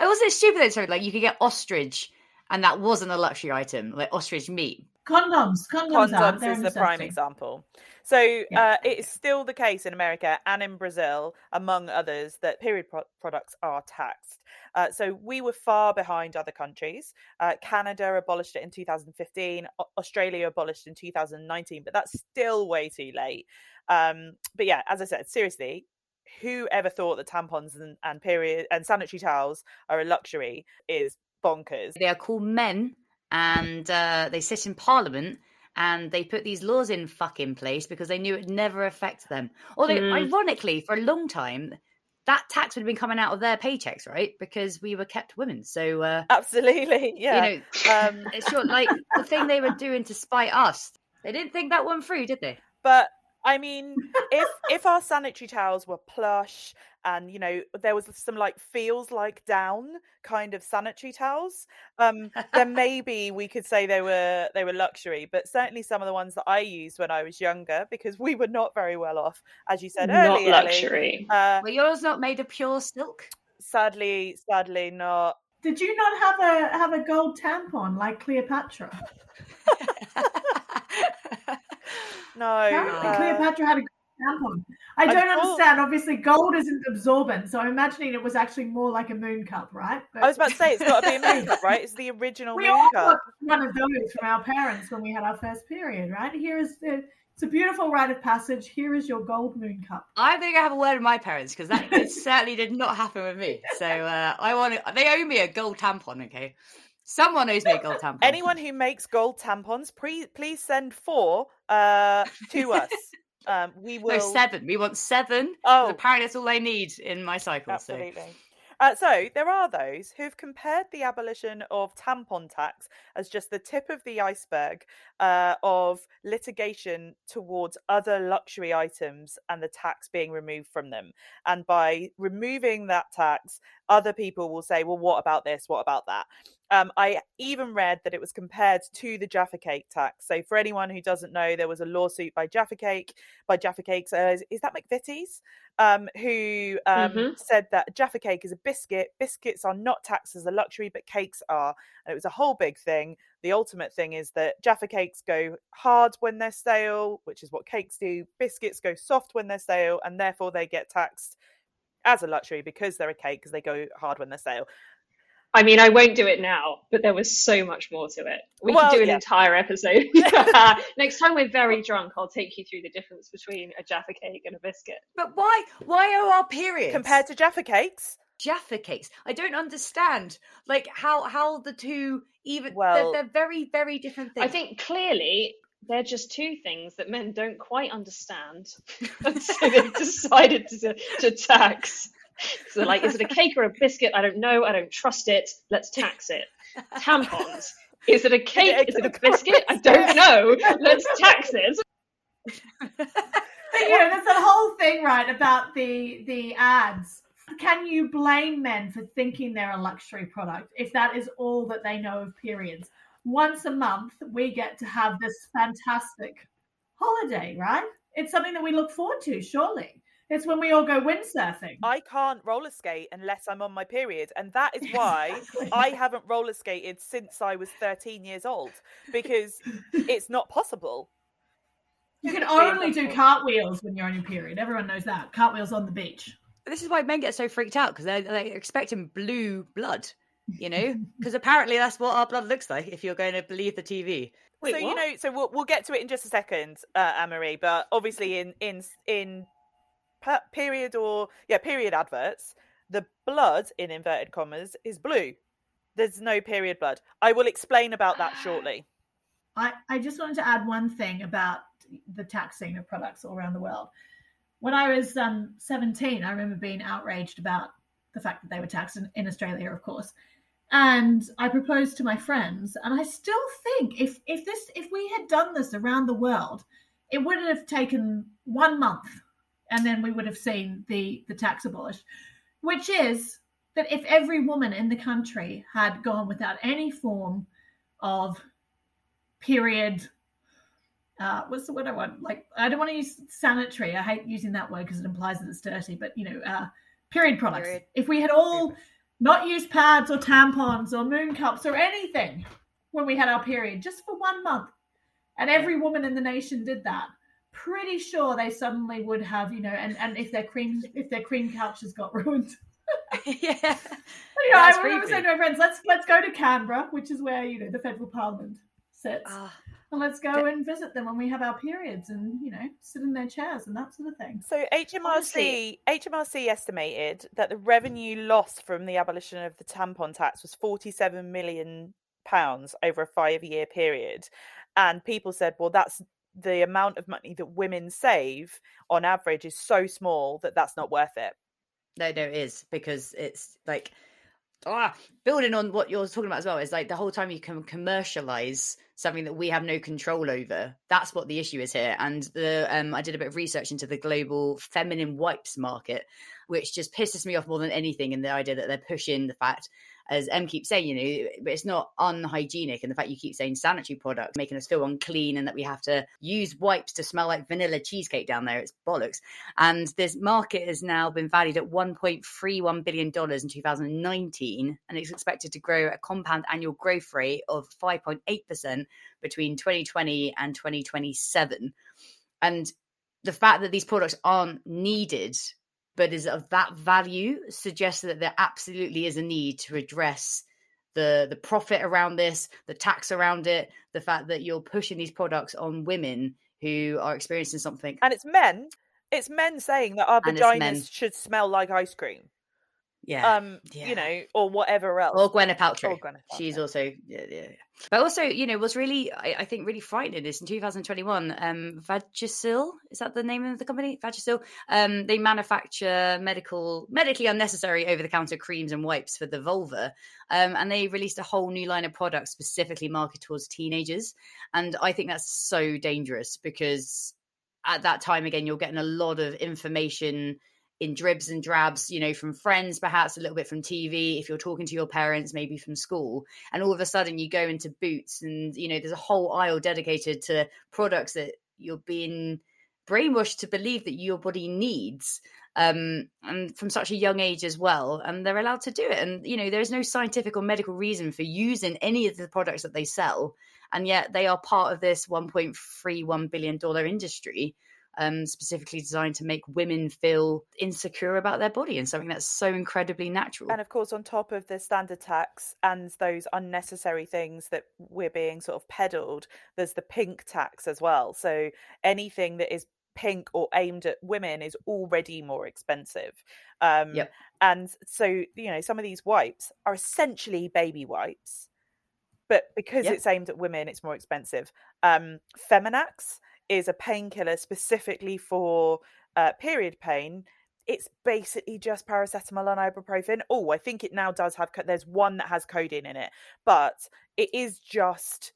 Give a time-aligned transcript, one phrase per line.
[0.00, 2.10] I wasn't stupid though, sorry, like you could get ostrich
[2.50, 4.86] and that wasn't a luxury item, like ostrich meat.
[5.06, 7.66] Condoms, condoms, condoms they're is the prime example.
[8.04, 8.62] So Yeah.
[8.62, 12.88] uh, it is still the case in America and in Brazil, among others, that period
[12.88, 14.40] pro- products are taxed.
[14.74, 17.14] Uh, so we were far behind other countries.
[17.40, 19.66] Uh, Canada abolished it in 2015.
[19.98, 23.46] Australia abolished in 2019, but that's still way too late.
[23.88, 25.86] Um, but yeah, as I said, seriously,
[26.40, 31.16] who ever thought that tampons and, and period and sanitary towels are a luxury is
[31.44, 31.92] bonkers.
[31.94, 32.96] They are called men
[33.34, 35.40] and uh, they sit in parliament
[35.76, 39.50] and they put these laws in fucking place because they knew it never affect them.
[39.76, 40.28] Although, Mm.
[40.32, 41.74] ironically, for a long time,
[42.26, 44.34] that tax would have been coming out of their paychecks, right?
[44.38, 45.64] Because we were kept women.
[45.64, 47.46] So, uh, Absolutely, yeah.
[47.46, 50.92] you know, um, it's sure like the thing they were doing to spite us.
[51.24, 52.58] They didn't think that one through, did they?
[52.84, 53.08] But
[53.44, 53.94] I mean,
[54.30, 56.74] if if our sanitary towels were plush
[57.04, 59.90] and you know there was some like feels like down
[60.22, 61.66] kind of sanitary towels,
[61.98, 65.28] um, then maybe we could say they were they were luxury.
[65.30, 68.34] But certainly some of the ones that I used when I was younger, because we
[68.34, 70.52] were not very well off, as you said Not earlier.
[70.54, 71.26] Ellie, luxury.
[71.30, 73.28] Uh, Were yours not made of pure silk?
[73.60, 75.38] sadly, sadly not.
[75.62, 78.90] Did you not have a have a gold tampon like Cleopatra?
[82.36, 82.66] No.
[82.66, 83.88] Apparently, uh, Cleopatra had a gold
[84.22, 84.64] tampon.
[84.96, 85.80] I I don't thought- understand.
[85.80, 89.70] Obviously, gold isn't absorbent, so I'm imagining it was actually more like a moon cup,
[89.72, 90.02] right?
[90.12, 91.82] But I was about to say it's got to be a moon cup, right?
[91.82, 93.18] It's the original we moon all cup.
[93.40, 96.32] one of those from our parents when we had our first period, right?
[96.32, 97.04] Here is the.
[97.36, 98.68] It's a beautiful rite of passage.
[98.68, 100.06] Here is your gold moon cup.
[100.16, 103.24] I'm going to have a word with my parents because that certainly did not happen
[103.24, 103.60] with me.
[103.76, 104.92] So uh, I want to.
[104.94, 106.24] They owe me a gold tampon.
[106.26, 106.54] Okay,
[107.04, 108.18] someone me a gold tampons.
[108.22, 112.90] Anyone who makes gold tampons, pre- please send four uh, to us.
[113.46, 114.16] Um, we will.
[114.16, 114.66] No, seven.
[114.66, 115.54] We want seven.
[115.64, 115.90] Oh.
[115.90, 117.76] apparently that's all I need in my cycle.
[117.78, 117.92] So.
[117.92, 118.34] Absolutely.
[118.80, 123.50] Uh, so there are those who have compared the abolition of tampon tax as just
[123.50, 124.84] the tip of the iceberg
[125.20, 131.12] uh, of litigation towards other luxury items and the tax being removed from them.
[131.46, 135.64] And by removing that tax, other people will say, "Well, what about this?
[135.66, 136.26] What about that?"
[136.74, 140.26] Um, I even read that it was compared to the Jaffa Cake tax.
[140.26, 143.14] So, for anyone who doesn't know, there was a lawsuit by Jaffa Cake,
[143.46, 144.12] by Jaffa Cakes.
[144.12, 145.42] Uh, is, is that McVitie's?
[145.78, 147.38] Um, who um, Mhm.
[147.38, 149.08] said that Jaffa Cake is a biscuit.
[149.18, 151.74] Biscuits are not taxed as a luxury, but cakes are.
[152.06, 153.16] And it was a whole big thing.
[153.42, 157.66] The ultimate thing is that Jaffa Cakes go hard when they're stale, which is what
[157.66, 158.24] cakes do.
[158.38, 161.36] Biscuits go soft when they're stale, and therefore they get taxed
[162.04, 164.66] as a luxury because they're a cake because they go hard when they're stale.
[165.54, 168.40] I mean, I won't do it now, but there was so much more to it.
[168.60, 169.14] We Well, could do an yeah.
[169.14, 170.06] entire episode.
[170.98, 174.42] Next time we're very drunk, I'll take you through the difference between a Jaffa cake
[174.46, 174.96] and a biscuit.
[175.14, 175.62] But why?
[175.84, 179.10] Why are our periods Compared to Jaffa cakes, Jaffa cakes?
[179.24, 180.38] I don't understand.
[180.66, 184.44] Like how how the two even Well- they're, they're very very different things.
[184.44, 185.54] I think clearly
[185.88, 188.66] they're just two things that men don't quite understand,
[189.24, 192.08] and so they've decided to, to tax.
[192.70, 194.10] So, like, is it a cake or a biscuit?
[194.14, 194.64] I don't know.
[194.64, 195.48] I don't trust it.
[195.70, 196.44] Let's tax it.
[196.98, 197.70] Tampons.
[198.08, 198.88] Is it a cake?
[198.88, 199.64] Is it a biscuit?
[199.68, 200.56] I don't know.
[200.80, 201.78] Let's tax it.
[203.74, 207.22] But you know, there's that whole thing, right, about the the ads.
[207.58, 211.82] Can you blame men for thinking they're a luxury product if that is all that
[211.82, 212.88] they know of periods?
[213.24, 216.36] Once a month, we get to have this fantastic
[216.94, 217.84] holiday, right?
[218.14, 220.00] It's something that we look forward to, surely.
[220.30, 221.78] It's when we all go windsurfing.
[221.82, 225.68] I can't roller skate unless I'm on my period, and that is why Exactly.
[225.72, 228.70] I haven't roller skated since I was 13 years old
[229.12, 229.58] because
[229.92, 231.10] it's not possible.
[232.22, 234.58] You can only do cartwheels when you're on your period.
[234.58, 235.32] Everyone knows that.
[235.34, 236.34] Cartwheels on the beach.
[236.64, 240.08] this is why men get so freaked out because they're, they're expecting blue blood.
[240.46, 243.76] You know, because apparently that's what our blood looks like if you're going to believe
[243.76, 244.32] the TV.
[244.62, 247.12] Wait, so you know, so we'll we'll get to it in just a second, uh,
[247.18, 247.56] Anne Marie.
[247.56, 249.46] But obviously, in in in per-
[250.52, 252.54] period or yeah period adverts,
[252.90, 255.34] the blood in inverted commas is blue.
[255.96, 257.00] There's no period blood.
[257.22, 258.86] I will explain about that shortly.
[259.56, 261.60] I, I just wanted to add one thing about
[262.16, 263.88] the taxing of products all around the world.
[264.58, 267.68] When I was um, 17, I remember being outraged about
[268.14, 270.12] the fact that they were taxed in, in Australia, of course.
[270.72, 275.08] And I proposed to my friends, and I still think if if this if we
[275.16, 276.64] had done this around the world,
[277.12, 279.06] it wouldn't have taken one month,
[279.70, 282.04] and then we would have seen the the tax abolished.
[282.60, 283.38] Which is
[283.76, 287.46] that if every woman in the country had gone without any form
[288.00, 288.40] of
[289.40, 290.08] period
[291.20, 294.26] uh what's the word i want like i don't want to use sanitary i hate
[294.26, 296.66] using that word because it implies that it's dirty but you know uh
[297.10, 297.82] period products Period.
[297.94, 298.74] if we had all
[299.20, 302.44] not used pads or tampons or moon cups or anything
[302.90, 304.70] when we had our period just for one month
[305.38, 307.06] and every woman in the nation did that
[307.54, 311.22] pretty sure they suddenly would have you know and and if their cream if their
[311.22, 312.50] cream couches got ruined
[313.24, 313.32] yeah.
[313.32, 315.06] you know, I remember creepy.
[315.12, 317.78] saying to my friends, "Let's let's go to Canberra, which is where you know the
[317.78, 318.58] federal parliament
[318.92, 319.54] sits, Ah,
[319.90, 323.00] and let's go and visit them when we have our periods, and you know, sit
[323.00, 327.56] in their chairs and that sort of thing." So HMRC Honestly- HMRC estimated that the
[327.56, 331.94] revenue lost from the abolition of the tampon tax was 47 million
[332.26, 334.28] pounds over a 5-year period.
[334.76, 336.02] And people said, well that's
[336.40, 338.60] the amount of money that women save
[338.90, 341.32] on average is so small that that's not worth it.
[341.98, 343.92] no, no, it is because it's like
[344.66, 347.40] ah, building on what you're talking about as well is like the whole time you
[347.40, 350.74] can commercialize something that we have no control over.
[350.88, 351.96] That's what the issue is here.
[351.98, 356.04] And the um, I did a bit of research into the global feminine wipes market,
[356.46, 358.12] which just pisses me off more than anything.
[358.12, 359.68] In the idea that they're pushing the fact,
[360.10, 363.54] as M keeps saying, you know, it's not unhygienic, and the fact you keep saying
[363.54, 367.26] sanitary products making us feel unclean, and that we have to use wipes to smell
[367.26, 368.58] like vanilla cheesecake down there.
[368.58, 369.20] It's bollocks.
[369.56, 375.52] And this market has now been valued at $1.31 billion in 2019, and it's expected
[375.52, 378.84] to grow at a compound annual growth rate of 5.8%
[379.22, 381.72] between 2020 and 2027.
[382.42, 382.70] And
[383.22, 385.36] the fact that these products aren't needed,
[385.96, 390.44] but is of that value, suggests that there absolutely is a need to address
[390.94, 395.10] the the profit around this, the tax around it, the fact that you're pushing these
[395.10, 398.68] products on women who are experiencing something And it's men
[399.10, 402.28] it's men saying that our And vaginas should smell like ice cream.
[403.06, 403.86] Yeah Um yeah.
[403.86, 405.14] you know or whatever else.
[405.16, 405.92] or Gwyneth Paltrow.
[405.92, 407.48] Or Gwyneth She's also yeah, yeah, yeah.
[407.90, 411.82] But also, you know, what's really I, I think really frightening is in 2021, um,
[411.84, 413.98] Vagisil is that the name of the company?
[414.02, 414.40] Vagisil.
[414.68, 419.92] Um, they manufacture medical, medically unnecessary over-the-counter creams and wipes for the vulva,
[420.30, 424.14] um, and they released a whole new line of products specifically marketed towards teenagers.
[424.52, 427.12] And I think that's so dangerous because
[427.66, 430.38] at that time again, you're getting a lot of information
[430.80, 434.18] in dribs and drabs, you know, from friends, perhaps a little bit from TV.
[434.18, 437.28] If you're talking to your parents, maybe from school, and all of a sudden you
[437.28, 441.78] go into Boots, and you know, there's a whole aisle dedicated to products that you're
[441.78, 442.40] being
[442.86, 445.20] brainwashed to believe that your body needs,
[445.56, 448.02] um, and from such a young age as well.
[448.04, 450.74] And they're allowed to do it, and you know, there is no scientific or medical
[450.74, 453.36] reason for using any of the products that they sell,
[453.72, 457.54] and yet they are part of this 1.31 billion dollar industry.
[457.98, 462.48] Um, specifically designed to make women feel insecure about their body and something that's so
[462.48, 463.50] incredibly natural.
[463.50, 468.10] And of course, on top of the standard tax and those unnecessary things that we're
[468.10, 469.26] being sort of peddled,
[469.56, 471.14] there's the pink tax as well.
[471.14, 471.50] So
[471.82, 476.22] anything that is pink or aimed at women is already more expensive.
[476.60, 477.12] Um, Yep.
[477.40, 481.48] And so, you know, some of these wipes are essentially baby wipes,
[482.28, 482.92] but because Yeah.
[482.92, 484.52] it's aimed at women, it's more expensive.
[484.82, 485.20] Um,
[485.50, 488.80] Feminax is a painkiller specifically for
[489.16, 490.24] uh, period pain.
[490.66, 493.20] It's basically just paracetamol and ibuprofen.
[493.28, 494.52] Oh, I think it now does have.
[494.52, 496.10] Co- there's one that has codeine in it,
[496.44, 498.32] but it is just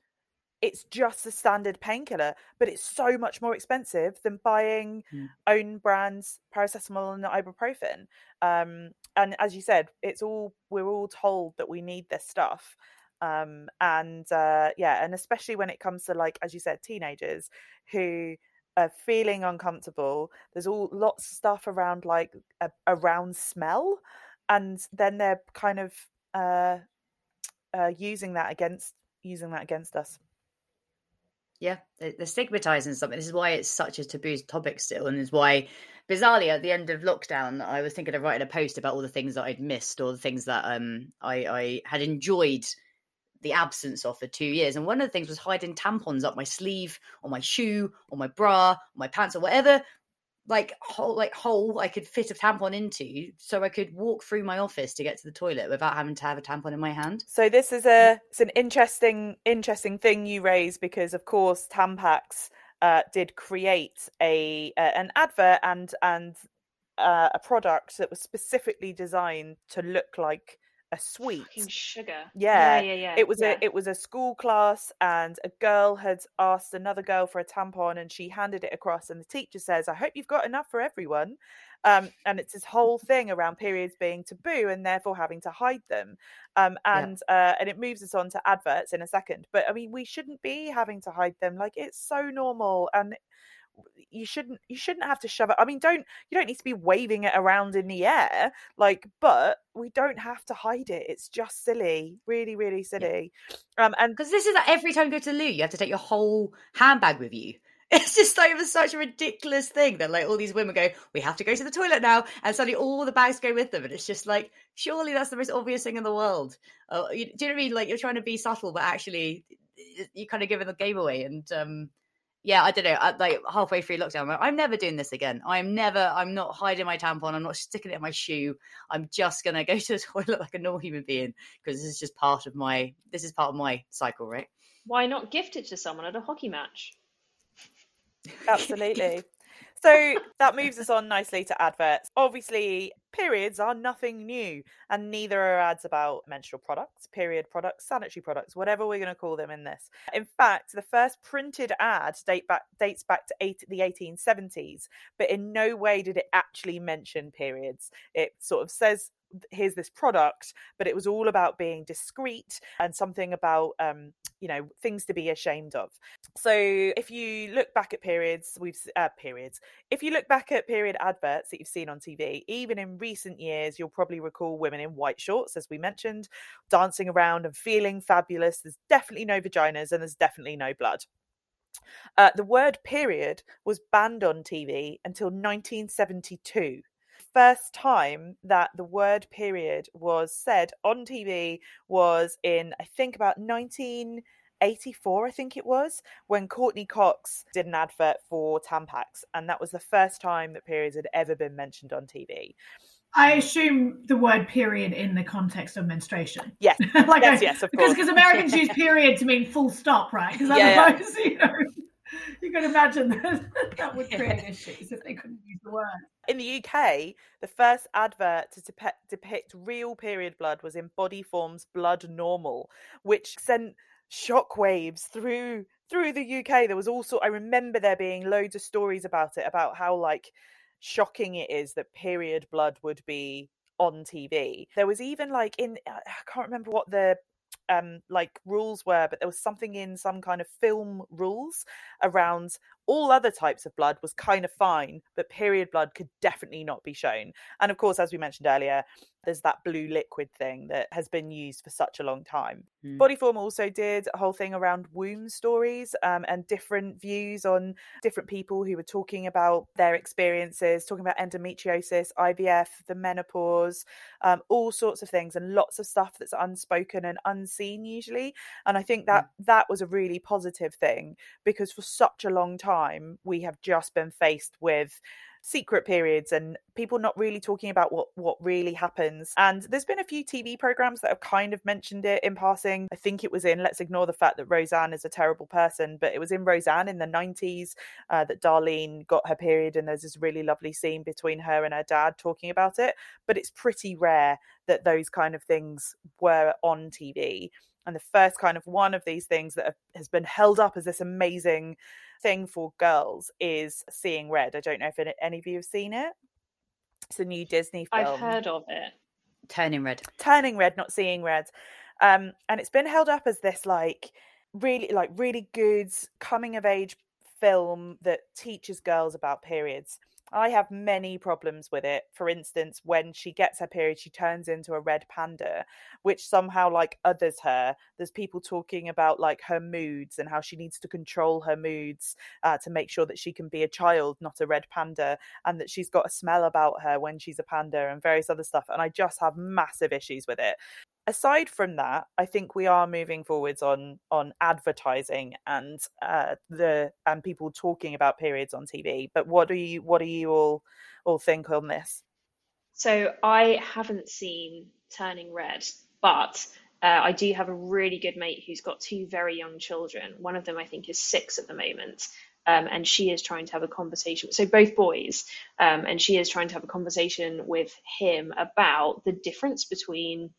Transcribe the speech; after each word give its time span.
it's 0.60 0.82
just 0.90 1.24
a 1.24 1.30
standard 1.30 1.80
painkiller, 1.80 2.34
but 2.58 2.68
it's 2.68 2.82
so 2.82 3.16
much 3.16 3.40
more 3.40 3.54
expensive 3.54 4.18
than 4.24 4.40
buying 4.42 5.04
Mm. 5.12 5.28
own 5.46 5.78
brands 5.78 6.40
paracetamol 6.54 7.14
and 7.14 7.24
ibuprofen. 7.24 8.08
Um, 8.42 8.90
and 9.14 9.36
as 9.38 9.54
you 9.54 9.62
said, 9.62 9.88
it's 10.02 10.20
all 10.20 10.54
we're 10.68 10.88
all 10.88 11.08
told 11.08 11.54
that 11.58 11.68
we 11.68 11.80
need 11.80 12.08
this 12.08 12.26
stuff. 12.26 12.76
Um, 13.20 13.68
and 13.80 14.30
uh, 14.32 14.70
yeah, 14.78 15.04
and 15.04 15.14
especially 15.14 15.56
when 15.56 15.70
it 15.70 15.80
comes 15.80 16.04
to 16.04 16.14
like 16.14 16.38
as 16.42 16.54
you 16.54 16.60
said, 16.60 16.82
teenagers 16.82 17.50
who 17.92 18.36
are 18.76 18.88
feeling 18.90 19.42
uncomfortable. 19.44 20.30
There's 20.52 20.66
all 20.68 20.88
lots 20.92 21.30
of 21.30 21.36
stuff 21.36 21.66
around 21.66 22.04
like 22.04 22.32
around 22.86 23.36
smell, 23.36 23.98
and 24.48 24.78
then 24.92 25.18
they're 25.18 25.42
kind 25.54 25.80
of 25.80 25.94
uh, 26.34 26.78
uh, 27.74 27.92
using 27.96 28.34
that 28.34 28.50
against 28.52 28.94
using 29.22 29.50
that 29.50 29.62
against 29.62 29.96
us. 29.96 30.18
Yeah, 31.60 31.80
they- 31.98 32.12
they're 32.12 32.26
stigmatizing 32.26 32.94
something. 32.94 33.18
This 33.18 33.26
is 33.26 33.32
why 33.32 33.50
it's 33.50 33.68
such 33.70 33.98
a 33.98 34.04
taboo 34.04 34.36
topic 34.38 34.78
still, 34.80 35.06
and 35.08 35.18
is 35.18 35.32
why, 35.32 35.68
bizarrely, 36.08 36.48
at 36.48 36.62
the 36.62 36.70
end 36.72 36.88
of 36.90 37.02
lockdown, 37.02 37.60
I 37.64 37.82
was 37.82 37.94
thinking 37.94 38.14
of 38.14 38.22
writing 38.22 38.46
a 38.46 38.50
post 38.50 38.78
about 38.78 38.94
all 38.94 39.02
the 39.02 39.08
things 39.08 39.34
that 39.34 39.44
I'd 39.44 39.60
missed 39.60 40.00
or 40.00 40.12
the 40.12 40.18
things 40.18 40.44
that 40.46 40.64
um 40.64 41.12
I, 41.20 41.46
I 41.46 41.82
had 41.84 42.00
enjoyed 42.02 42.64
the 43.42 43.52
absence 43.52 44.04
of 44.04 44.18
for 44.18 44.26
two 44.26 44.44
years. 44.44 44.76
And 44.76 44.86
one 44.86 45.00
of 45.00 45.06
the 45.06 45.12
things 45.12 45.28
was 45.28 45.38
hiding 45.38 45.74
tampons 45.74 46.24
up 46.24 46.36
my 46.36 46.44
sleeve, 46.44 46.98
or 47.22 47.30
my 47.30 47.40
shoe, 47.40 47.92
or 48.08 48.18
my 48.18 48.28
bra, 48.28 48.72
or 48.72 48.76
my 48.96 49.08
pants, 49.08 49.36
or 49.36 49.40
whatever 49.40 49.82
like 50.48 50.72
hole 50.80 51.14
like 51.14 51.34
hole 51.34 51.78
I 51.78 51.88
could 51.88 52.06
fit 52.06 52.30
a 52.30 52.34
tampon 52.34 52.74
into, 52.74 53.30
so 53.36 53.62
I 53.62 53.68
could 53.68 53.94
walk 53.94 54.24
through 54.24 54.44
my 54.44 54.58
office 54.58 54.94
to 54.94 55.02
get 55.02 55.18
to 55.18 55.24
the 55.24 55.32
toilet 55.32 55.68
without 55.68 55.94
having 55.94 56.14
to 56.16 56.22
have 56.22 56.38
a 56.38 56.42
tampon 56.42 56.72
in 56.72 56.80
my 56.80 56.92
hand. 56.92 57.22
So 57.28 57.48
this 57.48 57.70
is 57.70 57.86
a 57.86 58.18
it's 58.30 58.40
an 58.40 58.50
interesting 58.50 59.36
interesting 59.44 59.98
thing 59.98 60.26
you 60.26 60.40
raise 60.40 60.78
because 60.78 61.14
of 61.14 61.24
course 61.24 61.68
Tampax 61.70 62.48
uh, 62.80 63.02
did 63.12 63.36
create 63.36 64.08
a 64.22 64.72
uh, 64.76 64.80
an 64.80 65.12
advert 65.14 65.60
and 65.62 65.92
and 66.02 66.36
uh, 66.96 67.28
a 67.34 67.38
product 67.38 67.98
that 67.98 68.10
was 68.10 68.20
specifically 68.20 68.92
designed 68.92 69.56
to 69.70 69.82
look 69.82 70.16
like 70.16 70.58
a 70.92 70.98
sweet. 70.98 71.68
Sugar. 71.68 72.30
Yeah, 72.34 72.80
yeah, 72.80 72.80
yeah. 72.80 72.94
yeah, 72.94 73.14
it 73.16 73.26
was 73.28 73.40
yeah. 73.40 73.52
a 73.52 73.56
it 73.60 73.74
was 73.74 73.86
a 73.86 73.94
school 73.94 74.34
class 74.34 74.92
and 75.00 75.38
a 75.44 75.48
girl 75.60 75.96
had 75.96 76.20
asked 76.38 76.72
another 76.74 77.02
girl 77.02 77.26
for 77.26 77.40
a 77.40 77.44
tampon 77.44 77.98
and 77.98 78.10
she 78.12 78.28
handed 78.28 78.64
it 78.64 78.72
across 78.72 79.10
and 79.10 79.20
the 79.20 79.24
teacher 79.24 79.58
says 79.58 79.88
i 79.88 79.94
hope 79.94 80.12
you've 80.14 80.26
got 80.26 80.46
enough 80.46 80.70
for 80.70 80.80
everyone 80.80 81.36
um, 81.84 82.10
and 82.26 82.40
it's 82.40 82.52
this 82.52 82.64
whole 82.64 82.98
thing 83.06 83.30
around 83.30 83.56
periods 83.56 83.94
being 83.98 84.24
taboo 84.24 84.68
and 84.68 84.84
therefore 84.86 85.16
having 85.16 85.40
to 85.42 85.50
hide 85.50 85.82
them 85.88 86.16
um, 86.56 86.78
Yeah. 86.92 87.08
and 87.08 87.18
uh, 87.28 87.54
and 87.60 87.68
it 87.68 87.78
moves 87.78 88.02
us 88.02 88.14
on 88.14 88.30
to 88.30 88.48
adverts 88.48 88.92
in 88.92 89.02
a 89.02 89.06
second 89.06 89.46
but 89.52 89.64
i 89.68 89.72
mean 89.72 89.90
we 89.90 90.04
shouldn't 90.04 90.42
be 90.42 90.68
having 90.70 91.00
to 91.02 91.10
hide 91.10 91.34
them 91.40 91.56
like 91.56 91.74
it's 91.76 91.98
so 92.00 92.22
normal 92.30 92.88
and 92.94 93.16
you 94.10 94.24
shouldn't 94.24 94.58
you 94.68 94.76
shouldn't 94.76 95.04
have 95.04 95.20
to 95.20 95.28
shove 95.28 95.50
it 95.50 95.56
i 95.58 95.64
mean 95.64 95.78
don't 95.78 96.04
you 96.30 96.38
don't 96.38 96.46
need 96.46 96.58
to 96.58 96.64
be 96.64 96.72
waving 96.72 97.24
it 97.24 97.32
around 97.34 97.76
in 97.76 97.86
the 97.88 98.06
air 98.06 98.52
like 98.76 99.06
but 99.20 99.58
we 99.74 99.90
don't 99.90 100.18
have 100.18 100.44
to 100.44 100.54
hide 100.54 100.88
it 100.90 101.04
it's 101.08 101.28
just 101.28 101.64
silly 101.64 102.16
really 102.26 102.56
really 102.56 102.82
silly 102.82 103.32
um 103.76 103.94
and 103.98 104.16
Because 104.16 104.30
this 104.32 104.46
is 104.46 104.54
like 104.54 104.68
every 104.68 104.92
time 104.92 105.06
you 105.06 105.12
go 105.12 105.18
to 105.18 105.32
the 105.32 105.38
loo, 105.38 105.44
you 105.44 105.62
have 105.62 105.70
to 105.70 105.76
take 105.76 105.88
your 105.88 105.98
whole 105.98 106.52
handbag 106.74 107.18
with 107.18 107.32
you. 107.32 107.54
It's 107.90 108.14
just 108.14 108.36
like 108.36 108.50
it 108.50 108.56
was 108.58 108.70
such 108.70 108.92
a 108.92 108.98
ridiculous 108.98 109.70
thing 109.70 109.96
that 109.98 110.10
like 110.10 110.26
all 110.26 110.36
these 110.36 110.52
women 110.52 110.74
go, 110.74 110.88
we 111.14 111.20
have 111.20 111.36
to 111.36 111.44
go 111.44 111.54
to 111.54 111.64
the 111.64 111.70
toilet 111.70 112.02
now, 112.02 112.24
and 112.42 112.54
suddenly 112.54 112.74
all 112.74 113.06
the 113.06 113.12
bags 113.12 113.40
go 113.40 113.54
with 113.54 113.70
them, 113.70 113.84
and 113.84 113.92
it's 113.94 114.06
just 114.06 114.26
like, 114.26 114.50
surely 114.74 115.14
that's 115.14 115.30
the 115.30 115.36
most 115.36 115.50
obvious 115.50 115.84
thing 115.84 115.96
in 115.96 116.02
the 116.02 116.14
world. 116.14 116.58
Uh, 116.90 117.06
you, 117.12 117.24
do 117.34 117.46
you 117.46 117.48
know 117.48 117.54
what 117.54 117.60
I 117.60 117.64
mean? 117.64 117.72
Like 117.72 117.88
you're 117.88 117.96
trying 117.96 118.16
to 118.16 118.20
be 118.22 118.36
subtle, 118.36 118.72
but 118.72 118.82
actually, 118.82 119.44
you're 120.12 120.26
kind 120.26 120.42
of 120.42 120.50
giving 120.50 120.66
the 120.66 120.74
game 120.74 120.98
away. 120.98 121.22
And 121.22 121.50
um, 121.52 121.88
yeah, 122.48 122.64
I 122.64 122.70
don't 122.70 122.84
know. 122.84 122.96
I, 122.98 123.14
like 123.14 123.42
halfway 123.52 123.82
through 123.82 123.98
lockdown, 123.98 124.22
I'm, 124.22 124.28
like, 124.28 124.38
I'm 124.40 124.56
never 124.56 124.78
doing 124.78 124.96
this 124.96 125.12
again. 125.12 125.42
I'm 125.46 125.74
never. 125.74 125.98
I'm 125.98 126.32
not 126.32 126.54
hiding 126.54 126.86
my 126.86 126.96
tampon. 126.96 127.34
I'm 127.34 127.42
not 127.42 127.56
sticking 127.56 127.90
it 127.90 127.96
in 127.96 128.00
my 128.00 128.10
shoe. 128.10 128.56
I'm 128.90 129.10
just 129.12 129.44
gonna 129.44 129.64
go 129.64 129.78
to 129.78 129.92
the 129.92 129.98
toilet 129.98 130.40
like 130.40 130.54
a 130.54 130.58
normal 130.58 130.78
human 130.78 131.04
being 131.06 131.34
because 131.62 131.82
this 131.82 131.90
is 131.90 131.98
just 131.98 132.16
part 132.16 132.46
of 132.46 132.54
my. 132.54 132.94
This 133.12 133.22
is 133.22 133.32
part 133.32 133.50
of 133.50 133.54
my 133.54 133.84
cycle, 133.90 134.26
right? 134.26 134.46
Why 134.86 135.04
not 135.04 135.30
gift 135.30 135.56
it 135.56 135.66
to 135.66 135.76
someone 135.76 136.06
at 136.06 136.16
a 136.16 136.22
hockey 136.22 136.48
match? 136.48 136.94
Absolutely. 138.48 139.24
So 139.82 140.16
that 140.38 140.56
moves 140.56 140.78
us 140.78 140.90
on 140.90 141.08
nicely 141.08 141.44
to 141.44 141.62
adverts. 141.62 142.10
Obviously, 142.16 142.92
periods 143.12 143.60
are 143.60 143.74
nothing 143.74 144.26
new, 144.26 144.62
and 144.90 145.10
neither 145.10 145.40
are 145.40 145.60
ads 145.60 145.84
about 145.84 146.22
menstrual 146.26 146.60
products, 146.64 147.06
period 147.06 147.48
products, 147.50 147.86
sanitary 147.86 148.22
products, 148.22 148.56
whatever 148.56 148.86
we're 148.86 148.98
going 148.98 149.08
to 149.08 149.14
call 149.14 149.36
them 149.36 149.50
in 149.50 149.64
this. 149.64 149.90
In 150.12 150.26
fact, 150.36 150.72
the 150.72 150.82
first 150.82 151.22
printed 151.22 151.72
ad 151.78 152.16
date 152.26 152.46
back, 152.48 152.62
dates 152.80 153.04
back 153.04 153.26
to 153.28 153.34
eight, 153.40 153.62
the 153.68 153.80
1870s, 153.80 154.88
but 155.18 155.30
in 155.30 155.52
no 155.52 155.76
way 155.76 156.02
did 156.02 156.16
it 156.16 156.26
actually 156.32 156.80
mention 156.80 157.30
periods. 157.30 157.90
It 158.14 158.32
sort 158.38 158.62
of 158.62 158.70
says 158.70 159.10
here's 159.50 159.74
this 159.74 159.90
product 159.90 160.54
but 160.78 160.86
it 160.86 160.94
was 160.94 161.06
all 161.06 161.28
about 161.28 161.58
being 161.58 161.84
discreet 161.84 162.60
and 162.80 162.94
something 162.94 163.32
about 163.32 163.72
um 163.78 164.12
you 164.40 164.48
know 164.48 164.68
things 164.80 165.04
to 165.04 165.14
be 165.14 165.30
ashamed 165.30 165.74
of. 165.74 165.90
So 166.36 166.52
if 166.52 167.10
you 167.10 167.52
look 167.52 167.74
back 167.74 167.92
at 167.92 168.00
periods 168.00 168.56
we've 168.60 168.78
uh, 168.96 169.08
periods 169.18 169.60
if 169.90 170.02
you 170.02 170.10
look 170.12 170.28
back 170.28 170.52
at 170.52 170.66
period 170.66 170.96
adverts 171.00 171.50
that 171.50 171.58
you've 171.58 171.68
seen 171.68 171.88
on 171.88 171.98
tv 171.98 172.42
even 172.46 172.78
in 172.78 172.98
recent 172.98 173.40
years 173.40 173.78
you'll 173.78 173.88
probably 173.88 174.20
recall 174.20 174.58
women 174.58 174.80
in 174.80 174.94
white 174.94 175.20
shorts 175.20 175.56
as 175.56 175.68
we 175.70 175.78
mentioned 175.78 176.28
dancing 176.70 177.08
around 177.08 177.44
and 177.46 177.56
feeling 177.56 178.00
fabulous. 178.00 178.60
There's 178.60 178.78
definitely 178.88 179.24
no 179.24 179.40
vaginas 179.40 179.92
and 179.92 180.00
there's 180.00 180.14
definitely 180.14 180.56
no 180.56 180.72
blood. 180.78 181.00
Uh, 182.16 182.30
the 182.34 182.44
word 182.44 182.78
period 182.84 183.42
was 183.64 183.80
banned 183.92 184.24
on 184.24 184.42
tv 184.42 184.98
until 185.04 185.26
1972 185.26 186.82
first 187.38 187.72
time 187.72 188.34
that 188.42 188.68
the 188.76 188.82
word 188.82 189.24
period 189.30 189.86
was 189.94 190.34
said 190.34 190.72
on 190.82 191.04
TV 191.04 191.60
was 191.86 192.36
in, 192.42 192.74
I 192.80 192.84
think, 192.96 193.14
about 193.14 193.38
1984, 193.38 195.26
I 195.26 195.30
think 195.30 195.56
it 195.56 195.64
was, 195.64 196.02
when 196.26 196.48
Courteney 196.48 196.84
Cox 196.84 197.44
did 197.54 197.66
an 197.66 197.76
advert 197.76 198.16
for 198.28 198.60
Tampax. 198.60 199.22
And 199.34 199.48
that 199.48 199.60
was 199.60 199.70
the 199.70 199.78
first 199.78 200.20
time 200.20 200.52
that 200.54 200.64
periods 200.66 200.96
had 200.96 201.06
ever 201.14 201.36
been 201.36 201.54
mentioned 201.54 201.92
on 201.92 202.06
TV. 202.06 202.56
I 203.14 203.34
assume 203.34 204.00
the 204.06 204.16
word 204.16 204.48
period 204.48 204.92
in 204.92 205.14
the 205.14 205.22
context 205.22 205.76
of 205.76 205.86
menstruation. 205.86 206.50
Yes, 206.58 206.76
like 207.06 207.22
yes, 207.22 207.38
I- 207.40 207.42
yes, 207.44 207.62
of 207.62 207.70
because 207.70 207.86
course. 207.86 207.98
because 207.98 208.08
Americans 208.08 208.52
use 208.52 208.68
period 208.70 209.16
to 209.18 209.24
mean 209.26 209.46
full 209.46 209.70
stop, 209.70 210.12
right? 210.12 210.32
Because 210.32 210.48
Yeah, 210.58 210.74
yeah. 210.74 210.82
otherwise, 210.82 211.16
you 211.24 211.38
know, 211.38 211.52
you 212.42 212.50
can 212.50 212.64
imagine 212.64 213.08
that 213.08 213.44
that 213.76 213.96
would 213.96 214.10
create 214.10 214.44
issues 214.48 214.92
if 214.92 215.02
they 215.04 215.14
couldn't 215.14 215.40
use 215.46 215.60
the 215.62 215.70
word. 215.70 215.84
in 216.28 216.38
the 216.38 216.62
UK, 216.64 217.14
the 217.40 217.46
first 217.46 217.86
advert 217.94 218.52
to 218.52 218.60
depe- 218.60 218.92
depict 219.08 219.54
real 219.54 219.94
period 219.94 220.36
blood 220.38 220.62
was 220.62 220.76
in 220.76 220.90
Bodyform's 220.98 221.66
Blood 221.74 222.08
Normal, 222.08 222.70
which 223.02 223.36
sent 223.38 223.74
shockwaves 224.10 225.08
through 225.08 225.64
through 225.90 226.12
the 226.12 226.38
UK. 226.38 226.66
There 226.66 226.76
was 226.76 226.88
also 226.88 227.18
I 227.18 227.28
remember 227.28 227.80
there 227.80 227.96
being 227.96 228.28
loads 228.28 228.54
of 228.54 228.62
stories 228.62 229.04
about 229.04 229.36
it 229.36 229.44
about 229.46 229.76
how 229.76 229.96
like 229.96 230.32
shocking 230.80 231.34
it 231.34 231.50
is 231.50 231.74
that 231.74 231.92
period 231.92 232.46
blood 232.50 232.78
would 232.82 233.02
be 233.06 233.50
on 233.78 234.04
TV. 234.04 234.66
There 234.76 234.86
was 234.86 235.00
even 235.00 235.30
like 235.30 235.54
in 235.58 235.78
I 235.86 236.00
can't 236.32 236.46
remember 236.46 236.70
what 236.70 236.90
the 236.90 237.16
um 237.68 238.00
like 238.08 238.40
rules 238.46 238.84
were 238.86 239.06
but 239.10 239.20
there 239.20 239.28
was 239.28 239.40
something 239.40 239.74
in 239.74 239.96
some 239.96 240.20
kind 240.20 240.40
of 240.40 240.46
film 240.60 241.02
rules 241.10 241.64
around 242.02 242.58
all 242.88 243.12
other 243.12 243.30
types 243.30 243.66
of 243.66 243.76
blood 243.76 243.98
was 244.02 244.14
kind 244.14 244.44
of 244.44 244.50
fine, 244.50 245.00
but 245.14 245.28
period 245.28 245.70
blood 245.70 245.94
could 245.94 246.08
definitely 246.22 246.64
not 246.64 246.82
be 246.82 246.94
shown. 246.94 247.32
And 247.60 247.70
of 247.70 247.76
course, 247.76 247.98
as 247.98 248.10
we 248.10 248.18
mentioned 248.18 248.46
earlier, 248.46 248.82
there's 249.24 249.40
that 249.42 249.62
blue 249.62 249.88
liquid 249.88 250.32
thing 250.38 250.68
that 250.68 250.88
has 250.90 251.06
been 251.06 251.30
used 251.30 251.62
for 251.62 251.68
such 251.68 252.00
a 252.00 252.02
long 252.02 252.24
time. 252.24 252.64
Mm. 252.82 252.96
Bodyform 252.96 253.36
also 253.36 253.68
did 253.68 254.08
a 254.14 254.16
whole 254.16 254.32
thing 254.32 254.54
around 254.54 254.86
womb 254.92 255.28
stories 255.28 255.94
um, 256.02 256.24
and 256.28 256.46
different 256.46 256.98
views 256.98 257.44
on 257.44 257.74
different 258.02 258.28
people 258.28 258.64
who 258.64 258.74
were 258.74 258.82
talking 258.82 259.26
about 259.26 259.66
their 259.76 259.94
experiences, 259.94 260.86
talking 260.86 261.04
about 261.04 261.18
endometriosis, 261.18 262.10
IVF, 262.18 262.68
the 262.86 262.94
menopause, 262.94 263.84
um, 264.22 264.40
all 264.48 264.72
sorts 264.72 265.02
of 265.02 265.10
things, 265.10 265.36
and 265.36 265.52
lots 265.52 265.78
of 265.78 265.84
stuff 265.84 266.16
that's 266.18 266.34
unspoken 266.38 267.04
and 267.04 267.18
unseen 267.26 267.84
usually. 267.84 268.34
And 268.64 268.78
I 268.78 268.82
think 268.82 269.04
that 269.06 269.24
mm. 269.24 269.44
that 269.44 269.66
was 269.68 269.82
a 269.82 269.86
really 269.86 270.20
positive 270.20 270.74
thing 270.74 271.16
because 271.44 271.70
for 271.70 271.82
such 271.82 272.24
a 272.24 272.30
long 272.30 272.56
time 272.56 272.77
we 273.24 273.40
have 273.42 273.60
just 273.60 273.94
been 273.94 274.10
faced 274.10 274.56
with 274.60 275.00
secret 275.40 275.86
periods 275.86 276.32
and 276.32 276.56
people 276.74 276.98
not 276.98 277.16
really 277.16 277.40
talking 277.40 277.70
about 277.70 277.92
what 277.92 278.08
what 278.16 278.36
really 278.40 278.72
happens. 278.72 279.32
And 279.36 279.62
there's 279.62 279.84
been 279.84 279.98
a 279.98 280.04
few 280.04 280.24
tv 280.24 280.58
programs 280.58 281.00
that 281.00 281.08
have 281.08 281.20
kind 281.20 281.54
of 281.54 281.64
mentioned 281.64 282.04
it 282.04 282.22
in 282.24 282.34
passing. 282.34 282.88
I 282.92 282.96
think 282.96 283.24
it 283.24 283.32
was 283.32 283.44
in 283.44 283.62
let's 283.62 283.80
ignore 283.80 284.06
the 284.06 284.12
fact 284.12 284.36
that 284.36 284.46
roseanne 284.46 284.92
is 284.92 285.04
a 285.04 285.08
terrible 285.08 285.46
person 285.46 285.96
but 286.00 286.12
it 286.12 286.18
was 286.18 286.32
in 286.32 286.44
roseanne 286.44 286.88
in 286.88 286.98
the 286.98 287.06
90s 287.06 287.74
uh, 288.10 288.24
that 288.24 288.42
darlene 288.42 289.06
got 289.06 289.26
her 289.28 289.36
period 289.36 289.76
and 289.76 289.88
there's 289.88 290.02
this 290.02 290.16
really 290.16 290.42
lovely 290.42 290.72
scene 290.72 291.02
between 291.02 291.38
her 291.38 291.64
and 291.64 291.74
her 291.74 291.84
dad 291.86 292.14
talking 292.18 292.50
about 292.50 292.78
it. 292.78 292.94
But 293.26 293.38
it's 293.38 293.50
pretty 293.50 293.96
rare 293.96 294.38
that 294.66 294.84
those 294.84 295.08
kind 295.08 295.34
of 295.34 295.42
things 295.42 295.96
were 296.20 296.54
on 296.62 296.90
tv 296.90 297.50
and 297.88 297.96
the 297.96 298.00
first 298.00 298.38
kind 298.38 298.58
of 298.58 298.66
one 298.66 298.92
of 298.92 299.02
these 299.06 299.24
things 299.24 299.54
that 299.54 299.64
have, 299.64 299.74
has 299.96 300.08
been 300.08 300.22
held 300.22 300.60
up 300.60 300.76
as 300.76 300.84
this 300.84 301.00
amazing 301.00 301.74
thing 302.22 302.46
for 302.46 302.74
girls 302.76 303.30
is 303.40 303.82
Seeing 303.90 304.30
Red. 304.30 304.54
I 304.54 304.60
don't 304.60 304.78
know 304.78 304.90
if 304.94 305.14
any 305.22 305.38
of 305.38 305.46
you 305.46 305.56
have 305.56 305.64
seen 305.64 305.94
it. 305.94 306.12
It's 307.08 307.18
a 307.18 307.24
new 307.24 307.46
Disney 307.46 307.86
film. 307.86 308.06
I've 308.06 308.20
heard 308.20 308.46
of 308.46 308.64
it. 308.68 308.92
Turning 309.48 309.82
Red. 309.82 310.02
Turning 310.18 310.58
Red, 310.58 310.76
not 310.76 310.92
Seeing 310.92 311.22
Red. 311.22 311.46
Um, 312.02 312.32
and 312.50 312.60
it's 312.60 312.68
been 312.68 312.86
held 312.86 313.08
up 313.08 313.22
as 313.24 313.40
this 313.40 313.64
like 313.64 314.12
really 314.52 314.90
like 314.92 315.10
really 315.16 315.48
good 315.54 315.90
coming 316.18 316.56
of 316.56 316.66
age 316.66 316.98
film 317.40 317.96
that 318.02 318.20
teaches 318.36 318.80
girls 318.80 319.14
about 319.14 319.40
periods. 319.40 319.98
I 320.32 320.50
have 320.50 320.70
many 320.70 321.18
problems 321.18 321.70
with 321.72 321.84
it. 321.84 322.04
For 322.12 322.28
instance, 322.28 322.80
when 322.84 323.12
she 323.12 323.32
gets 323.32 323.60
her 323.60 323.66
period, 323.66 323.98
she 323.98 324.10
turns 324.10 324.48
into 324.48 324.74
a 324.74 324.80
red 324.80 325.06
panda, 325.08 325.64
which 326.02 326.26
somehow 326.26 326.70
like 326.70 326.98
others 327.04 327.40
her. 327.40 327.76
There's 327.96 328.10
people 328.10 328.40
talking 328.40 328.88
about 328.88 329.20
like 329.20 329.40
her 329.46 329.60
moods 329.60 330.18
and 330.18 330.28
how 330.28 330.40
she 330.40 330.56
needs 330.56 330.78
to 330.80 330.88
control 330.88 331.40
her 331.42 331.56
moods 331.56 332.16
uh, 332.42 332.58
to 332.58 332.70
make 332.70 332.90
sure 332.90 333.06
that 333.06 333.18
she 333.18 333.32
can 333.32 333.48
be 333.48 333.62
a 333.62 333.68
child, 333.68 334.18
not 334.20 334.40
a 334.40 334.46
red 334.46 334.66
panda, 334.70 335.18
and 335.46 335.60
that 335.60 335.70
she's 335.70 335.90
got 335.90 336.06
a 336.06 336.10
smell 336.10 336.44
about 336.44 336.82
her 336.82 337.00
when 337.00 337.18
she's 337.18 337.38
a 337.38 337.44
panda 337.44 337.88
and 337.90 338.02
various 338.02 338.30
other 338.30 338.44
stuff. 338.44 338.66
And 338.68 338.82
I 338.82 338.88
just 338.88 339.20
have 339.20 339.36
massive 339.36 339.92
issues 339.92 340.26
with 340.26 340.38
it 340.38 340.56
aside 341.08 341.48
from 341.48 341.76
that, 341.76 342.06
I 342.18 342.26
think 342.26 342.54
we 342.54 342.66
are 342.66 342.86
moving 342.86 343.24
forwards 343.24 343.62
on 343.62 343.98
on 344.10 344.34
advertising 344.40 345.34
and 345.46 345.80
uh, 346.02 346.36
the 346.50 346.92
and 347.06 347.24
people 347.24 347.50
talking 347.50 347.94
about 347.94 348.18
periods 348.18 348.54
on 348.54 348.66
TV. 348.66 349.10
But 349.12 349.26
what 349.26 349.48
do 349.48 349.54
you 349.54 349.82
what 349.82 350.00
do 350.00 350.04
you 350.04 350.30
all 350.30 350.62
all 351.04 351.18
think 351.18 351.50
on 351.50 351.66
this? 351.66 352.02
So 352.74 353.12
I 353.22 353.60
haven't 353.74 354.08
seen 354.08 354.66
Turning 354.96 355.32
Red, 355.32 355.64
but 356.00 356.46
uh, 356.82 357.00
I 357.02 357.12
do 357.12 357.32
have 357.32 357.48
a 357.48 357.54
really 357.54 357.98
good 357.98 358.16
mate 358.16 358.44
who's 358.46 358.60
got 358.60 358.78
two 358.78 359.06
very 359.06 359.36
young 359.36 359.58
children. 359.58 360.14
One 360.18 360.36
of 360.36 360.44
them 360.44 360.58
I 360.58 360.66
think 360.66 360.88
is 360.88 361.00
six 361.00 361.38
at 361.38 361.48
the 361.48 361.54
moment. 361.54 362.06
Um, 362.46 362.66
and 362.70 362.88
she 362.88 363.10
is 363.10 363.20
trying 363.20 363.44
to 363.46 363.52
have 363.52 363.62
a 363.62 363.68
conversation. 363.68 364.32
So 364.32 364.46
both 364.46 364.74
boys, 364.74 365.26
um, 365.58 365.84
and 365.84 366.00
she 366.00 366.16
is 366.16 366.30
trying 366.30 366.48
to 366.48 366.54
have 366.54 366.64
a 366.64 366.68
conversation 366.68 367.46
with 367.46 367.74
him 367.98 368.32
about 368.38 369.04
the 369.04 369.12
difference 369.12 369.66
between 369.66 370.30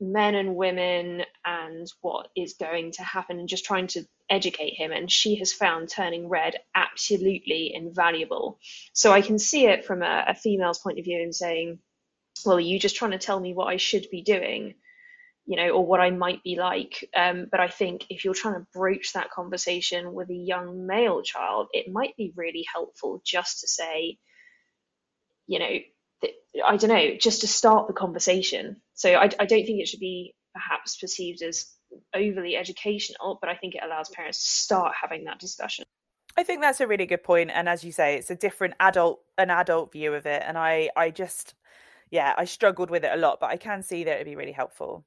men 0.00 0.34
and 0.34 0.56
women 0.56 1.24
and 1.44 1.86
what 2.02 2.28
is 2.36 2.54
going 2.54 2.92
to 2.92 3.02
happen 3.02 3.38
and 3.40 3.48
just 3.48 3.64
trying 3.64 3.88
to 3.88 4.04
educate 4.30 4.74
him. 4.74 4.92
And 4.92 5.10
she 5.10 5.36
has 5.36 5.52
found 5.52 5.88
turning 5.90 6.28
red 6.28 6.56
absolutely 6.74 7.72
invaluable. 7.74 8.58
So 8.92 9.12
i 9.12 9.22
can 9.22 9.38
see 9.38 9.66
it 9.66 9.84
from 9.84 10.02
a, 10.02 10.24
a 10.28 10.34
female's 10.34 10.78
point 10.78 10.98
of 10.98 11.04
view 11.04 11.22
and 11.22 11.34
saying 11.34 11.78
well 12.46 12.56
are 12.56 12.60
you 12.60 12.78
just 12.78 12.96
trying 12.96 13.12
to 13.12 13.18
tell 13.18 13.40
me 13.40 13.54
what 13.54 13.68
i 13.68 13.76
should 13.76 14.06
be 14.10 14.22
doing 14.22 14.74
you 15.46 15.56
know 15.56 15.70
or 15.70 15.86
what 15.86 16.00
i 16.00 16.10
might 16.10 16.42
be 16.44 16.56
like? 16.56 17.08
Um, 17.16 17.48
but 17.50 17.60
i 17.60 17.68
think 17.68 18.06
if 18.10 18.24
you're 18.24 18.34
trying 18.34 18.54
to 18.54 18.66
broach 18.74 19.12
that 19.14 19.30
conversation 19.30 20.14
with 20.14 20.30
a 20.30 20.34
young 20.34 20.86
male 20.86 21.22
child 21.22 21.68
it 21.72 21.92
might 21.92 22.16
be 22.16 22.32
really 22.36 22.66
helpful 22.72 23.22
just 23.24 23.60
to 23.60 23.68
say 23.68 24.18
you 25.46 25.58
know 25.58 25.78
I 26.64 26.76
don't 26.76 26.90
know, 26.90 27.16
just 27.20 27.42
to 27.42 27.48
start 27.48 27.86
the 27.86 27.92
conversation. 27.92 28.80
So 28.94 29.14
I, 29.14 29.24
I 29.38 29.46
don't 29.46 29.64
think 29.64 29.80
it 29.80 29.88
should 29.88 30.00
be 30.00 30.34
perhaps 30.52 30.96
perceived 30.96 31.42
as 31.42 31.66
overly 32.14 32.56
educational, 32.56 33.38
but 33.40 33.48
I 33.48 33.54
think 33.54 33.74
it 33.74 33.82
allows 33.84 34.08
parents 34.08 34.42
to 34.42 34.50
start 34.50 34.94
having 35.00 35.24
that 35.24 35.38
discussion. 35.38 35.84
I 36.36 36.42
think 36.44 36.60
that's 36.60 36.80
a 36.80 36.86
really 36.86 37.06
good 37.06 37.22
point, 37.24 37.50
and 37.52 37.68
as 37.68 37.82
you 37.82 37.92
say, 37.92 38.16
it's 38.16 38.30
a 38.30 38.36
different 38.36 38.74
adult 38.78 39.20
an 39.38 39.50
adult 39.50 39.92
view 39.92 40.14
of 40.14 40.26
it, 40.26 40.42
and 40.46 40.56
I 40.56 40.90
I 40.96 41.10
just 41.10 41.54
yeah 42.10 42.34
I 42.36 42.44
struggled 42.44 42.90
with 42.90 43.04
it 43.04 43.10
a 43.12 43.16
lot, 43.16 43.40
but 43.40 43.50
I 43.50 43.56
can 43.56 43.82
see 43.82 44.04
that 44.04 44.14
it'd 44.14 44.26
be 44.26 44.36
really 44.36 44.52
helpful. 44.52 45.04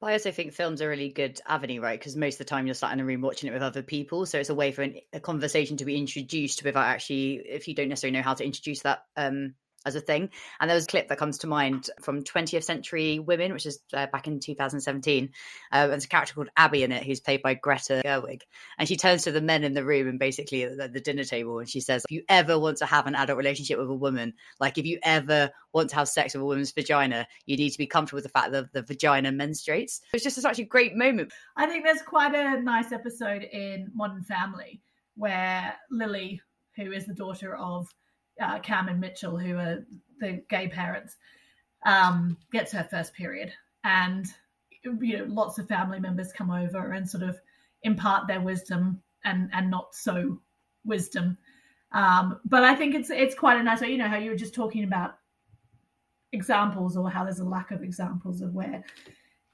But 0.00 0.08
I 0.08 0.12
also 0.12 0.30
think 0.30 0.52
films 0.52 0.80
are 0.80 0.86
a 0.86 0.88
really 0.88 1.08
good 1.08 1.40
avenue, 1.46 1.80
right? 1.80 1.98
Because 1.98 2.16
most 2.16 2.34
of 2.34 2.38
the 2.38 2.44
time 2.44 2.66
you're 2.66 2.74
sat 2.74 2.92
in 2.92 3.00
a 3.00 3.04
room 3.04 3.22
watching 3.22 3.48
it 3.48 3.52
with 3.52 3.62
other 3.62 3.82
people, 3.82 4.24
so 4.24 4.38
it's 4.38 4.50
a 4.50 4.54
way 4.54 4.72
for 4.72 4.82
an, 4.82 4.96
a 5.12 5.20
conversation 5.20 5.78
to 5.78 5.84
be 5.84 5.96
introduced 5.96 6.64
without 6.64 6.86
actually, 6.86 7.42
if 7.46 7.66
you 7.66 7.74
don't 7.74 7.88
necessarily 7.88 8.16
know 8.16 8.22
how 8.22 8.34
to 8.34 8.44
introduce 8.44 8.82
that 8.82 9.04
um, 9.16 9.54
as 9.86 9.94
a 9.94 10.00
thing. 10.00 10.28
And 10.60 10.68
there 10.68 10.74
was 10.74 10.84
a 10.84 10.88
clip 10.88 11.08
that 11.08 11.18
comes 11.18 11.38
to 11.38 11.46
mind 11.46 11.88
from 12.02 12.22
20th 12.22 12.64
Century 12.64 13.18
Women, 13.18 13.52
which 13.52 13.64
is 13.64 13.78
uh, 13.94 14.06
back 14.06 14.26
in 14.26 14.40
2017. 14.40 15.30
Uh, 15.72 15.86
there's 15.86 16.04
a 16.04 16.08
character 16.08 16.34
called 16.34 16.50
Abby 16.56 16.82
in 16.82 16.92
it, 16.92 17.04
who's 17.04 17.20
played 17.20 17.42
by 17.42 17.54
Greta 17.54 18.02
Gerwig. 18.04 18.42
And 18.78 18.88
she 18.88 18.96
turns 18.96 19.22
to 19.24 19.32
the 19.32 19.40
men 19.40 19.64
in 19.64 19.72
the 19.72 19.84
room 19.84 20.08
and 20.08 20.18
basically 20.18 20.64
at 20.64 20.92
the 20.92 21.00
dinner 21.00 21.24
table 21.24 21.58
and 21.58 21.68
she 21.68 21.80
says, 21.80 22.04
If 22.08 22.14
you 22.14 22.22
ever 22.28 22.58
want 22.58 22.78
to 22.78 22.86
have 22.86 23.06
an 23.06 23.14
adult 23.14 23.38
relationship 23.38 23.78
with 23.78 23.88
a 23.88 23.94
woman, 23.94 24.34
like 24.60 24.76
if 24.76 24.84
you 24.84 24.98
ever 25.02 25.50
want 25.72 25.90
to 25.90 25.96
have 25.96 26.08
sex 26.08 26.34
with 26.34 26.42
a 26.42 26.46
woman's 26.46 26.72
vagina, 26.72 27.26
you 27.46 27.56
need 27.56 27.70
to 27.70 27.78
be 27.78 27.86
comfortable 27.86 28.16
with 28.16 28.24
the 28.24 28.30
fact 28.30 28.52
that 28.52 28.72
the 28.72 28.82
vagina 28.82 29.30
menstruates. 29.30 30.00
It's 30.12 30.24
just 30.24 30.40
such 30.40 30.58
a 30.58 30.64
great 30.64 30.96
moment. 30.96 31.32
I 31.56 31.66
think 31.66 31.84
there's 31.84 32.02
quite 32.02 32.34
a 32.34 32.60
nice 32.60 32.92
episode 32.92 33.42
in 33.42 33.90
Modern 33.94 34.22
Family 34.24 34.80
where 35.16 35.74
Lily, 35.90 36.40
who 36.76 36.92
is 36.92 37.06
the 37.06 37.14
daughter 37.14 37.56
of 37.56 37.88
uh, 38.40 38.58
Cam 38.60 38.88
and 38.88 39.00
Mitchell, 39.00 39.36
who 39.38 39.56
are 39.56 39.84
the 40.20 40.42
gay 40.48 40.68
parents, 40.68 41.16
um, 41.84 42.36
gets 42.52 42.72
her 42.72 42.84
first 42.84 43.14
period, 43.14 43.52
and 43.84 44.26
you 44.84 45.18
know 45.18 45.24
lots 45.28 45.58
of 45.58 45.68
family 45.68 46.00
members 46.00 46.32
come 46.32 46.50
over 46.50 46.92
and 46.92 47.08
sort 47.08 47.22
of 47.22 47.38
impart 47.82 48.26
their 48.26 48.40
wisdom 48.40 49.00
and 49.24 49.50
and 49.52 49.70
not 49.70 49.94
so 49.94 50.40
wisdom. 50.84 51.36
Um, 51.92 52.40
but 52.44 52.64
I 52.64 52.74
think 52.74 52.94
it's 52.94 53.10
it's 53.10 53.34
quite 53.34 53.58
a 53.58 53.62
nice 53.62 53.80
way. 53.80 53.90
You 53.90 53.98
know 53.98 54.08
how 54.08 54.16
you 54.16 54.30
were 54.30 54.36
just 54.36 54.54
talking 54.54 54.84
about 54.84 55.18
examples 56.32 56.96
or 56.96 57.10
how 57.10 57.24
there's 57.24 57.40
a 57.40 57.44
lack 57.44 57.70
of 57.70 57.82
examples 57.82 58.40
of 58.42 58.54
where 58.54 58.84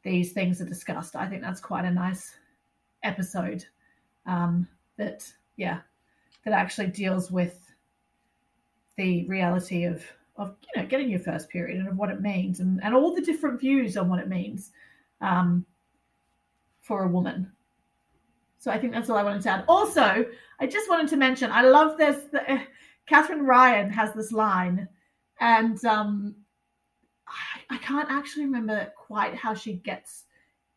these 0.03 0.33
things 0.33 0.61
are 0.61 0.67
discussed. 0.67 1.15
I 1.15 1.27
think 1.27 1.43
that's 1.43 1.61
quite 1.61 1.85
a 1.85 1.91
nice 1.91 2.35
episode 3.05 3.65
um, 4.27 4.69
that 4.97 5.31
yeah 5.57 5.81
that 6.45 6.55
actually 6.55 6.89
deals 6.89 7.31
with 7.31 7.72
the 8.97 9.25
reality 9.27 9.85
of 9.85 10.05
of 10.37 10.57
you 10.75 10.83
know 10.83 10.89
getting 10.89 11.11
your 11.11 11.21
first 11.21 11.49
period 11.49 11.79
and 11.79 11.89
of 11.89 11.97
what 11.97 12.11
it 12.11 12.21
means 12.21 12.61
and, 12.61 12.83
and 12.83 12.95
all 12.95 13.15
the 13.15 13.21
different 13.21 13.61
views 13.61 13.97
on 13.97 14.09
what 14.09 14.19
it 14.19 14.29
means 14.29 14.71
um, 15.21 15.65
for 16.81 17.05
a 17.05 17.09
woman. 17.09 17.51
So 18.59 18.71
I 18.71 18.79
think 18.79 18.93
that's 18.93 19.11
all 19.11 19.17
I 19.17 19.23
wanted 19.23 19.43
to 19.43 19.51
add. 19.51 19.65
Also, 19.69 20.25
I 20.61 20.67
just 20.67 20.89
wanted 20.89 21.09
to 21.09 21.17
mention 21.17 21.51
I 21.51 21.63
love 21.63 21.99
this. 21.99 22.25
The, 22.31 22.53
uh, 22.53 22.59
Katherine 23.07 23.43
Ryan 23.43 23.91
has 23.91 24.13
this 24.15 24.31
line, 24.31 24.89
and 25.41 25.85
um, 25.85 26.37
I, 27.27 27.75
I 27.75 27.79
can't 27.79 28.11
actually 28.11 28.45
remember 28.45 28.93
quite 28.97 29.35
how 29.35 29.55
she 29.55 29.75
gets 29.75 30.25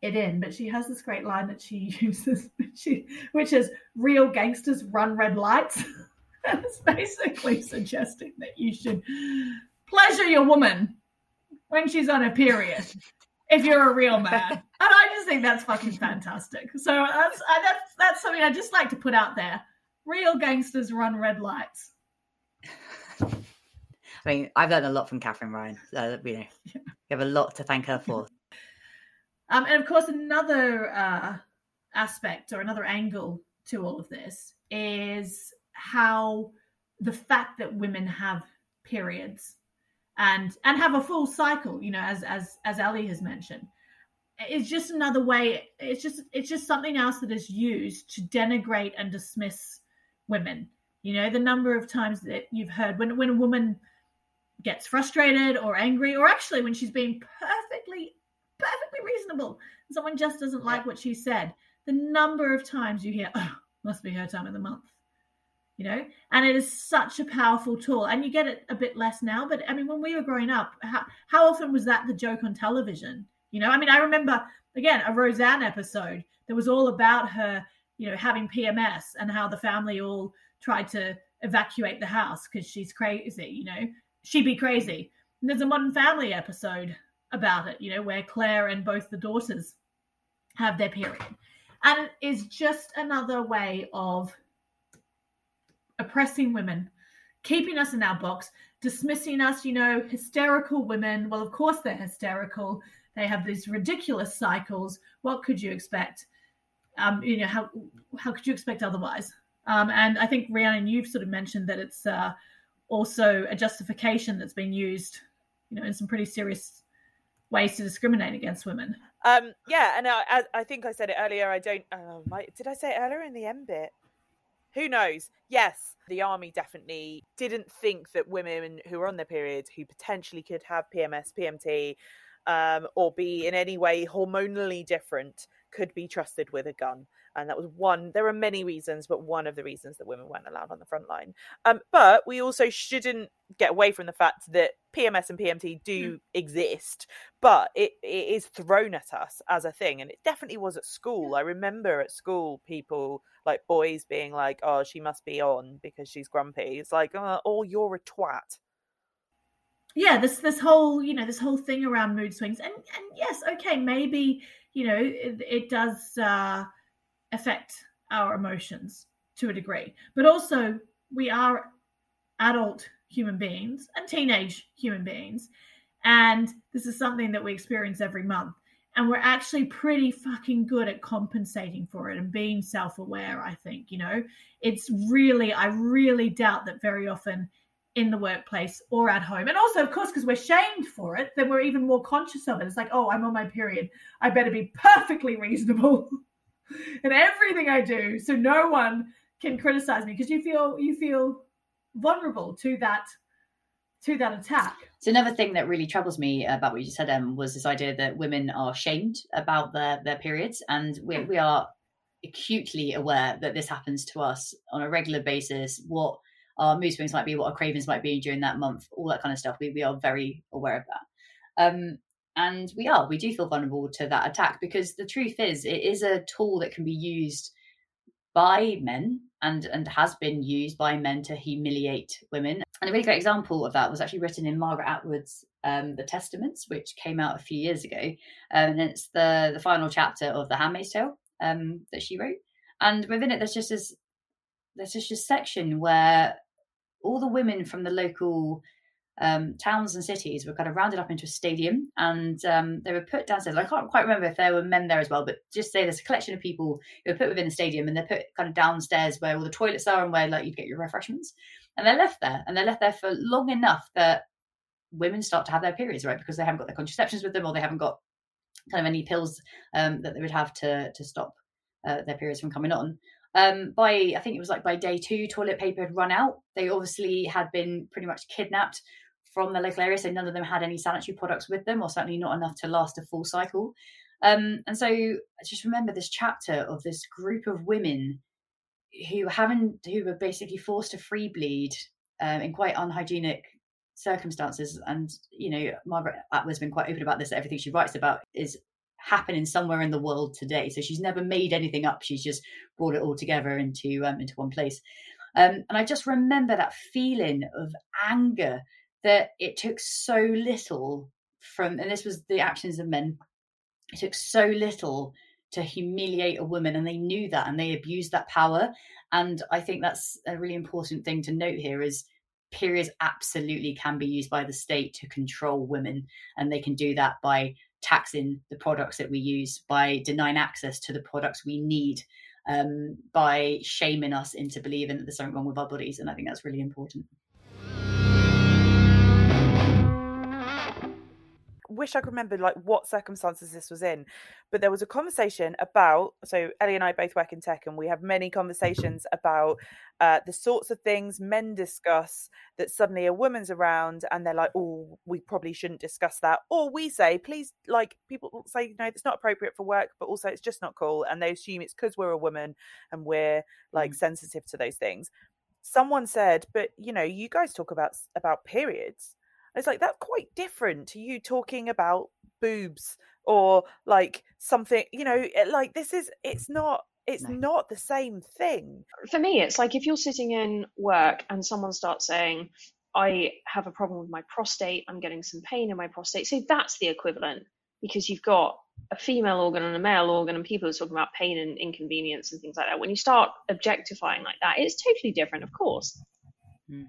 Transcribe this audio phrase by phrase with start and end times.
[0.02, 4.28] it in, but she has this great line that she uses, she, which is "Real
[4.28, 5.82] gangsters run red lights."
[6.64, 9.02] It's basically suggesting that you should
[9.88, 10.96] pleasure your woman
[11.68, 12.84] when she's on a period
[13.50, 14.50] if you're a real man.
[14.50, 16.70] and I just think that's fucking fantastic.
[16.76, 19.60] So that's that's that's something I just like to put out there.
[20.04, 21.90] Real gangsters run red lights.
[23.20, 25.78] I mean, I've learned a lot from Katherine Ryan.
[25.94, 26.80] Uh, you know, yeah.
[26.84, 28.26] we have a lot to thank her for.
[29.48, 31.36] Um, and of course, another uh,
[31.94, 36.50] aspect or another angle to all of this is how
[37.00, 38.42] the fact that women have
[38.84, 39.56] periods
[40.18, 43.66] and and have a full cycle, you know, as as as Ali has mentioned,
[44.50, 45.68] is just another way.
[45.78, 49.80] It's just it's just something else that is used to denigrate and dismiss
[50.28, 50.68] women.
[51.02, 53.76] You know, the number of times that you've heard when when a woman
[54.62, 58.14] gets frustrated or angry, or actually when she's being perfectly
[58.58, 59.58] perfectly reasonable,
[59.92, 61.52] someone just doesn't like what she said.
[61.86, 64.84] The number of times you hear, "Oh, must be her time of the month."
[65.76, 66.04] You know?
[66.32, 68.06] And it is such a powerful tool.
[68.06, 70.50] And you get it a bit less now but i mean when we were growing
[70.50, 73.26] up how, how often was that the joke on television?
[73.50, 74.42] You know i mean i remember
[74.76, 77.64] again a roseanne episode that was all about her
[77.98, 82.66] you know having pms and how the family all tried to evacuate the house because
[82.68, 83.86] she's crazy you know?
[84.24, 85.12] She'd be crazy.
[85.40, 86.96] And there's a modern family episode
[87.32, 89.74] about it you know where claire and both the daughters
[90.56, 91.22] have their period.
[91.84, 94.34] And it is just another way of
[95.98, 96.90] oppressing women,
[97.42, 101.28] keeping us in our box, dismissing us, you know, hysterical women.
[101.28, 102.82] Well, of course they're hysterical.
[103.14, 104.98] They have these ridiculous cycles.
[105.22, 106.26] What could you expect?
[106.98, 107.70] Um, you know, how
[108.18, 109.32] how could you expect otherwise?
[109.66, 112.32] Um, and I think Rhiannon, you've sort of mentioned that it's uh,
[112.88, 115.18] also a justification that's been used,
[115.70, 116.82] you know, in some pretty serious
[117.50, 118.94] ways to discriminate against women.
[119.24, 121.50] Um, yeah, and I, I, think I said it earlier.
[121.50, 121.84] I don't.
[121.90, 123.90] Uh, my, did I say it earlier in the end bit?
[124.76, 125.30] Who knows?
[125.48, 130.42] Yes, the army definitely didn't think that women who were on their periods, who potentially
[130.42, 131.96] could have PMS, PMT,
[132.46, 137.06] um, or be in any way hormonally different, could be trusted with a gun.
[137.36, 140.28] And that was one, there are many reasons, but one of the reasons that women
[140.28, 141.34] weren't allowed on the front line.
[141.64, 143.28] Um, but we also shouldn't
[143.58, 146.20] get away from the fact that PMS and PMT do mm.
[146.34, 147.06] exist,
[147.42, 150.00] but it, it is thrown at us as a thing.
[150.00, 151.34] And it definitely was at school.
[151.34, 156.08] I remember at school people like boys being like, "Oh, she must be on because
[156.08, 158.58] she's grumpy." It's like, "Oh, oh you're a twat."
[159.94, 163.42] Yeah, this this whole you know this whole thing around mood swings, and and yes,
[163.54, 164.42] okay, maybe
[164.74, 166.64] you know it, it does uh,
[167.36, 167.74] affect
[168.10, 169.06] our emotions
[169.36, 170.78] to a degree, but also
[171.14, 171.66] we are
[172.40, 175.48] adult human beings and teenage human beings,
[176.04, 178.54] and this is something that we experience every month.
[178.96, 183.90] And we're actually pretty fucking good at compensating for it and being self-aware i think
[183.90, 184.22] you know?
[184.62, 187.48] It's really i really doubt that very often
[187.94, 191.32] in the workplace or at home and also of course because we're shamed for it
[191.36, 192.66] then we're even more conscious of it.
[192.66, 193.90] It's like oh i'm on my period.
[194.22, 196.08] I better be perfectly reasonable
[197.04, 199.06] in everything i do so no one
[199.40, 201.42] can criticize me because you feel you feel
[201.96, 203.06] vulnerable to that
[204.04, 204.76] to that attack.
[205.00, 207.66] So another thing that really troubles me about what you just said, Em, was this
[207.66, 211.68] idea that women are shamed about their their periods, and we we are
[212.24, 215.82] acutely aware that this happens to us on a regular basis.
[215.86, 216.18] What
[216.58, 219.22] our mood swings might be, what our cravings might be during that month, all that
[219.22, 219.56] kind of stuff.
[219.60, 221.64] We we are very aware of that.
[221.64, 221.98] Um,
[222.36, 225.82] and we are we do feel vulnerable to that attack because the truth is it
[225.82, 227.52] is a tool that can be used
[228.34, 232.62] by men and and has been used by men to humiliate women.
[232.80, 236.04] And a really great example of that was actually written in Margaret Atwood's um, The
[236.04, 240.26] Testaments, which came out a few years ago, um, and it's the the final chapter
[240.26, 242.36] of The Handmaid's Tale um, that she wrote.
[242.80, 243.94] And within it, there's just this
[244.76, 246.34] there's just a section where
[247.02, 248.62] all the women from the local
[249.20, 252.92] um, towns and cities were kind of rounded up into a stadium and um, they
[252.92, 253.56] were put downstairs.
[253.56, 256.00] I can't quite remember if there were men there as well, but just say there's
[256.00, 258.54] a collection of people who were put within the stadium and they're put kind of
[258.54, 261.32] downstairs where all the toilets are and where like you'd get your refreshments.
[261.76, 264.24] And they're left there and they're left there for long enough that
[264.92, 266.18] women start to have their periods, right?
[266.18, 267.98] Because they haven't got their contraceptions with them or they haven't got
[268.70, 269.40] kind of any pills
[269.74, 271.34] um, that they would have to to stop
[271.86, 272.98] uh, their periods from coming on.
[273.34, 276.40] Um, by I think it was like by day two, toilet paper had run out.
[276.54, 278.80] They obviously had been pretty much kidnapped
[279.36, 281.90] from the local area, so none of them had any sanitary products with them, or
[281.90, 283.74] certainly not enough to last a full cycle.
[284.22, 288.20] Um, and so I just remember this chapter of this group of women
[289.10, 291.72] who haven't, who were basically forced to free bleed
[292.18, 293.44] um, in quite unhygienic
[293.94, 294.80] circumstances.
[294.86, 297.30] And you know, Margaret Atwood's been quite open about this.
[297.30, 298.56] Everything she writes about is
[298.96, 300.70] happening somewhere in the world today.
[300.70, 302.02] So she's never made anything up.
[302.02, 302.42] She's just
[302.78, 304.80] brought it all together into um, into one place.
[305.36, 307.70] Um, and I just remember that feeling of
[308.08, 308.62] anger
[309.06, 310.18] that it took so
[310.50, 313.18] little from, and this was the actions of men,
[313.92, 315.12] it took so little
[315.52, 318.68] to humiliate a woman, and they knew that and they abused that power.
[319.12, 322.04] And I think that's a really important thing to note here is
[322.50, 326.94] periods absolutely can be used by the state to control women, and they can do
[326.96, 331.60] that by taxing the products that we use, by denying access to the products we
[331.60, 332.02] need.
[332.48, 335.98] um, by shaming us into believing that there's something wrong with our bodies.
[335.98, 337.04] And I think that's really important.
[341.68, 344.06] Wish I could remember like what circumstances this was in,
[344.50, 346.14] but there was a conversation about.
[346.24, 349.58] So Ellie and I both work in tech, and we have many conversations about
[350.00, 354.50] uh, the sorts of things men discuss that suddenly a woman's around and they're like,
[354.54, 359.04] "Oh, we probably shouldn't discuss that," or we say, "Please," like people say, "No, it's
[359.04, 361.96] not appropriate for work," but also it's just not cool, and they assume it's because
[361.96, 362.54] we're a woman
[362.92, 363.42] and we're
[363.72, 363.96] like mm.
[363.96, 365.10] sensitive to those things.
[365.62, 369.15] Someone said, "But you know, you guys talk about about periods."
[369.56, 375.26] It's like that's quite different to you talking about boobs or like something, you know,
[375.50, 377.34] like this is it's not it's no.
[377.34, 378.84] not the same thing.
[379.10, 382.50] For me, it's like if you're sitting in work and someone starts saying,
[382.94, 386.26] I have a problem with my prostate, I'm getting some pain in my prostate.
[386.26, 387.44] So that's the equivalent
[387.80, 388.58] because you've got
[388.90, 392.32] a female organ and a male organ, and people are talking about pain and inconvenience
[392.32, 392.80] and things like that.
[392.80, 396.02] When you start objectifying like that, it's totally different, of course.
[396.68, 396.84] Hmm.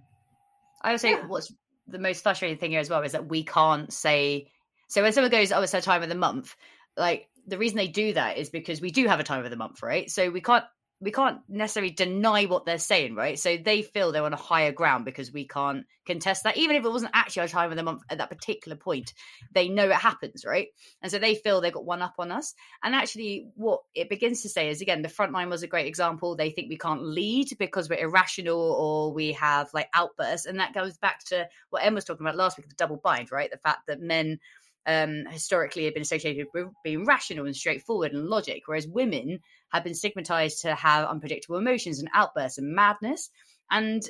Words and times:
I 0.82 0.92
would 0.92 1.02
say 1.02 1.12
yeah. 1.12 1.28
what's 1.28 1.52
the 1.88 2.00
most 2.00 2.24
frustrating 2.24 2.58
thing 2.58 2.72
here 2.72 2.80
as 2.80 2.90
well 2.90 3.02
is 3.02 3.14
that 3.14 3.28
we 3.28 3.44
can't 3.44 3.92
say 3.92 4.50
so 4.88 5.02
when 5.02 5.14
someone 5.14 5.32
goes 5.32 5.52
oh 5.52 5.62
it's 5.62 5.74
a 5.74 5.82
time 5.82 6.04
of 6.04 6.10
the 6.10 6.16
month 6.16 6.56
like 6.96 7.30
the 7.48 7.58
reason 7.58 7.78
they 7.78 7.88
do 7.88 8.14
that 8.14 8.38
is 8.38 8.50
because 8.50 8.82
we 8.82 8.92
do 8.92 9.08
have 9.08 9.20
a 9.20 9.24
time 9.24 9.44
of 9.44 9.50
the 9.50 9.56
month 9.56 9.82
right? 9.82 10.12
So 10.12 10.30
we 10.30 10.42
can't 10.42 10.66
we 11.00 11.12
can't 11.12 11.42
necessarily 11.48 11.92
deny 11.92 12.46
what 12.46 12.66
they're 12.66 12.80
saying, 12.80 13.14
right? 13.14 13.38
So 13.38 13.56
they 13.58 13.84
feel 13.84 14.12
they're 14.12 14.24
on 14.24 14.34
a 14.34 14.38
higher 14.38 14.72
ground 14.72 15.06
because 15.06 15.32
we 15.32 15.48
can't 15.48 15.86
contest 16.08 16.44
that. 16.44 16.58
Even 16.58 16.76
if 16.76 16.84
it 16.84 16.92
wasn't 16.92 17.12
actually 17.14 17.42
our 17.42 17.48
time 17.48 17.70
of 17.70 17.78
the 17.78 17.84
month 17.84 18.02
at 18.10 18.18
that 18.18 18.30
particular 18.30 18.76
point, 18.76 19.14
they 19.52 19.70
know 19.70 19.86
it 19.86 19.94
happens, 19.94 20.44
right? 20.44 20.70
And 21.04 21.12
so 21.12 21.20
they 21.20 21.36
feel 21.36 21.62
they've 21.62 21.72
got 21.72 21.86
one 21.86 22.02
up 22.02 22.16
on 22.18 22.32
us. 22.32 22.56
And 22.84 22.96
actually, 22.96 23.48
what 23.56 23.82
it 23.94 24.10
begins 24.10 24.42
to 24.42 24.50
say 24.50 24.70
is 24.70 24.82
again, 24.82 25.04
the 25.04 25.10
front 25.10 25.34
line 25.34 25.50
was 25.50 25.62
a 25.62 25.68
great 25.68 25.86
example. 25.86 26.36
They 26.36 26.50
think 26.50 26.70
we 26.70 26.78
can't 26.78 27.04
lead 27.04 27.50
because 27.60 27.90
we're 27.90 28.00
irrational 28.00 28.60
or 28.60 29.14
we 29.14 29.34
have 29.34 29.70
like 29.76 29.90
outbursts. 29.94 30.48
And 30.48 30.60
that 30.60 30.74
goes 30.74 30.98
back 30.98 31.24
to 31.26 31.48
what 31.70 31.86
Em 31.86 31.94
was 31.94 32.06
talking 32.06 32.26
about 32.26 32.38
last 32.38 32.58
week, 32.58 32.70
the 32.70 32.76
double 32.76 32.98
bind, 32.98 33.32
right? 33.32 33.52
The 33.52 33.58
fact 33.58 33.86
that 33.88 34.02
men 34.02 34.40
um, 34.88 35.26
historically 35.30 35.86
have 35.86 35.94
been 35.94 36.02
associated 36.02 36.48
with 36.54 36.68
being 36.84 37.06
rational 37.06 37.46
and 37.46 37.56
straightforward 37.56 38.14
and 38.14 38.28
logic, 38.28 38.64
whereas 38.66 38.88
women 38.88 39.42
have 39.72 39.84
been 39.84 39.96
stigmatized 39.96 40.62
to 40.62 40.76
have 40.76 41.08
unpredictable 41.08 41.58
emotions 41.58 42.00
and 42.00 42.10
outbursts 42.14 42.58
and 42.58 42.74
madness. 42.74 43.30
And 43.70 44.04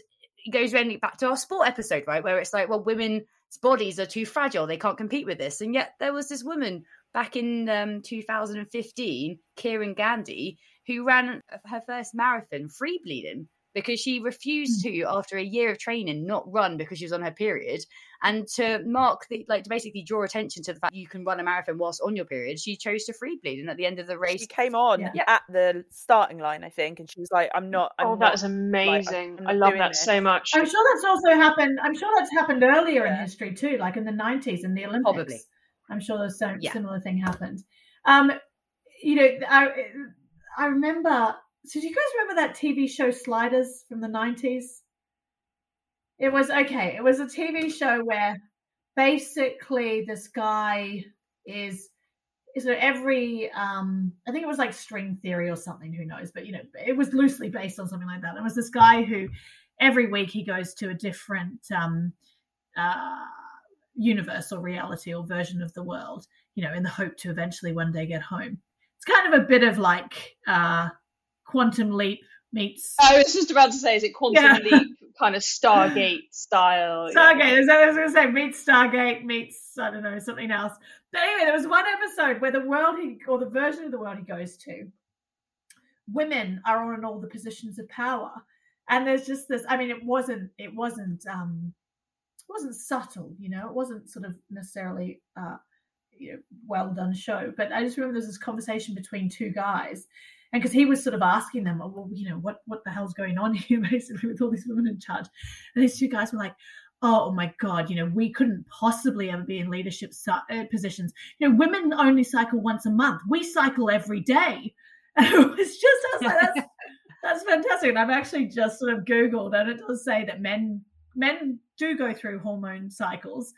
it 0.45 0.51
goes 0.51 0.73
really 0.73 0.97
back 0.97 1.17
to 1.17 1.27
our 1.27 1.37
sport 1.37 1.67
episode, 1.67 2.03
right? 2.07 2.23
Where 2.23 2.39
it's 2.39 2.53
like, 2.53 2.69
well, 2.69 2.83
women's 2.83 3.23
bodies 3.61 3.99
are 3.99 4.05
too 4.05 4.25
fragile, 4.25 4.67
they 4.67 4.77
can't 4.77 4.97
compete 4.97 5.25
with 5.25 5.37
this. 5.37 5.61
And 5.61 5.73
yet 5.73 5.93
there 5.99 6.13
was 6.13 6.29
this 6.29 6.43
woman 6.43 6.83
back 7.13 7.35
in 7.35 7.67
um, 7.69 8.01
2015, 8.01 9.39
Kiran 9.57 9.95
Gandhi, 9.95 10.59
who 10.85 11.03
ran 11.03 11.41
her 11.65 11.81
first 11.85 12.13
marathon 12.13 12.69
free 12.69 12.99
bleeding 13.03 13.47
because 13.77 13.99
she 13.99 14.19
refused 14.19 14.83
hmm. 14.83 14.91
to 14.91 15.03
after 15.03 15.37
a 15.37 15.43
year 15.43 15.69
of 15.69 15.77
training 15.77 16.25
not 16.25 16.51
run 16.51 16.77
because 16.77 16.97
she 16.97 17.05
was 17.05 17.13
on 17.13 17.21
her 17.21 17.31
period 17.31 17.85
and 18.23 18.47
to 18.47 18.81
mark 18.87 19.27
the 19.29 19.45
like 19.47 19.63
to 19.63 19.69
basically 19.69 20.01
draw 20.01 20.23
attention 20.23 20.63
to 20.63 20.73
the 20.73 20.79
fact 20.79 20.95
you 20.95 21.07
can 21.07 21.23
run 21.23 21.39
a 21.39 21.43
marathon 21.43 21.77
whilst 21.77 22.01
on 22.03 22.15
your 22.15 22.25
period 22.25 22.59
she 22.59 22.75
chose 22.75 23.03
to 23.03 23.13
free 23.13 23.37
bleed 23.43 23.59
and 23.59 23.69
at 23.69 23.77
the 23.77 23.85
end 23.85 23.99
of 23.99 24.07
the 24.07 24.17
race 24.17 24.41
she 24.41 24.47
came 24.47 24.73
on 24.73 24.99
yeah. 25.13 25.23
at 25.27 25.43
the 25.49 25.85
starting 25.91 26.39
line 26.39 26.63
i 26.63 26.69
think 26.69 26.99
and 26.99 27.09
she 27.09 27.19
was 27.19 27.29
like 27.31 27.51
i'm 27.53 27.69
not 27.69 27.91
I'm 27.99 28.07
oh 28.07 28.09
not, 28.15 28.19
that 28.19 28.33
is 28.33 28.43
amazing 28.43 29.37
like, 29.37 29.47
i 29.47 29.51
love 29.51 29.73
that 29.77 29.89
this. 29.89 30.03
so 30.03 30.19
much 30.19 30.49
i'm 30.55 30.65
sure 30.65 30.83
that's 30.91 31.05
also 31.05 31.39
happened 31.39 31.77
i'm 31.83 31.95
sure 31.95 32.09
that's 32.17 32.31
happened 32.31 32.63
earlier 32.63 33.05
yeah. 33.05 33.13
in 33.13 33.19
history 33.19 33.53
too 33.53 33.77
like 33.77 33.95
in 33.95 34.05
the 34.05 34.11
90s 34.11 34.63
in 34.63 34.73
the 34.73 34.87
olympics 34.87 35.03
probably 35.03 35.39
i'm 35.91 35.99
sure 35.99 36.17
there's 36.17 36.39
some 36.39 36.57
yeah. 36.61 36.73
similar 36.73 36.99
thing 36.99 37.19
happened 37.19 37.63
um 38.05 38.31
you 39.03 39.13
know 39.13 39.29
i 39.47 39.69
i 40.57 40.65
remember 40.65 41.35
so 41.67 41.81
do 41.81 41.87
you 41.87 41.93
guys 41.93 42.03
remember 42.17 42.41
that 42.41 42.55
TV 42.55 42.89
show 42.89 43.11
Sliders 43.11 43.83
from 43.89 43.99
the 43.99 44.07
90s? 44.07 44.81
It 46.19 46.31
was 46.31 46.49
okay. 46.49 46.95
It 46.95 47.03
was 47.03 47.19
a 47.19 47.25
TV 47.25 47.71
show 47.71 48.03
where 48.03 48.37
basically 48.95 50.03
this 50.07 50.27
guy 50.29 51.03
is 51.45 51.89
is 52.55 52.63
so 52.63 52.75
every 52.79 53.51
um 53.51 54.13
I 54.27 54.31
think 54.31 54.43
it 54.43 54.47
was 54.47 54.57
like 54.57 54.73
string 54.73 55.19
theory 55.21 55.49
or 55.49 55.55
something, 55.55 55.93
who 55.93 56.05
knows, 56.05 56.31
but 56.31 56.45
you 56.45 56.53
know, 56.53 56.61
it 56.85 56.97
was 56.97 57.13
loosely 57.13 57.49
based 57.49 57.79
on 57.79 57.87
something 57.87 58.07
like 58.07 58.21
that. 58.21 58.35
It 58.35 58.43
was 58.43 58.55
this 58.55 58.69
guy 58.69 59.03
who 59.03 59.27
every 59.79 60.07
week 60.07 60.31
he 60.31 60.43
goes 60.43 60.73
to 60.75 60.89
a 60.89 60.93
different 60.93 61.59
um 61.75 62.13
uh 62.77 63.25
universe 63.95 64.51
or 64.51 64.59
reality 64.59 65.13
or 65.13 65.25
version 65.25 65.61
of 65.61 65.73
the 65.73 65.83
world, 65.83 66.25
you 66.55 66.63
know, 66.63 66.73
in 66.73 66.83
the 66.83 66.89
hope 66.89 67.17
to 67.17 67.29
eventually 67.29 67.73
one 67.73 67.91
day 67.91 68.05
get 68.05 68.21
home. 68.21 68.57
It's 68.95 69.05
kind 69.05 69.33
of 69.33 69.41
a 69.41 69.45
bit 69.45 69.63
of 69.63 69.77
like 69.77 70.37
uh 70.47 70.89
Quantum 71.47 71.91
Leap 71.91 72.21
meets. 72.53 72.95
I 72.99 73.17
was 73.17 73.33
just 73.33 73.51
about 73.51 73.71
to 73.71 73.77
say, 73.77 73.95
is 73.95 74.03
it 74.03 74.13
Quantum 74.13 74.43
yeah. 74.43 74.57
Leap 74.57 74.97
kind 75.19 75.35
of 75.35 75.41
Stargate 75.41 76.31
style? 76.31 77.09
Stargate, 77.15 77.39
yeah. 77.39 77.59
is 77.59 77.67
that 77.67 77.81
I 77.81 77.87
was 77.87 77.95
going 77.95 78.07
to 78.07 78.13
say? 78.13 78.25
Meets 78.27 78.63
Stargate, 78.63 79.23
meets, 79.23 79.77
I 79.79 79.89
don't 79.89 80.03
know, 80.03 80.19
something 80.19 80.51
else. 80.51 80.73
But 81.11 81.21
anyway, 81.21 81.45
there 81.45 81.53
was 81.53 81.67
one 81.67 81.85
episode 81.85 82.41
where 82.41 82.51
the 82.51 82.61
world 82.61 82.97
he, 82.99 83.17
or 83.27 83.39
the 83.39 83.49
version 83.49 83.85
of 83.85 83.91
the 83.91 83.99
world 83.99 84.17
he 84.17 84.23
goes 84.23 84.57
to, 84.57 84.87
women 86.11 86.61
are 86.65 86.93
on 86.93 87.03
all 87.03 87.19
the 87.19 87.27
positions 87.27 87.79
of 87.79 87.89
power. 87.89 88.31
And 88.89 89.05
there's 89.05 89.25
just 89.25 89.47
this, 89.47 89.63
I 89.67 89.77
mean, 89.77 89.89
it 89.89 90.03
wasn't, 90.03 90.51
it 90.57 90.73
wasn't, 90.73 91.25
um, 91.27 91.73
it 92.37 92.51
wasn't 92.51 92.75
subtle, 92.75 93.33
you 93.39 93.49
know, 93.49 93.67
it 93.67 93.73
wasn't 93.73 94.09
sort 94.09 94.25
of 94.25 94.35
necessarily, 94.49 95.21
uh, 95.39 95.57
you 96.17 96.33
know, 96.33 96.39
well 96.65 96.93
done 96.93 97.13
show. 97.13 97.53
But 97.55 97.73
I 97.73 97.83
just 97.83 97.97
remember 97.97 98.13
there's 98.13 98.27
this 98.27 98.37
conversation 98.37 98.95
between 98.95 99.29
two 99.29 99.49
guys 99.49 100.07
and 100.53 100.61
because 100.61 100.73
he 100.73 100.85
was 100.85 101.03
sort 101.03 101.13
of 101.13 101.21
asking 101.21 101.63
them, 101.63 101.81
oh, 101.81 101.91
well, 101.93 102.09
you 102.13 102.29
know, 102.29 102.37
what 102.37 102.61
what 102.65 102.83
the 102.83 102.91
hell's 102.91 103.13
going 103.13 103.37
on 103.37 103.53
here, 103.55 103.81
basically, 103.81 104.29
with 104.29 104.41
all 104.41 104.51
these 104.51 104.65
women 104.67 104.87
in 104.87 104.99
charge, 104.99 105.27
and 105.75 105.83
these 105.83 105.97
two 105.97 106.07
guys 106.07 106.31
were 106.31 106.39
like, 106.39 106.55
oh, 107.01 107.31
my 107.31 107.53
god, 107.59 107.89
you 107.89 107.95
know, 107.95 108.05
we 108.05 108.31
couldn't 108.31 108.65
possibly 108.67 109.29
ever 109.29 109.43
be 109.43 109.59
in 109.59 109.69
leadership 109.69 110.13
uh, 110.27 110.63
positions. 110.71 111.13
You 111.39 111.49
know, 111.49 111.55
women 111.55 111.93
only 111.93 112.23
cycle 112.23 112.59
once 112.59 112.85
a 112.85 112.91
month. 112.91 113.21
We 113.29 113.43
cycle 113.43 113.89
every 113.89 114.21
day. 114.21 114.73
And 115.19 115.33
it 115.33 115.49
was 115.49 115.79
just, 115.79 116.07
I 116.13 116.17
was 116.17 116.21
like, 116.21 116.39
that's 116.39 116.67
that's 117.23 117.43
fantastic. 117.43 117.89
And 117.89 117.97
I've 117.97 118.11
actually 118.11 118.45
just 118.45 118.77
sort 118.77 118.93
of 118.93 118.99
googled, 118.99 119.59
and 119.59 119.67
it 119.67 119.79
does 119.79 120.05
say 120.05 120.23
that 120.25 120.43
men 120.43 120.81
men 121.15 121.57
do 121.75 121.97
go 121.97 122.13
through 122.13 122.37
hormone 122.37 122.91
cycles. 122.91 123.51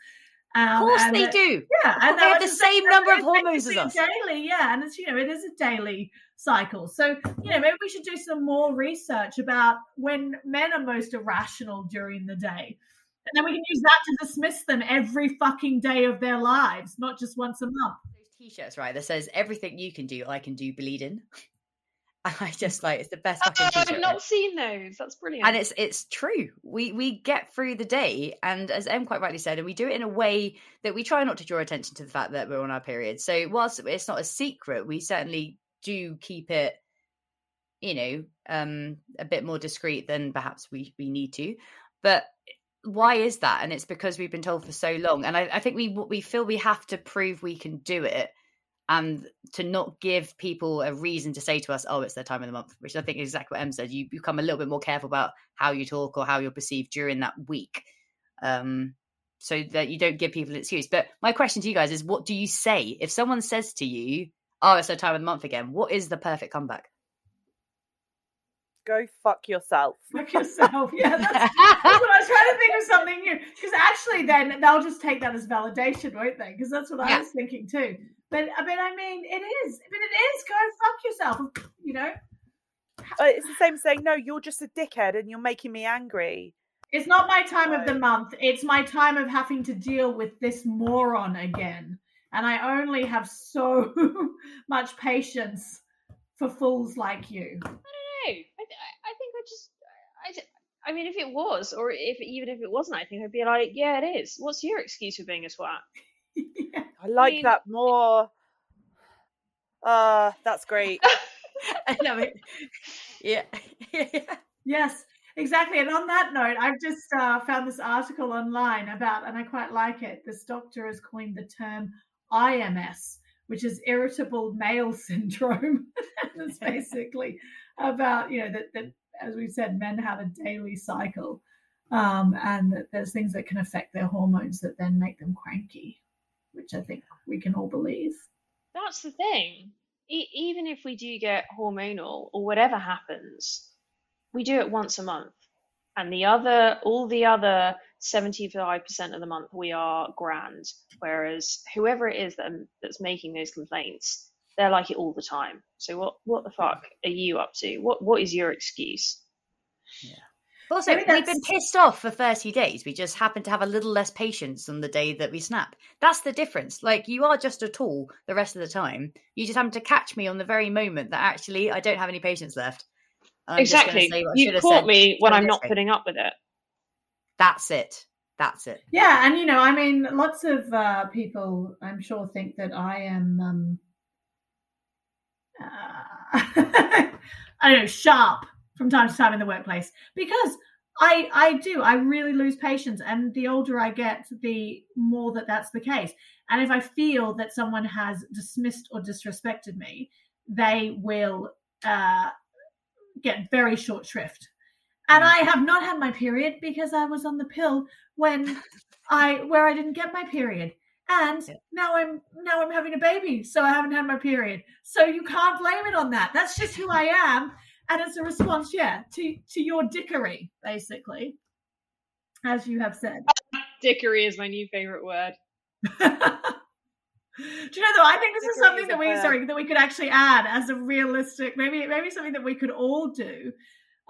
Um, 0.54 0.68
of 0.68 0.78
course 0.80 1.04
they 1.12 1.26
do. 1.28 1.62
Yeah, 1.84 1.98
and 2.00 2.18
they 2.18 2.22
have 2.22 2.40
the 2.40 2.48
same 2.48 2.84
number 2.84 3.12
of 3.12 3.20
hormones 3.20 3.66
as 3.66 3.76
us. 3.76 3.94
Daily, 3.94 4.46
yeah, 4.46 4.72
and 4.72 4.82
it's 4.82 4.96
you 4.96 5.06
know 5.06 5.18
it 5.18 5.28
is 5.28 5.44
a 5.44 5.54
daily 5.58 6.10
cycle. 6.40 6.88
So 6.88 7.16
you 7.42 7.50
know 7.50 7.60
maybe 7.60 7.76
we 7.80 7.88
should 7.88 8.02
do 8.02 8.16
some 8.16 8.44
more 8.44 8.74
research 8.74 9.38
about 9.38 9.76
when 9.96 10.34
men 10.44 10.72
are 10.72 10.80
most 10.80 11.14
irrational 11.14 11.84
during 11.84 12.26
the 12.26 12.36
day, 12.36 12.78
and 13.26 13.32
then 13.34 13.44
we 13.44 13.52
can 13.52 13.62
use 13.68 13.82
that 13.82 13.98
to 14.06 14.26
dismiss 14.26 14.64
them 14.64 14.82
every 14.88 15.36
fucking 15.38 15.80
day 15.80 16.04
of 16.04 16.20
their 16.20 16.38
lives, 16.38 16.96
not 16.98 17.18
just 17.18 17.36
once 17.36 17.62
a 17.62 17.66
month. 17.66 17.96
Those 18.16 18.50
t-shirts, 18.50 18.78
right? 18.78 18.94
That 18.94 19.04
says 19.04 19.28
everything 19.34 19.78
you 19.78 19.92
can 19.92 20.06
do, 20.06 20.24
I 20.26 20.38
can 20.38 20.54
do 20.54 20.72
bleeding. 20.72 21.22
I 22.24 22.52
just 22.54 22.82
like 22.82 23.00
it's 23.00 23.08
the 23.08 23.16
best. 23.16 23.42
Oh, 23.46 23.70
I've 23.74 23.98
not 23.98 24.20
seen 24.20 24.54
those. 24.54 24.96
That's 24.98 25.14
brilliant. 25.14 25.46
And 25.46 25.56
it's 25.56 25.72
it's 25.78 26.04
true. 26.04 26.50
We 26.62 26.92
we 26.92 27.18
get 27.18 27.54
through 27.54 27.76
the 27.76 27.84
day, 27.84 28.36
and 28.42 28.70
as 28.70 28.86
Em 28.86 29.06
quite 29.06 29.22
rightly 29.22 29.38
said, 29.38 29.58
and 29.58 29.64
we 29.64 29.72
do 29.72 29.88
it 29.88 29.94
in 29.94 30.02
a 30.02 30.08
way 30.08 30.56
that 30.82 30.94
we 30.94 31.02
try 31.02 31.24
not 31.24 31.38
to 31.38 31.46
draw 31.46 31.60
attention 31.60 31.96
to 31.96 32.04
the 32.04 32.10
fact 32.10 32.32
that 32.32 32.50
we're 32.50 32.62
on 32.62 32.70
our 32.70 32.80
period. 32.80 33.20
So 33.20 33.48
whilst 33.48 33.80
it's 33.80 34.08
not 34.08 34.20
a 34.20 34.24
secret, 34.24 34.86
we 34.86 35.00
certainly 35.00 35.56
do 35.82 36.16
keep 36.16 36.50
it, 36.50 36.74
you 37.80 37.94
know, 37.94 38.24
um, 38.48 38.96
a 39.18 39.24
bit 39.24 39.44
more 39.44 39.58
discreet 39.58 40.06
than 40.06 40.32
perhaps 40.32 40.68
we 40.70 40.94
we 40.98 41.10
need 41.10 41.32
to. 41.34 41.56
But 42.02 42.24
why 42.84 43.16
is 43.16 43.38
that? 43.38 43.60
And 43.62 43.72
it's 43.72 43.84
because 43.84 44.18
we've 44.18 44.30
been 44.30 44.42
told 44.42 44.64
for 44.64 44.72
so 44.72 44.92
long, 44.92 45.24
and 45.24 45.36
I, 45.36 45.48
I 45.52 45.60
think 45.60 45.76
we 45.76 45.88
we 45.88 46.20
feel 46.20 46.44
we 46.44 46.58
have 46.58 46.86
to 46.88 46.98
prove 46.98 47.42
we 47.42 47.56
can 47.56 47.78
do 47.78 48.04
it 48.04 48.30
and 48.88 49.24
to 49.52 49.62
not 49.62 50.00
give 50.00 50.36
people 50.36 50.82
a 50.82 50.92
reason 50.92 51.32
to 51.34 51.40
say 51.40 51.60
to 51.60 51.72
us, 51.72 51.86
"Oh, 51.88 52.00
it's 52.00 52.14
their 52.14 52.24
time 52.24 52.42
of 52.42 52.48
the 52.48 52.52
month," 52.52 52.74
which 52.80 52.96
I 52.96 53.02
think 53.02 53.18
is 53.18 53.28
exactly 53.28 53.56
what 53.56 53.62
Em 53.62 53.72
said. 53.72 53.90
You 53.90 54.08
become 54.10 54.38
a 54.38 54.42
little 54.42 54.58
bit 54.58 54.68
more 54.68 54.80
careful 54.80 55.06
about 55.06 55.30
how 55.54 55.70
you 55.70 55.86
talk 55.86 56.18
or 56.18 56.26
how 56.26 56.40
you're 56.40 56.50
perceived 56.50 56.90
during 56.90 57.20
that 57.20 57.34
week, 57.46 57.84
um, 58.42 58.94
so 59.38 59.62
that 59.72 59.88
you 59.88 59.98
don't 59.98 60.18
give 60.18 60.32
people 60.32 60.54
an 60.54 60.60
excuse. 60.60 60.88
But 60.88 61.06
my 61.22 61.32
question 61.32 61.62
to 61.62 61.68
you 61.68 61.74
guys 61.74 61.92
is, 61.92 62.02
what 62.02 62.26
do 62.26 62.34
you 62.34 62.48
say 62.48 62.96
if 63.00 63.12
someone 63.12 63.42
says 63.42 63.74
to 63.74 63.86
you, 63.86 64.30
"Oh, 64.62 64.76
it's 64.76 64.88
their 64.88 64.96
time 64.96 65.14
of 65.14 65.20
the 65.20 65.24
month 65.24 65.44
again"? 65.44 65.72
What 65.72 65.90
is 65.92 66.08
the 66.08 66.16
perfect 66.16 66.52
comeback? 66.52 66.90
Go 68.86 69.06
fuck 69.22 69.46
yourself. 69.46 69.96
Fuck 70.12 70.32
yourself. 70.32 70.90
Yeah, 70.94 71.16
that's, 71.16 71.32
that's 71.32 71.54
what 71.56 71.84
I 71.84 72.18
was 72.18 72.26
trying 72.28 72.50
to 72.52 72.58
think 72.58 72.74
of 72.78 72.84
something 72.88 73.20
new. 73.20 73.38
Because 73.38 73.70
actually, 73.76 74.26
then 74.26 74.60
they'll 74.60 74.82
just 74.82 75.02
take 75.02 75.20
that 75.20 75.34
as 75.34 75.46
validation, 75.46 76.14
won't 76.14 76.38
they? 76.38 76.54
Because 76.56 76.70
that's 76.70 76.90
what 76.90 77.00
I 77.00 77.18
was 77.18 77.28
thinking 77.28 77.68
too. 77.68 77.96
But 78.30 78.48
I 78.56 78.64
mean, 78.64 78.78
I 78.78 78.96
mean, 78.96 79.24
it 79.26 79.42
is. 79.66 79.78
But 79.90 79.98
it 79.98 80.14
is. 80.16 80.44
Go 80.48 80.54
fuck 80.80 81.04
yourself. 81.04 81.70
You 81.84 81.92
know, 81.92 82.12
Uh, 83.20 83.24
It's 83.26 83.46
the 83.46 83.54
same 83.58 83.74
as 83.74 83.82
saying, 83.82 84.02
no, 84.02 84.14
you're 84.14 84.40
just 84.40 84.62
a 84.62 84.68
dickhead 84.68 85.16
and 85.18 85.28
you're 85.28 85.40
making 85.40 85.72
me 85.72 85.84
angry. 85.84 86.54
it's 86.92 87.06
not 87.06 87.28
my 87.28 87.42
time 87.42 87.72
of 87.72 87.86
the 87.86 87.94
month. 87.94 88.34
It's 88.40 88.64
my 88.64 88.82
time 88.82 89.16
of 89.18 89.28
having 89.28 89.62
to 89.64 89.74
deal 89.74 90.12
with 90.12 90.38
this 90.40 90.62
moron 90.64 91.36
again, 91.36 91.98
and 92.32 92.46
I 92.46 92.78
only 92.80 93.04
have 93.04 93.28
so 93.28 93.92
much 94.68 94.96
patience 94.96 95.80
for 96.36 96.48
fools 96.48 96.96
like 96.96 97.30
you. 97.30 97.58
I 97.64 97.68
don't 97.68 97.72
know. 97.74 97.78
I, 98.26 98.32
th- 98.32 98.48
I 98.58 99.10
I 99.10 99.14
think 99.18 99.34
I 99.34 99.42
just, 99.48 99.70
I 100.86 100.92
mean, 100.92 101.06
if 101.06 101.16
it 101.16 101.32
was, 101.32 101.72
or 101.72 101.90
if 101.90 102.20
even 102.20 102.48
if 102.48 102.60
it 102.62 102.70
wasn't, 102.70 102.98
I 102.98 103.04
think 103.04 103.22
I'd 103.24 103.32
be 103.32 103.44
like, 103.44 103.70
yeah, 103.74 104.00
it 104.02 104.18
is. 104.20 104.36
What's 104.38 104.62
your 104.62 104.78
excuse 104.78 105.16
for 105.16 105.24
being 105.24 105.44
a 105.44 105.50
swat? 105.50 105.80
Yeah. 106.34 106.84
I 107.02 107.08
like 107.08 107.34
mean- 107.34 107.42
that 107.42 107.62
more. 107.66 108.30
Uh, 109.82 110.32
that's 110.44 110.64
great. 110.64 111.02
I 111.88 111.96
love 112.02 112.18
it. 112.18 112.34
Yeah. 113.22 113.42
Yes, 114.64 115.04
exactly. 115.36 115.78
And 115.78 115.88
on 115.88 116.06
that 116.06 116.32
note, 116.32 116.56
I've 116.60 116.80
just 116.82 117.06
uh, 117.18 117.40
found 117.40 117.66
this 117.66 117.80
article 117.80 118.32
online 118.32 118.88
about, 118.88 119.26
and 119.26 119.36
I 119.36 119.42
quite 119.42 119.72
like 119.72 120.02
it. 120.02 120.22
This 120.24 120.44
doctor 120.44 120.86
has 120.86 121.00
coined 121.00 121.36
the 121.36 121.44
term 121.58 121.90
IMS, 122.32 123.18
which 123.46 123.64
is 123.64 123.80
irritable 123.86 124.52
male 124.54 124.92
syndrome. 125.08 125.86
it's 126.36 126.58
basically 126.60 127.38
about, 127.78 128.30
you 128.30 128.40
know, 128.40 128.52
that, 128.52 128.72
that, 128.74 128.92
as 129.20 129.34
we 129.34 129.48
said, 129.48 129.78
men 129.78 129.98
have 129.98 130.20
a 130.20 130.30
daily 130.44 130.76
cycle 130.76 131.40
um, 131.90 132.36
and 132.42 132.72
that 132.72 132.86
there's 132.92 133.12
things 133.12 133.32
that 133.32 133.46
can 133.46 133.58
affect 133.58 133.92
their 133.92 134.06
hormones 134.06 134.60
that 134.60 134.78
then 134.78 134.98
make 134.98 135.18
them 135.18 135.34
cranky, 135.34 136.00
which 136.52 136.74
I 136.74 136.80
think 136.80 137.02
we 137.26 137.40
can 137.40 137.54
all 137.54 137.68
believe. 137.68 138.12
That's 138.74 139.02
the 139.02 139.10
thing. 139.10 139.72
E- 140.08 140.28
even 140.32 140.66
if 140.66 140.80
we 140.84 140.96
do 140.96 141.18
get 141.18 141.46
hormonal 141.58 142.30
or 142.32 142.44
whatever 142.44 142.78
happens, 142.78 143.68
we 144.32 144.44
do 144.44 144.58
it 144.58 144.70
once 144.70 144.98
a 144.98 145.02
month. 145.02 145.32
And 145.96 146.12
the 146.12 146.24
other, 146.24 146.78
all 146.84 147.08
the 147.08 147.24
other 147.24 147.74
75% 148.00 149.14
of 149.14 149.20
the 149.20 149.26
month, 149.26 149.48
we 149.52 149.72
are 149.72 150.12
grand. 150.16 150.64
Whereas 150.98 151.62
whoever 151.74 152.08
it 152.08 152.20
is 152.20 152.36
that, 152.36 152.46
um, 152.46 152.66
that's 152.82 153.00
making 153.00 153.34
those 153.34 153.50
complaints, 153.50 154.30
they're 154.56 154.70
like 154.70 154.90
it 154.90 154.96
all 154.96 155.12
the 155.12 155.22
time. 155.22 155.62
So 155.78 155.98
what, 155.98 156.14
what 156.24 156.44
the 156.44 156.50
fuck 156.50 156.84
are 157.04 157.10
you 157.10 157.38
up 157.38 157.52
to? 157.56 157.78
What, 157.78 158.02
what 158.02 158.20
is 158.20 158.34
your 158.34 158.52
excuse? 158.52 159.20
Also, 160.70 160.94
Maybe 160.94 161.12
we've 161.12 161.26
been 161.26 161.40
pissed 161.40 161.74
off 161.74 162.00
for 162.00 162.10
30 162.10 162.52
days. 162.52 162.84
We 162.84 162.92
just 162.92 163.16
happen 163.16 163.42
to 163.42 163.50
have 163.50 163.62
a 163.62 163.66
little 163.66 163.90
less 163.90 164.10
patience 164.10 164.68
on 164.68 164.80
the 164.80 164.88
day 164.88 165.14
that 165.14 165.32
we 165.32 165.40
snap. 165.40 165.74
That's 166.00 166.20
the 166.20 166.32
difference. 166.32 166.82
Like, 166.82 167.08
you 167.08 167.24
are 167.24 167.36
just 167.36 167.64
a 167.64 167.68
tool 167.68 168.08
the 168.28 168.36
rest 168.36 168.54
of 168.54 168.62
the 168.62 168.68
time. 168.68 169.12
You 169.34 169.46
just 169.46 169.56
happen 169.56 169.72
to 169.72 169.80
catch 169.80 170.16
me 170.16 170.28
on 170.28 170.38
the 170.38 170.44
very 170.44 170.70
moment 170.70 171.10
that 171.10 171.20
actually 171.20 171.72
I 171.72 171.80
don't 171.80 171.98
have 171.98 172.08
any 172.08 172.20
patience 172.20 172.56
left. 172.56 172.84
I'm 173.48 173.58
exactly. 173.58 174.08
say 174.08 174.22
what 174.22 174.30
I 174.30 174.34
should 174.36 174.38
You 174.38 174.52
have 174.52 174.62
caught 174.62 174.74
said 174.82 174.86
me 174.86 175.16
when 175.18 175.32
I'm 175.32 175.46
not 175.46 175.62
putting 175.62 175.90
up 175.90 176.04
with 176.06 176.16
it. 176.16 176.32
That's 177.40 177.70
it. 177.70 178.04
That's 178.38 178.66
it. 178.66 178.82
Yeah, 178.92 179.26
and 179.26 179.38
you 179.38 179.46
know, 179.46 179.58
I 179.58 179.72
mean, 179.72 180.06
lots 180.12 180.44
of 180.44 180.72
uh, 180.72 181.06
people, 181.06 181.74
I'm 181.82 182.00
sure, 182.00 182.28
think 182.28 182.54
that 182.56 182.72
I 182.72 182.98
am, 182.98 183.40
um, 183.40 183.78
uh, 185.62 185.66
I 187.62 187.70
don't 187.70 187.80
know, 187.80 187.86
sharp 187.86 188.44
from 188.76 188.90
time 188.90 189.08
to 189.08 189.16
time 189.16 189.32
in 189.32 189.40
the 189.40 189.46
workplace 189.46 189.90
because 190.14 190.56
I, 191.00 191.30
I 191.32 191.54
do, 191.58 191.80
I 191.80 191.94
really 191.94 192.34
lose 192.34 192.56
patience, 192.56 193.00
and 193.04 193.32
the 193.32 193.48
older 193.48 193.80
I 193.80 193.90
get, 193.90 194.26
the 194.42 194.84
more 194.94 195.32
that 195.32 195.46
that's 195.46 195.70
the 195.70 195.80
case. 195.80 196.12
And 196.50 196.60
if 196.60 196.70
I 196.70 196.80
feel 196.80 197.32
that 197.34 197.54
someone 197.54 197.86
has 197.86 198.22
dismissed 198.34 198.86
or 198.90 199.00
disrespected 199.00 199.76
me, 199.76 200.10
they 200.46 200.98
will 201.02 201.52
uh, 201.84 202.28
get 203.22 203.50
very 203.50 203.76
short 203.76 204.04
shrift. 204.04 204.49
And 205.10 205.24
mm. 205.24 205.26
I 205.26 205.38
have 205.38 205.64
not 205.64 205.82
had 205.82 205.98
my 205.98 206.12
period 206.12 206.54
because 206.62 206.94
I 206.94 207.04
was 207.04 207.24
on 207.24 207.36
the 207.36 207.44
pill 207.44 207.86
when 208.14 208.56
I 209.10 209.44
where 209.44 209.66
I 209.66 209.74
didn't 209.74 209.94
get 209.94 210.12
my 210.12 210.24
period. 210.24 210.72
And 211.08 211.42
Yeah. 211.46 211.54
now 211.72 211.96
I'm 211.96 212.22
now 212.34 212.62
I'm 212.62 212.70
having 212.70 212.94
a 212.94 212.98
baby, 212.98 213.42
so 213.42 213.62
I 213.62 213.70
haven't 213.70 213.92
had 213.92 214.06
my 214.06 214.16
period. 214.16 214.62
So 214.84 215.04
you 215.04 215.22
can't 215.22 215.58
blame 215.58 215.86
it 215.86 215.94
on 215.94 216.10
that. 216.10 216.30
That's 216.32 216.56
just 216.56 216.76
who 216.76 216.88
I 216.88 217.02
am. 217.02 217.50
And 217.88 218.00
it's 218.00 218.16
a 218.16 218.22
response, 218.22 218.72
yeah, 218.72 219.02
to 219.14 219.36
to 219.50 219.60
your 219.60 219.82
dickery, 219.82 220.50
basically. 220.62 221.36
As 222.44 222.66
you 222.66 222.80
have 222.80 222.96
said. 222.96 223.24
Dickery 223.82 224.26
is 224.26 224.38
my 224.38 224.46
new 224.46 224.68
favorite 224.68 225.04
word. 225.04 225.32
Do 225.88 226.04
you 227.80 227.82
know 227.82 227.92
though? 227.96 228.04
I 228.04 228.18
think 228.20 228.36
this 228.38 228.44
is 228.44 228.58
something 228.58 228.86
that 228.88 228.98
we 228.98 229.16
sorry 229.16 229.44
that 229.46 229.56
we 229.56 229.64
could 229.64 229.78
actually 229.78 230.10
add 230.10 230.46
as 230.46 230.68
a 230.68 230.74
realistic, 230.74 231.56
maybe 231.56 231.86
maybe 231.86 232.10
something 232.10 232.34
that 232.34 232.44
we 232.44 232.54
could 232.54 232.70
all 232.70 233.08
do, 233.08 233.52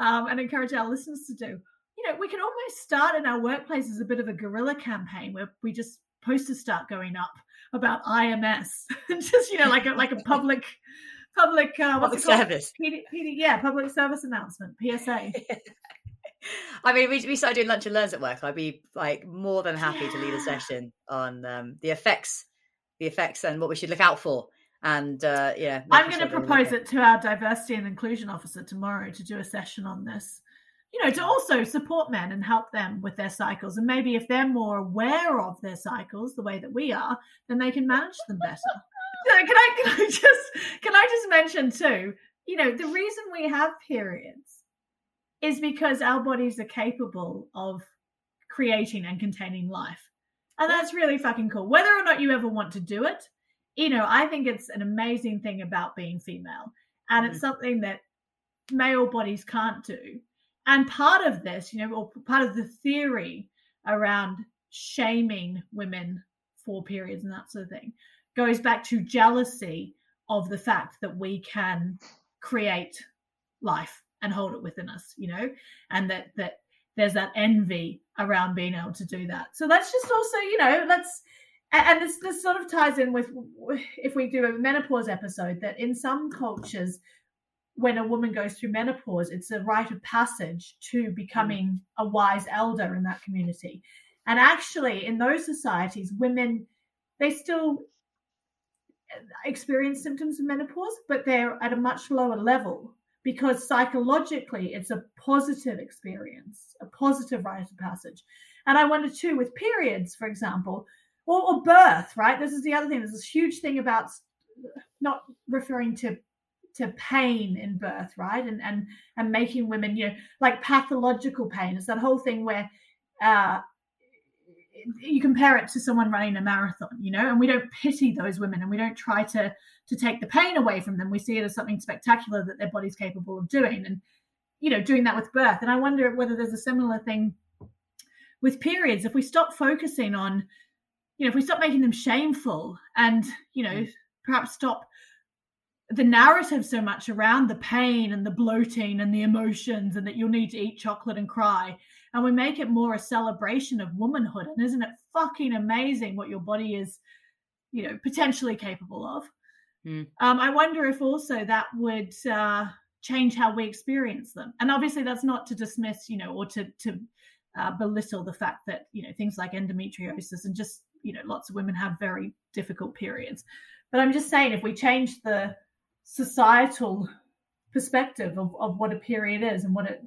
um, 0.00 0.26
and 0.26 0.40
encourage 0.40 0.72
our 0.72 0.88
listeners 0.88 1.24
to 1.26 1.34
do. 1.34 1.60
You 1.98 2.08
know, 2.08 2.18
we 2.18 2.28
can 2.28 2.40
almost 2.40 2.82
start 2.82 3.14
in 3.14 3.26
our 3.26 3.40
workplace 3.40 3.90
as 3.90 4.00
a 4.00 4.04
bit 4.04 4.18
of 4.18 4.28
a 4.28 4.32
guerrilla 4.32 4.74
campaign 4.74 5.32
where 5.32 5.52
we 5.62 5.72
just 5.72 6.00
posters 6.24 6.60
start 6.60 6.88
going 6.88 7.14
up 7.16 7.32
about 7.72 8.02
IMS, 8.04 8.68
just 9.10 9.52
you 9.52 9.58
know, 9.58 9.68
like 9.68 9.86
a 9.86 9.90
like 9.90 10.12
a 10.12 10.16
public 10.16 10.64
public 11.36 11.78
uh, 11.78 11.98
what's 11.98 12.24
Public 12.24 12.40
service. 12.40 12.72
PD, 12.80 13.02
PD, 13.12 13.34
yeah, 13.36 13.58
public 13.60 13.90
service 13.90 14.24
announcement, 14.24 14.74
PSA. 14.82 15.32
I 16.84 16.92
mean, 16.94 17.10
we, 17.10 17.20
we 17.26 17.36
started 17.36 17.56
doing 17.56 17.68
lunch 17.68 17.84
and 17.84 17.94
learns 17.94 18.14
at 18.14 18.20
work. 18.20 18.42
I'd 18.42 18.54
be 18.54 18.82
like 18.94 19.26
more 19.26 19.62
than 19.62 19.76
happy 19.76 20.08
to 20.08 20.18
lead 20.18 20.32
a 20.32 20.40
session 20.40 20.92
on 21.08 21.44
um, 21.44 21.76
the 21.82 21.90
effects, 21.90 22.46
the 22.98 23.06
effects, 23.06 23.44
and 23.44 23.60
what 23.60 23.68
we 23.68 23.76
should 23.76 23.90
look 23.90 24.00
out 24.00 24.18
for. 24.18 24.48
And 24.82 25.22
uh, 25.24 25.52
yeah, 25.56 25.82
I'm 25.90 26.08
going 26.08 26.12
to 26.12 26.18
sure 26.18 26.28
that 26.28 26.34
we're 26.34 26.46
propose 26.46 26.72
it 26.72 26.86
to 26.86 26.98
our 26.98 27.20
diversity 27.20 27.74
and 27.74 27.86
inclusion 27.86 28.30
officer 28.30 28.62
tomorrow 28.62 29.10
to 29.10 29.24
do 29.24 29.38
a 29.38 29.44
session 29.44 29.86
on 29.86 30.04
this. 30.04 30.40
You 30.92 31.04
know, 31.04 31.10
to 31.10 31.24
also 31.24 31.62
support 31.62 32.10
men 32.10 32.32
and 32.32 32.44
help 32.44 32.72
them 32.72 33.00
with 33.00 33.14
their 33.16 33.30
cycles. 33.30 33.76
And 33.76 33.86
maybe 33.86 34.16
if 34.16 34.26
they're 34.26 34.48
more 34.48 34.78
aware 34.78 35.40
of 35.40 35.60
their 35.60 35.76
cycles 35.76 36.34
the 36.34 36.42
way 36.42 36.58
that 36.58 36.72
we 36.72 36.92
are, 36.92 37.16
then 37.48 37.58
they 37.58 37.70
can 37.70 37.86
manage 37.86 38.16
them 38.28 38.38
better. 38.38 38.56
So 39.26 39.36
can 39.36 39.54
I 39.54 39.70
can 39.76 39.92
I 39.92 40.06
just 40.08 40.80
can 40.80 40.96
I 40.96 41.06
just 41.10 41.28
mention 41.28 41.70
too, 41.70 42.14
you 42.46 42.56
know, 42.56 42.70
the 42.70 42.86
reason 42.86 43.24
we 43.30 43.50
have 43.50 43.72
periods 43.86 44.64
is 45.42 45.60
because 45.60 46.02
our 46.02 46.22
bodies 46.22 46.58
are 46.58 46.64
capable 46.64 47.48
of 47.54 47.82
creating 48.50 49.06
and 49.06 49.20
containing 49.20 49.68
life. 49.68 50.00
And 50.58 50.68
that's 50.68 50.92
really 50.92 51.18
fucking 51.18 51.48
cool. 51.50 51.68
Whether 51.68 51.94
or 51.94 52.02
not 52.02 52.20
you 52.20 52.30
ever 52.32 52.48
want 52.48 52.72
to 52.72 52.80
do 52.80 53.04
it, 53.04 53.28
you 53.76 53.88
know, 53.88 54.04
I 54.06 54.26
think 54.26 54.46
it's 54.46 54.68
an 54.68 54.82
amazing 54.82 55.40
thing 55.40 55.62
about 55.62 55.96
being 55.96 56.18
female. 56.18 56.72
And 57.08 57.26
it's 57.26 57.36
mm-hmm. 57.36 57.46
something 57.46 57.80
that 57.80 58.00
male 58.70 59.06
bodies 59.06 59.44
can't 59.44 59.84
do. 59.84 60.20
And 60.66 60.88
part 60.88 61.26
of 61.26 61.42
this, 61.42 61.72
you 61.72 61.80
know, 61.80 61.94
or 61.94 62.10
part 62.26 62.48
of 62.48 62.54
the 62.54 62.64
theory 62.64 63.48
around 63.86 64.38
shaming 64.70 65.62
women 65.72 66.22
for 66.64 66.82
periods 66.82 67.24
and 67.24 67.32
that 67.32 67.50
sort 67.50 67.64
of 67.64 67.70
thing 67.70 67.92
goes 68.36 68.60
back 68.60 68.84
to 68.84 69.00
jealousy 69.00 69.96
of 70.28 70.48
the 70.48 70.58
fact 70.58 70.98
that 71.00 71.16
we 71.16 71.40
can 71.40 71.98
create 72.40 72.96
life 73.62 74.02
and 74.22 74.32
hold 74.32 74.54
it 74.54 74.62
within 74.62 74.88
us, 74.88 75.14
you 75.16 75.26
know, 75.28 75.50
and 75.90 76.08
that 76.10 76.30
that 76.36 76.60
there's 76.96 77.14
that 77.14 77.32
envy 77.34 78.02
around 78.18 78.54
being 78.54 78.74
able 78.74 78.92
to 78.92 79.04
do 79.04 79.26
that. 79.26 79.48
So 79.54 79.66
that's 79.66 79.90
just 79.90 80.10
also, 80.10 80.36
you 80.38 80.58
know, 80.58 80.84
let's 80.88 81.22
and 81.72 82.02
this 82.02 82.18
this 82.20 82.42
sort 82.42 82.60
of 82.60 82.70
ties 82.70 82.98
in 82.98 83.12
with 83.12 83.28
if 83.96 84.14
we 84.14 84.28
do 84.28 84.44
a 84.44 84.52
menopause 84.52 85.08
episode 85.08 85.60
that 85.60 85.78
in 85.78 85.94
some 85.94 86.30
cultures 86.30 86.98
when 87.74 87.98
a 87.98 88.06
woman 88.06 88.32
goes 88.32 88.54
through 88.54 88.72
menopause 88.72 89.30
it's 89.30 89.50
a 89.50 89.60
rite 89.60 89.90
of 89.90 90.02
passage 90.02 90.76
to 90.80 91.10
becoming 91.10 91.80
a 91.98 92.06
wise 92.06 92.46
elder 92.52 92.94
in 92.94 93.02
that 93.02 93.22
community. 93.22 93.82
And 94.26 94.38
actually 94.38 95.06
in 95.06 95.18
those 95.18 95.44
societies 95.44 96.12
women 96.18 96.66
they 97.18 97.30
still 97.30 97.78
experience 99.44 100.02
symptoms 100.02 100.40
of 100.40 100.46
menopause 100.46 100.96
but 101.08 101.24
they're 101.24 101.58
at 101.62 101.72
a 101.72 101.76
much 101.76 102.10
lower 102.10 102.36
level 102.36 102.94
because 103.22 103.66
psychologically 103.66 104.74
it's 104.74 104.90
a 104.90 105.04
positive 105.16 105.78
experience 105.78 106.74
a 106.80 106.86
positive 106.86 107.44
rite 107.44 107.70
of 107.70 107.78
passage. 107.78 108.24
And 108.66 108.76
i 108.76 108.84
wonder 108.84 109.08
too 109.08 109.36
with 109.36 109.54
periods 109.54 110.16
for 110.16 110.26
example 110.26 110.86
or, 111.30 111.54
or 111.54 111.62
birth, 111.62 112.16
right? 112.16 112.40
This 112.40 112.52
is 112.52 112.62
the 112.62 112.74
other 112.74 112.88
thing. 112.88 112.98
There's 112.98 113.12
this 113.12 113.24
huge 113.24 113.60
thing 113.60 113.78
about 113.78 114.10
not 115.00 115.22
referring 115.48 115.96
to 115.96 116.16
to 116.76 116.88
pain 116.96 117.56
in 117.56 117.78
birth, 117.78 118.12
right? 118.16 118.44
And 118.44 118.60
and 118.62 118.86
and 119.16 119.30
making 119.30 119.68
women, 119.68 119.96
you 119.96 120.08
know, 120.08 120.14
like 120.40 120.62
pathological 120.62 121.46
pain. 121.46 121.76
It's 121.76 121.86
that 121.86 121.98
whole 121.98 122.18
thing 122.18 122.44
where 122.44 122.68
uh, 123.22 123.60
you 125.00 125.20
compare 125.20 125.56
it 125.56 125.68
to 125.68 125.80
someone 125.80 126.10
running 126.10 126.36
a 126.36 126.40
marathon, 126.40 126.98
you 127.00 127.12
know, 127.12 127.28
and 127.28 127.38
we 127.38 127.46
don't 127.46 127.70
pity 127.70 128.12
those 128.12 128.40
women 128.40 128.62
and 128.62 128.70
we 128.70 128.76
don't 128.76 128.96
try 128.96 129.22
to 129.24 129.54
to 129.88 129.96
take 129.96 130.20
the 130.20 130.26
pain 130.26 130.56
away 130.56 130.80
from 130.80 130.96
them. 130.96 131.10
We 131.10 131.18
see 131.20 131.38
it 131.38 131.44
as 131.44 131.54
something 131.54 131.78
spectacular 131.78 132.44
that 132.44 132.58
their 132.58 132.70
body's 132.70 132.96
capable 132.96 133.38
of 133.38 133.48
doing. 133.48 133.86
And 133.86 134.00
you 134.60 134.68
know, 134.68 134.82
doing 134.82 135.04
that 135.04 135.16
with 135.16 135.32
birth. 135.32 135.58
And 135.62 135.70
I 135.70 135.76
wonder 135.76 136.14
whether 136.14 136.36
there's 136.36 136.52
a 136.52 136.58
similar 136.58 136.98
thing 136.98 137.34
with 138.42 138.60
periods. 138.60 139.04
If 139.04 139.14
we 139.14 139.22
stop 139.22 139.54
focusing 139.54 140.14
on, 140.14 140.44
you 141.20 141.26
know, 141.26 141.28
if 141.28 141.34
we 141.34 141.42
stop 141.42 141.60
making 141.60 141.82
them 141.82 141.92
shameful 141.92 142.78
and, 142.96 143.26
you 143.52 143.62
know, 143.62 143.74
mm. 143.74 143.88
perhaps 144.24 144.52
stop 144.52 144.88
the 145.90 146.02
narrative 146.02 146.64
so 146.64 146.80
much 146.80 147.10
around 147.10 147.46
the 147.46 147.56
pain 147.56 148.14
and 148.14 148.24
the 148.24 148.30
bloating 148.30 149.00
and 149.00 149.12
the 149.14 149.20
emotions 149.20 149.96
and 149.96 150.06
that 150.06 150.16
you'll 150.16 150.30
need 150.30 150.48
to 150.48 150.56
eat 150.56 150.78
chocolate 150.78 151.18
and 151.18 151.28
cry 151.28 151.76
and 152.14 152.24
we 152.24 152.32
make 152.32 152.58
it 152.58 152.70
more 152.70 152.94
a 152.94 152.98
celebration 152.98 153.82
of 153.82 153.94
womanhood 153.96 154.46
and 154.46 154.64
isn't 154.64 154.82
it 154.82 154.88
fucking 155.12 155.54
amazing 155.54 156.16
what 156.16 156.30
your 156.30 156.40
body 156.40 156.76
is 156.76 157.00
you 157.72 157.82
know 157.82 157.98
potentially 158.02 158.54
capable 158.54 159.04
of 159.04 159.24
mm. 159.84 160.06
um, 160.20 160.38
i 160.38 160.48
wonder 160.48 160.86
if 160.86 161.02
also 161.02 161.44
that 161.44 161.66
would 161.76 162.14
uh, 162.30 162.66
change 163.02 163.34
how 163.34 163.52
we 163.52 163.64
experience 163.64 164.32
them 164.32 164.54
and 164.60 164.70
obviously 164.70 165.02
that's 165.02 165.24
not 165.24 165.44
to 165.44 165.56
dismiss 165.56 166.08
you 166.08 166.16
know 166.16 166.32
or 166.32 166.46
to 166.46 166.66
to 166.78 166.98
uh, 167.58 167.72
belittle 167.72 168.22
the 168.22 168.32
fact 168.32 168.60
that 168.68 168.86
you 168.92 169.02
know 169.02 169.12
things 169.16 169.36
like 169.36 169.52
endometriosis 169.52 170.44
and 170.44 170.54
just 170.54 170.82
you 171.02 171.12
know 171.12 171.20
lots 171.24 171.48
of 171.48 171.54
women 171.54 171.74
have 171.74 171.98
very 171.98 172.32
difficult 172.52 172.94
periods. 172.94 173.44
But 173.92 174.00
i'm 174.00 174.12
just 174.12 174.30
saying 174.30 174.52
if 174.52 174.62
we 174.62 174.72
change 174.72 175.20
the 175.22 175.56
societal 176.04 177.08
perspective 177.72 178.38
of, 178.38 178.54
of 178.58 178.78
what 178.78 178.92
a 178.92 178.96
period 178.96 179.42
is 179.42 179.64
and 179.64 179.74
what 179.74 179.86
it 179.86 180.02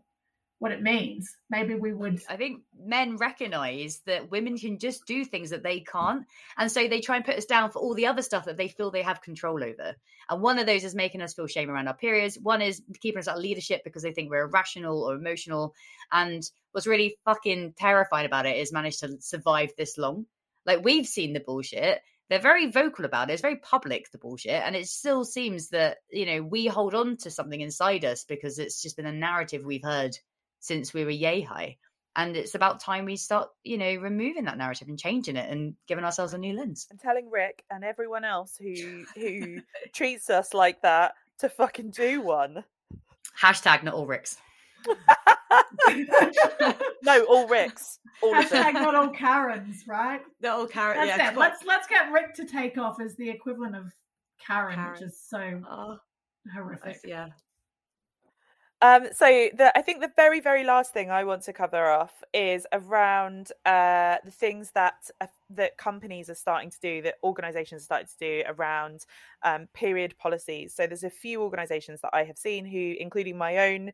what 0.59 0.71
it 0.71 0.81
means 0.81 1.35
maybe 1.49 1.75
we 1.75 1.93
would 1.93 2.21
i 2.29 2.37
think 2.37 2.61
men 2.85 3.17
recognize 3.17 4.01
that 4.05 4.29
women 4.31 4.57
can 4.57 4.77
just 4.77 5.05
do 5.05 5.23
things 5.25 5.49
that 5.49 5.63
they 5.63 5.79
can't. 5.79 6.25
And 6.57 6.71
so 6.71 6.87
they 6.87 7.01
try 7.01 7.15
and 7.15 7.25
put 7.25 7.37
us 7.37 7.45
down 7.45 7.71
for 7.71 7.79
all 7.79 7.93
the 7.93 8.07
other 8.07 8.21
stuff 8.21 8.45
that 8.45 8.57
they 8.57 8.67
feel 8.67 8.91
they 8.91 9.01
have 9.01 9.21
control 9.21 9.63
over. 9.63 9.95
And 10.29 10.41
one 10.41 10.59
of 10.59 10.65
those 10.65 10.83
is 10.83 10.95
making 10.95 11.21
us 11.21 11.33
feel 11.33 11.47
shame 11.47 11.69
around 11.69 11.87
our 11.87 11.95
periods. 11.95 12.37
One 12.41 12.61
is 12.61 12.81
keeping 13.01 13.19
us 13.19 13.27
out 13.27 13.37
of 13.37 13.43
leadership 13.43 13.81
because 13.83 14.03
they 14.03 14.13
think 14.13 14.29
we're 14.29 14.45
irrational 14.45 15.03
or 15.03 15.15
emotional. 15.15 15.73
And 16.11 16.43
what's 16.71 16.87
really 16.87 17.17
fucking 17.25 17.73
terrifying 17.77 18.25
about 18.25 18.45
it 18.45 18.57
is 18.57 18.73
managed 18.73 18.99
to 19.01 19.17
survive 19.19 19.71
this 19.77 19.97
long 19.97 20.25
like 20.65 20.83
we've 20.83 21.07
seen 21.07 21.33
the 21.33 21.39
bullshit 21.39 22.01
they're 22.29 22.39
very 22.39 22.71
vocal 22.71 23.05
about 23.05 23.29
it. 23.29 23.33
It's 23.33 23.41
very 23.41 23.57
public, 23.57 24.09
the 24.11 24.17
bullshit. 24.17 24.61
And 24.63 24.75
it 24.75 24.87
still 24.87 25.23
seems 25.23 25.69
that, 25.69 25.97
you 26.09 26.25
know, 26.25 26.41
we 26.41 26.65
hold 26.65 26.95
on 26.95 27.17
to 27.17 27.29
something 27.29 27.59
inside 27.59 28.05
us 28.05 28.23
because 28.23 28.59
it's 28.59 28.81
just 28.81 28.97
been 28.97 29.05
a 29.05 29.11
narrative 29.11 29.63
we've 29.63 29.83
heard 29.83 30.17
since 30.59 30.93
we 30.93 31.03
were 31.03 31.11
yay 31.11 31.41
high. 31.41 31.77
And 32.15 32.35
it's 32.37 32.55
about 32.55 32.79
time 32.79 33.05
we 33.05 33.17
start, 33.17 33.49
you 33.63 33.77
know, 33.77 33.95
removing 33.95 34.45
that 34.45 34.57
narrative 34.57 34.87
and 34.87 34.99
changing 34.99 35.35
it 35.35 35.49
and 35.49 35.75
giving 35.87 36.05
ourselves 36.05 36.33
a 36.33 36.37
new 36.37 36.53
lens. 36.53 36.87
And 36.89 36.99
telling 36.99 37.29
Rick 37.29 37.63
and 37.69 37.83
everyone 37.83 38.23
else 38.23 38.55
who 38.57 39.03
who 39.15 39.61
treats 39.93 40.29
us 40.29 40.53
like 40.53 40.81
that 40.83 41.15
to 41.39 41.49
fucking 41.49 41.89
do 41.89 42.21
one. 42.21 42.63
Hashtag 43.39 43.83
not 43.83 43.95
all 43.95 44.05
Ricks. 44.05 44.37
no, 47.03 47.23
all 47.25 47.47
Ricks. 47.47 47.99
All 48.21 48.33
Hashtag 48.33 48.73
not 48.73 48.95
all 48.95 49.09
Karens, 49.09 49.83
right? 49.87 50.21
Not 50.41 50.59
all 50.59 50.67
Karens. 50.67 51.07
Yeah, 51.07 51.33
let's 51.35 51.63
let's 51.65 51.87
get 51.87 52.11
Rick 52.11 52.35
to 52.35 52.45
take 52.45 52.77
off 52.77 53.01
as 53.01 53.15
the 53.15 53.29
equivalent 53.29 53.75
of 53.75 53.91
Karen, 54.45 54.75
Karen. 54.75 54.91
which 54.91 55.01
is 55.01 55.19
so 55.19 55.61
oh, 55.69 55.97
horrific. 56.53 56.99
Yeah. 57.03 57.29
Um, 58.83 59.07
so 59.13 59.47
the, 59.55 59.71
I 59.77 59.81
think 59.81 60.01
the 60.01 60.11
very, 60.17 60.41
very 60.41 60.65
last 60.65 60.91
thing 60.91 61.09
I 61.09 61.23
want 61.23 61.43
to 61.43 61.53
cover 61.53 61.89
off 61.89 62.21
is 62.33 62.67
around 62.73 63.53
uh, 63.65 64.17
the 64.25 64.31
things 64.31 64.71
that 64.71 65.09
uh, 65.21 65.27
that 65.51 65.77
companies 65.77 66.29
are 66.29 66.35
starting 66.35 66.69
to 66.69 66.79
do, 66.81 67.01
that 67.03 67.15
organisations 67.23 67.83
are 67.83 67.85
starting 67.85 68.07
to 68.07 68.17
do 68.19 68.43
around 68.45 69.05
um, 69.43 69.69
period 69.73 70.17
policies. 70.17 70.73
So 70.75 70.85
there's 70.85 71.05
a 71.05 71.09
few 71.09 71.41
organisations 71.41 72.01
that 72.01 72.09
I 72.11 72.25
have 72.25 72.37
seen 72.37 72.65
who, 72.65 72.95
including 72.99 73.37
my 73.37 73.69
own, 73.69 73.93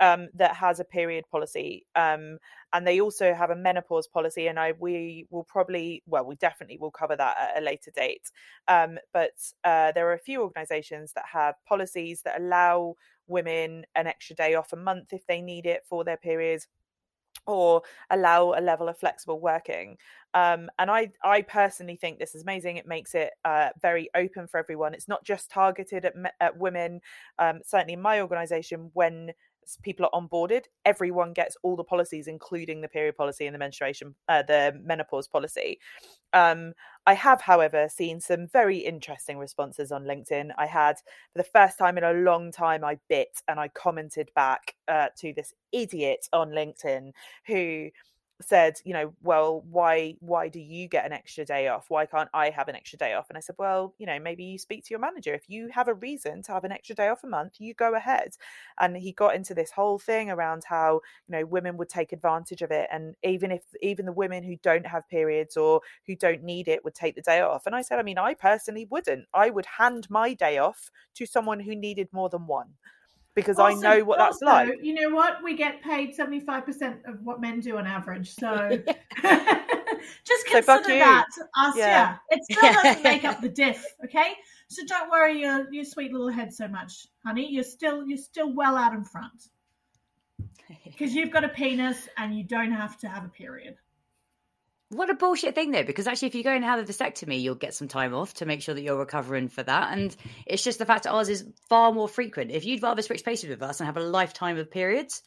um, 0.00 0.28
that 0.34 0.54
has 0.56 0.80
a 0.80 0.84
period 0.84 1.24
policy, 1.30 1.86
um, 1.94 2.38
and 2.72 2.86
they 2.86 3.00
also 3.00 3.34
have 3.34 3.50
a 3.50 3.56
menopause 3.56 4.08
policy. 4.08 4.46
And 4.48 4.58
I 4.58 4.72
we 4.78 5.26
will 5.30 5.44
probably, 5.44 6.02
well, 6.06 6.24
we 6.24 6.36
definitely 6.36 6.78
will 6.78 6.90
cover 6.90 7.16
that 7.16 7.36
at 7.38 7.62
a 7.62 7.64
later 7.64 7.90
date. 7.94 8.30
Um, 8.68 8.98
but 9.12 9.32
uh, 9.64 9.92
there 9.92 10.08
are 10.08 10.14
a 10.14 10.18
few 10.18 10.42
organisations 10.42 11.12
that 11.14 11.24
have 11.32 11.54
policies 11.66 12.22
that 12.22 12.40
allow 12.40 12.96
women 13.26 13.84
an 13.94 14.06
extra 14.06 14.36
day 14.36 14.54
off 14.54 14.72
a 14.72 14.76
month 14.76 15.12
if 15.12 15.26
they 15.26 15.40
need 15.40 15.66
it 15.66 15.82
for 15.88 16.04
their 16.04 16.16
periods 16.16 16.66
or 17.46 17.82
allow 18.10 18.54
a 18.56 18.60
level 18.60 18.88
of 18.88 18.98
flexible 18.98 19.40
working. 19.40 19.96
Um, 20.34 20.70
and 20.78 20.90
I, 20.90 21.10
I 21.24 21.42
personally 21.42 21.96
think 21.96 22.18
this 22.18 22.34
is 22.34 22.42
amazing. 22.42 22.76
It 22.76 22.86
makes 22.86 23.14
it 23.14 23.32
uh, 23.44 23.70
very 23.80 24.08
open 24.14 24.46
for 24.46 24.58
everyone. 24.58 24.94
It's 24.94 25.08
not 25.08 25.24
just 25.24 25.50
targeted 25.50 26.04
at, 26.04 26.14
at 26.40 26.56
women. 26.56 27.00
Um, 27.38 27.60
certainly, 27.64 27.94
in 27.94 28.02
my 28.02 28.20
organisation, 28.20 28.90
when 28.94 29.32
people 29.82 30.08
are 30.12 30.20
onboarded, 30.20 30.64
everyone 30.84 31.32
gets 31.32 31.56
all 31.62 31.76
the 31.76 31.84
policies, 31.84 32.26
including 32.26 32.80
the 32.80 32.88
period 32.88 33.16
policy 33.16 33.46
and 33.46 33.54
the 33.54 33.58
menstruation, 33.58 34.14
uh, 34.28 34.42
the 34.42 34.78
menopause 34.84 35.28
policy. 35.28 35.78
Um, 36.32 36.72
I 37.06 37.14
have, 37.14 37.40
however, 37.40 37.88
seen 37.88 38.20
some 38.20 38.46
very 38.48 38.78
interesting 38.78 39.38
responses 39.38 39.92
on 39.92 40.04
LinkedIn. 40.04 40.50
I 40.56 40.66
had, 40.66 40.96
for 41.32 41.38
the 41.38 41.44
first 41.44 41.78
time 41.78 41.98
in 41.98 42.04
a 42.04 42.12
long 42.12 42.52
time, 42.52 42.84
I 42.84 42.98
bit 43.08 43.42
and 43.48 43.58
I 43.58 43.68
commented 43.68 44.30
back 44.34 44.74
uh, 44.88 45.08
to 45.18 45.32
this 45.32 45.52
idiot 45.72 46.28
on 46.32 46.50
LinkedIn 46.50 47.12
who 47.46 47.90
said, 48.42 48.74
you 48.84 48.92
know, 48.92 49.12
well, 49.22 49.62
why 49.70 50.16
why 50.20 50.48
do 50.48 50.60
you 50.60 50.88
get 50.88 51.06
an 51.06 51.12
extra 51.12 51.44
day 51.44 51.68
off? 51.68 51.86
Why 51.88 52.06
can't 52.06 52.28
I 52.34 52.50
have 52.50 52.68
an 52.68 52.76
extra 52.76 52.98
day 52.98 53.14
off? 53.14 53.28
And 53.30 53.36
I 53.38 53.40
said, 53.40 53.56
well, 53.58 53.94
you 53.98 54.06
know, 54.06 54.18
maybe 54.18 54.44
you 54.44 54.58
speak 54.58 54.84
to 54.84 54.90
your 54.90 55.00
manager. 55.00 55.34
If 55.34 55.48
you 55.48 55.68
have 55.68 55.88
a 55.88 55.94
reason 55.94 56.42
to 56.42 56.52
have 56.52 56.64
an 56.64 56.72
extra 56.72 56.94
day 56.94 57.08
off 57.08 57.24
a 57.24 57.26
month, 57.26 57.54
you 57.58 57.74
go 57.74 57.94
ahead. 57.94 58.36
And 58.78 58.96
he 58.96 59.12
got 59.12 59.34
into 59.34 59.54
this 59.54 59.70
whole 59.70 59.98
thing 59.98 60.30
around 60.30 60.64
how, 60.66 61.00
you 61.28 61.38
know, 61.38 61.46
women 61.46 61.76
would 61.78 61.88
take 61.88 62.12
advantage 62.12 62.62
of 62.62 62.70
it. 62.70 62.88
And 62.92 63.14
even 63.22 63.50
if 63.50 63.62
even 63.80 64.06
the 64.06 64.12
women 64.12 64.42
who 64.42 64.56
don't 64.62 64.86
have 64.86 65.08
periods 65.08 65.56
or 65.56 65.80
who 66.06 66.16
don't 66.16 66.42
need 66.42 66.68
it 66.68 66.84
would 66.84 66.94
take 66.94 67.14
the 67.14 67.22
day 67.22 67.40
off. 67.40 67.66
And 67.66 67.74
I 67.74 67.82
said, 67.82 67.98
I 67.98 68.02
mean, 68.02 68.18
I 68.18 68.34
personally 68.34 68.86
wouldn't. 68.90 69.26
I 69.34 69.50
would 69.50 69.66
hand 69.66 70.08
my 70.10 70.34
day 70.34 70.58
off 70.58 70.90
to 71.14 71.26
someone 71.26 71.60
who 71.60 71.74
needed 71.74 72.08
more 72.12 72.28
than 72.28 72.46
one 72.46 72.74
because 73.34 73.58
also, 73.58 73.86
I 73.86 73.98
know 73.98 74.04
what 74.04 74.18
that's 74.18 74.42
like. 74.42 74.78
You 74.82 74.94
know 74.94 75.14
what? 75.14 75.42
We 75.42 75.56
get 75.56 75.82
paid 75.82 76.14
75% 76.16 77.08
of 77.08 77.22
what 77.22 77.40
men 77.40 77.60
do 77.60 77.78
on 77.78 77.86
average. 77.86 78.34
So 78.34 78.78
just 79.22 80.46
consider 80.46 80.82
so 80.82 80.98
that 80.98 81.26
us. 81.56 81.76
Yeah. 81.76 81.86
yeah. 81.86 82.16
It 82.30 82.44
still 82.44 82.72
doesn't 82.72 83.02
make 83.02 83.24
up 83.24 83.40
the 83.40 83.48
diff. 83.48 83.84
Okay. 84.04 84.34
So 84.68 84.82
don't 84.86 85.10
worry 85.10 85.40
your, 85.40 85.72
your 85.72 85.84
sweet 85.84 86.12
little 86.12 86.28
head 86.28 86.52
so 86.52 86.68
much, 86.68 87.06
honey. 87.24 87.50
You're 87.50 87.64
still 87.64 88.06
you're 88.06 88.18
still 88.18 88.52
well 88.54 88.76
out 88.76 88.92
in 88.94 89.04
front. 89.04 89.48
Because 90.84 91.14
you've 91.14 91.30
got 91.30 91.44
a 91.44 91.48
penis 91.48 92.08
and 92.16 92.36
you 92.36 92.44
don't 92.44 92.72
have 92.72 92.98
to 92.98 93.08
have 93.08 93.24
a 93.24 93.28
period. 93.28 93.76
What 94.92 95.08
a 95.08 95.14
bullshit 95.14 95.54
thing, 95.54 95.70
though, 95.70 95.84
because 95.84 96.06
actually, 96.06 96.28
if 96.28 96.34
you 96.34 96.44
go 96.44 96.52
and 96.52 96.62
have 96.62 96.78
a 96.78 96.84
vasectomy, 96.84 97.40
you'll 97.40 97.54
get 97.54 97.72
some 97.72 97.88
time 97.88 98.12
off 98.12 98.34
to 98.34 98.46
make 98.46 98.60
sure 98.60 98.74
that 98.74 98.82
you're 98.82 98.98
recovering 98.98 99.48
for 99.48 99.62
that. 99.62 99.96
And 99.96 100.14
it's 100.44 100.62
just 100.62 100.78
the 100.78 100.84
fact 100.84 101.04
that 101.04 101.12
ours 101.12 101.30
is 101.30 101.46
far 101.70 101.92
more 101.92 102.08
frequent. 102.08 102.50
If 102.50 102.66
you'd 102.66 102.82
rather 102.82 103.00
switch 103.00 103.24
places 103.24 103.48
with 103.48 103.62
us 103.62 103.80
and 103.80 103.86
have 103.86 103.96
a 103.96 104.00
lifetime 104.00 104.58
of 104.58 104.70
periods, 104.70 105.22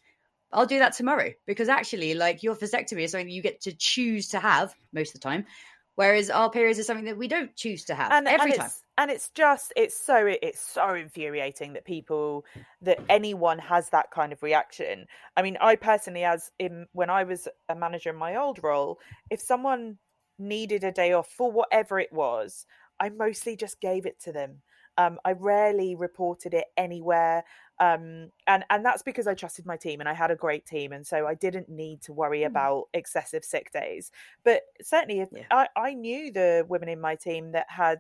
I'll 0.54 0.68
do 0.68 0.78
that 0.78 0.94
tomorrow 0.94 1.32
because 1.48 1.68
actually, 1.68 2.14
like 2.14 2.44
your 2.44 2.56
vasectomy 2.56 3.02
is 3.02 3.12
something 3.12 3.28
you 3.28 3.42
get 3.42 3.62
to 3.62 3.76
choose 3.76 4.28
to 4.30 4.40
have 4.40 4.76
most 4.94 5.16
of 5.16 5.22
the 5.22 5.28
time, 5.28 5.46
whereas 5.96 6.30
our 6.30 6.50
periods 6.50 6.80
is 6.80 6.88
something 6.88 7.06
that 7.06 7.18
we 7.18 7.28
don't 7.28 7.56
choose 7.56 7.84
to 7.86 7.96
have 7.96 8.12
and, 8.12 8.28
every 8.28 8.52
and 8.52 8.60
time. 8.60 8.70
and 8.98 9.12
it's 9.12 9.30
just 9.30 9.74
it's 9.76 9.98
so 9.98 10.28
it's 10.42 10.62
so 10.62 10.94
infuriating 10.94 11.74
that 11.74 11.86
people 11.86 12.46
that 12.82 13.00
anyone 13.10 13.58
has 13.58 13.90
that 13.90 14.12
kind 14.12 14.32
of 14.32 14.44
reaction. 14.44 15.06
I 15.36 15.42
mean 15.42 15.58
i 15.62 15.76
personally 15.76 16.24
as 16.24 16.52
in 16.60 16.86
when 16.94 17.10
i 17.10 17.24
was 17.24 17.48
a 17.70 17.76
manager 17.76 18.10
in 18.10 18.16
my 18.16 18.36
old 18.36 18.64
role 18.64 19.00
if 19.30 19.42
someone 19.42 19.98
needed 20.38 20.84
a 20.84 20.92
day 20.92 21.14
off 21.14 21.30
for 21.30 21.52
whatever 21.52 21.98
it 22.00 22.12
was 22.12 22.66
i 23.00 23.10
mostly 23.10 23.56
just 23.56 23.80
gave 23.80 24.06
it 24.06 24.20
to 24.22 24.32
them. 24.32 24.62
Um, 24.98 25.20
i 25.26 25.34
rarely 25.34 25.96
reported 25.96 26.54
it 26.54 26.66
anywhere 26.78 27.44
um, 27.80 28.32
and 28.48 28.64
and 28.70 28.86
that's 28.86 29.04
because 29.04 29.28
i 29.28 29.34
trusted 29.34 29.66
my 29.66 29.78
team 29.78 30.00
and 30.00 30.10
i 30.10 30.14
had 30.14 30.32
a 30.32 30.36
great 30.36 30.66
team 30.66 30.92
and 30.92 31.06
so 31.06 31.28
i 31.28 31.34
didn't 31.34 31.70
need 31.70 32.02
to 32.02 32.14
worry 32.14 32.42
mm. 32.42 32.48
about 32.48 32.86
excessive 32.94 33.44
sick 33.44 33.72
days 33.72 34.12
but 34.44 34.62
certainly 34.82 35.20
if 35.20 35.30
yeah. 35.32 35.44
I, 35.52 35.68
I 35.76 35.94
knew 35.94 36.32
the 36.32 36.66
women 36.68 36.90
in 36.90 37.02
my 37.02 37.16
team 37.16 37.52
that 37.52 37.68
had 37.70 38.00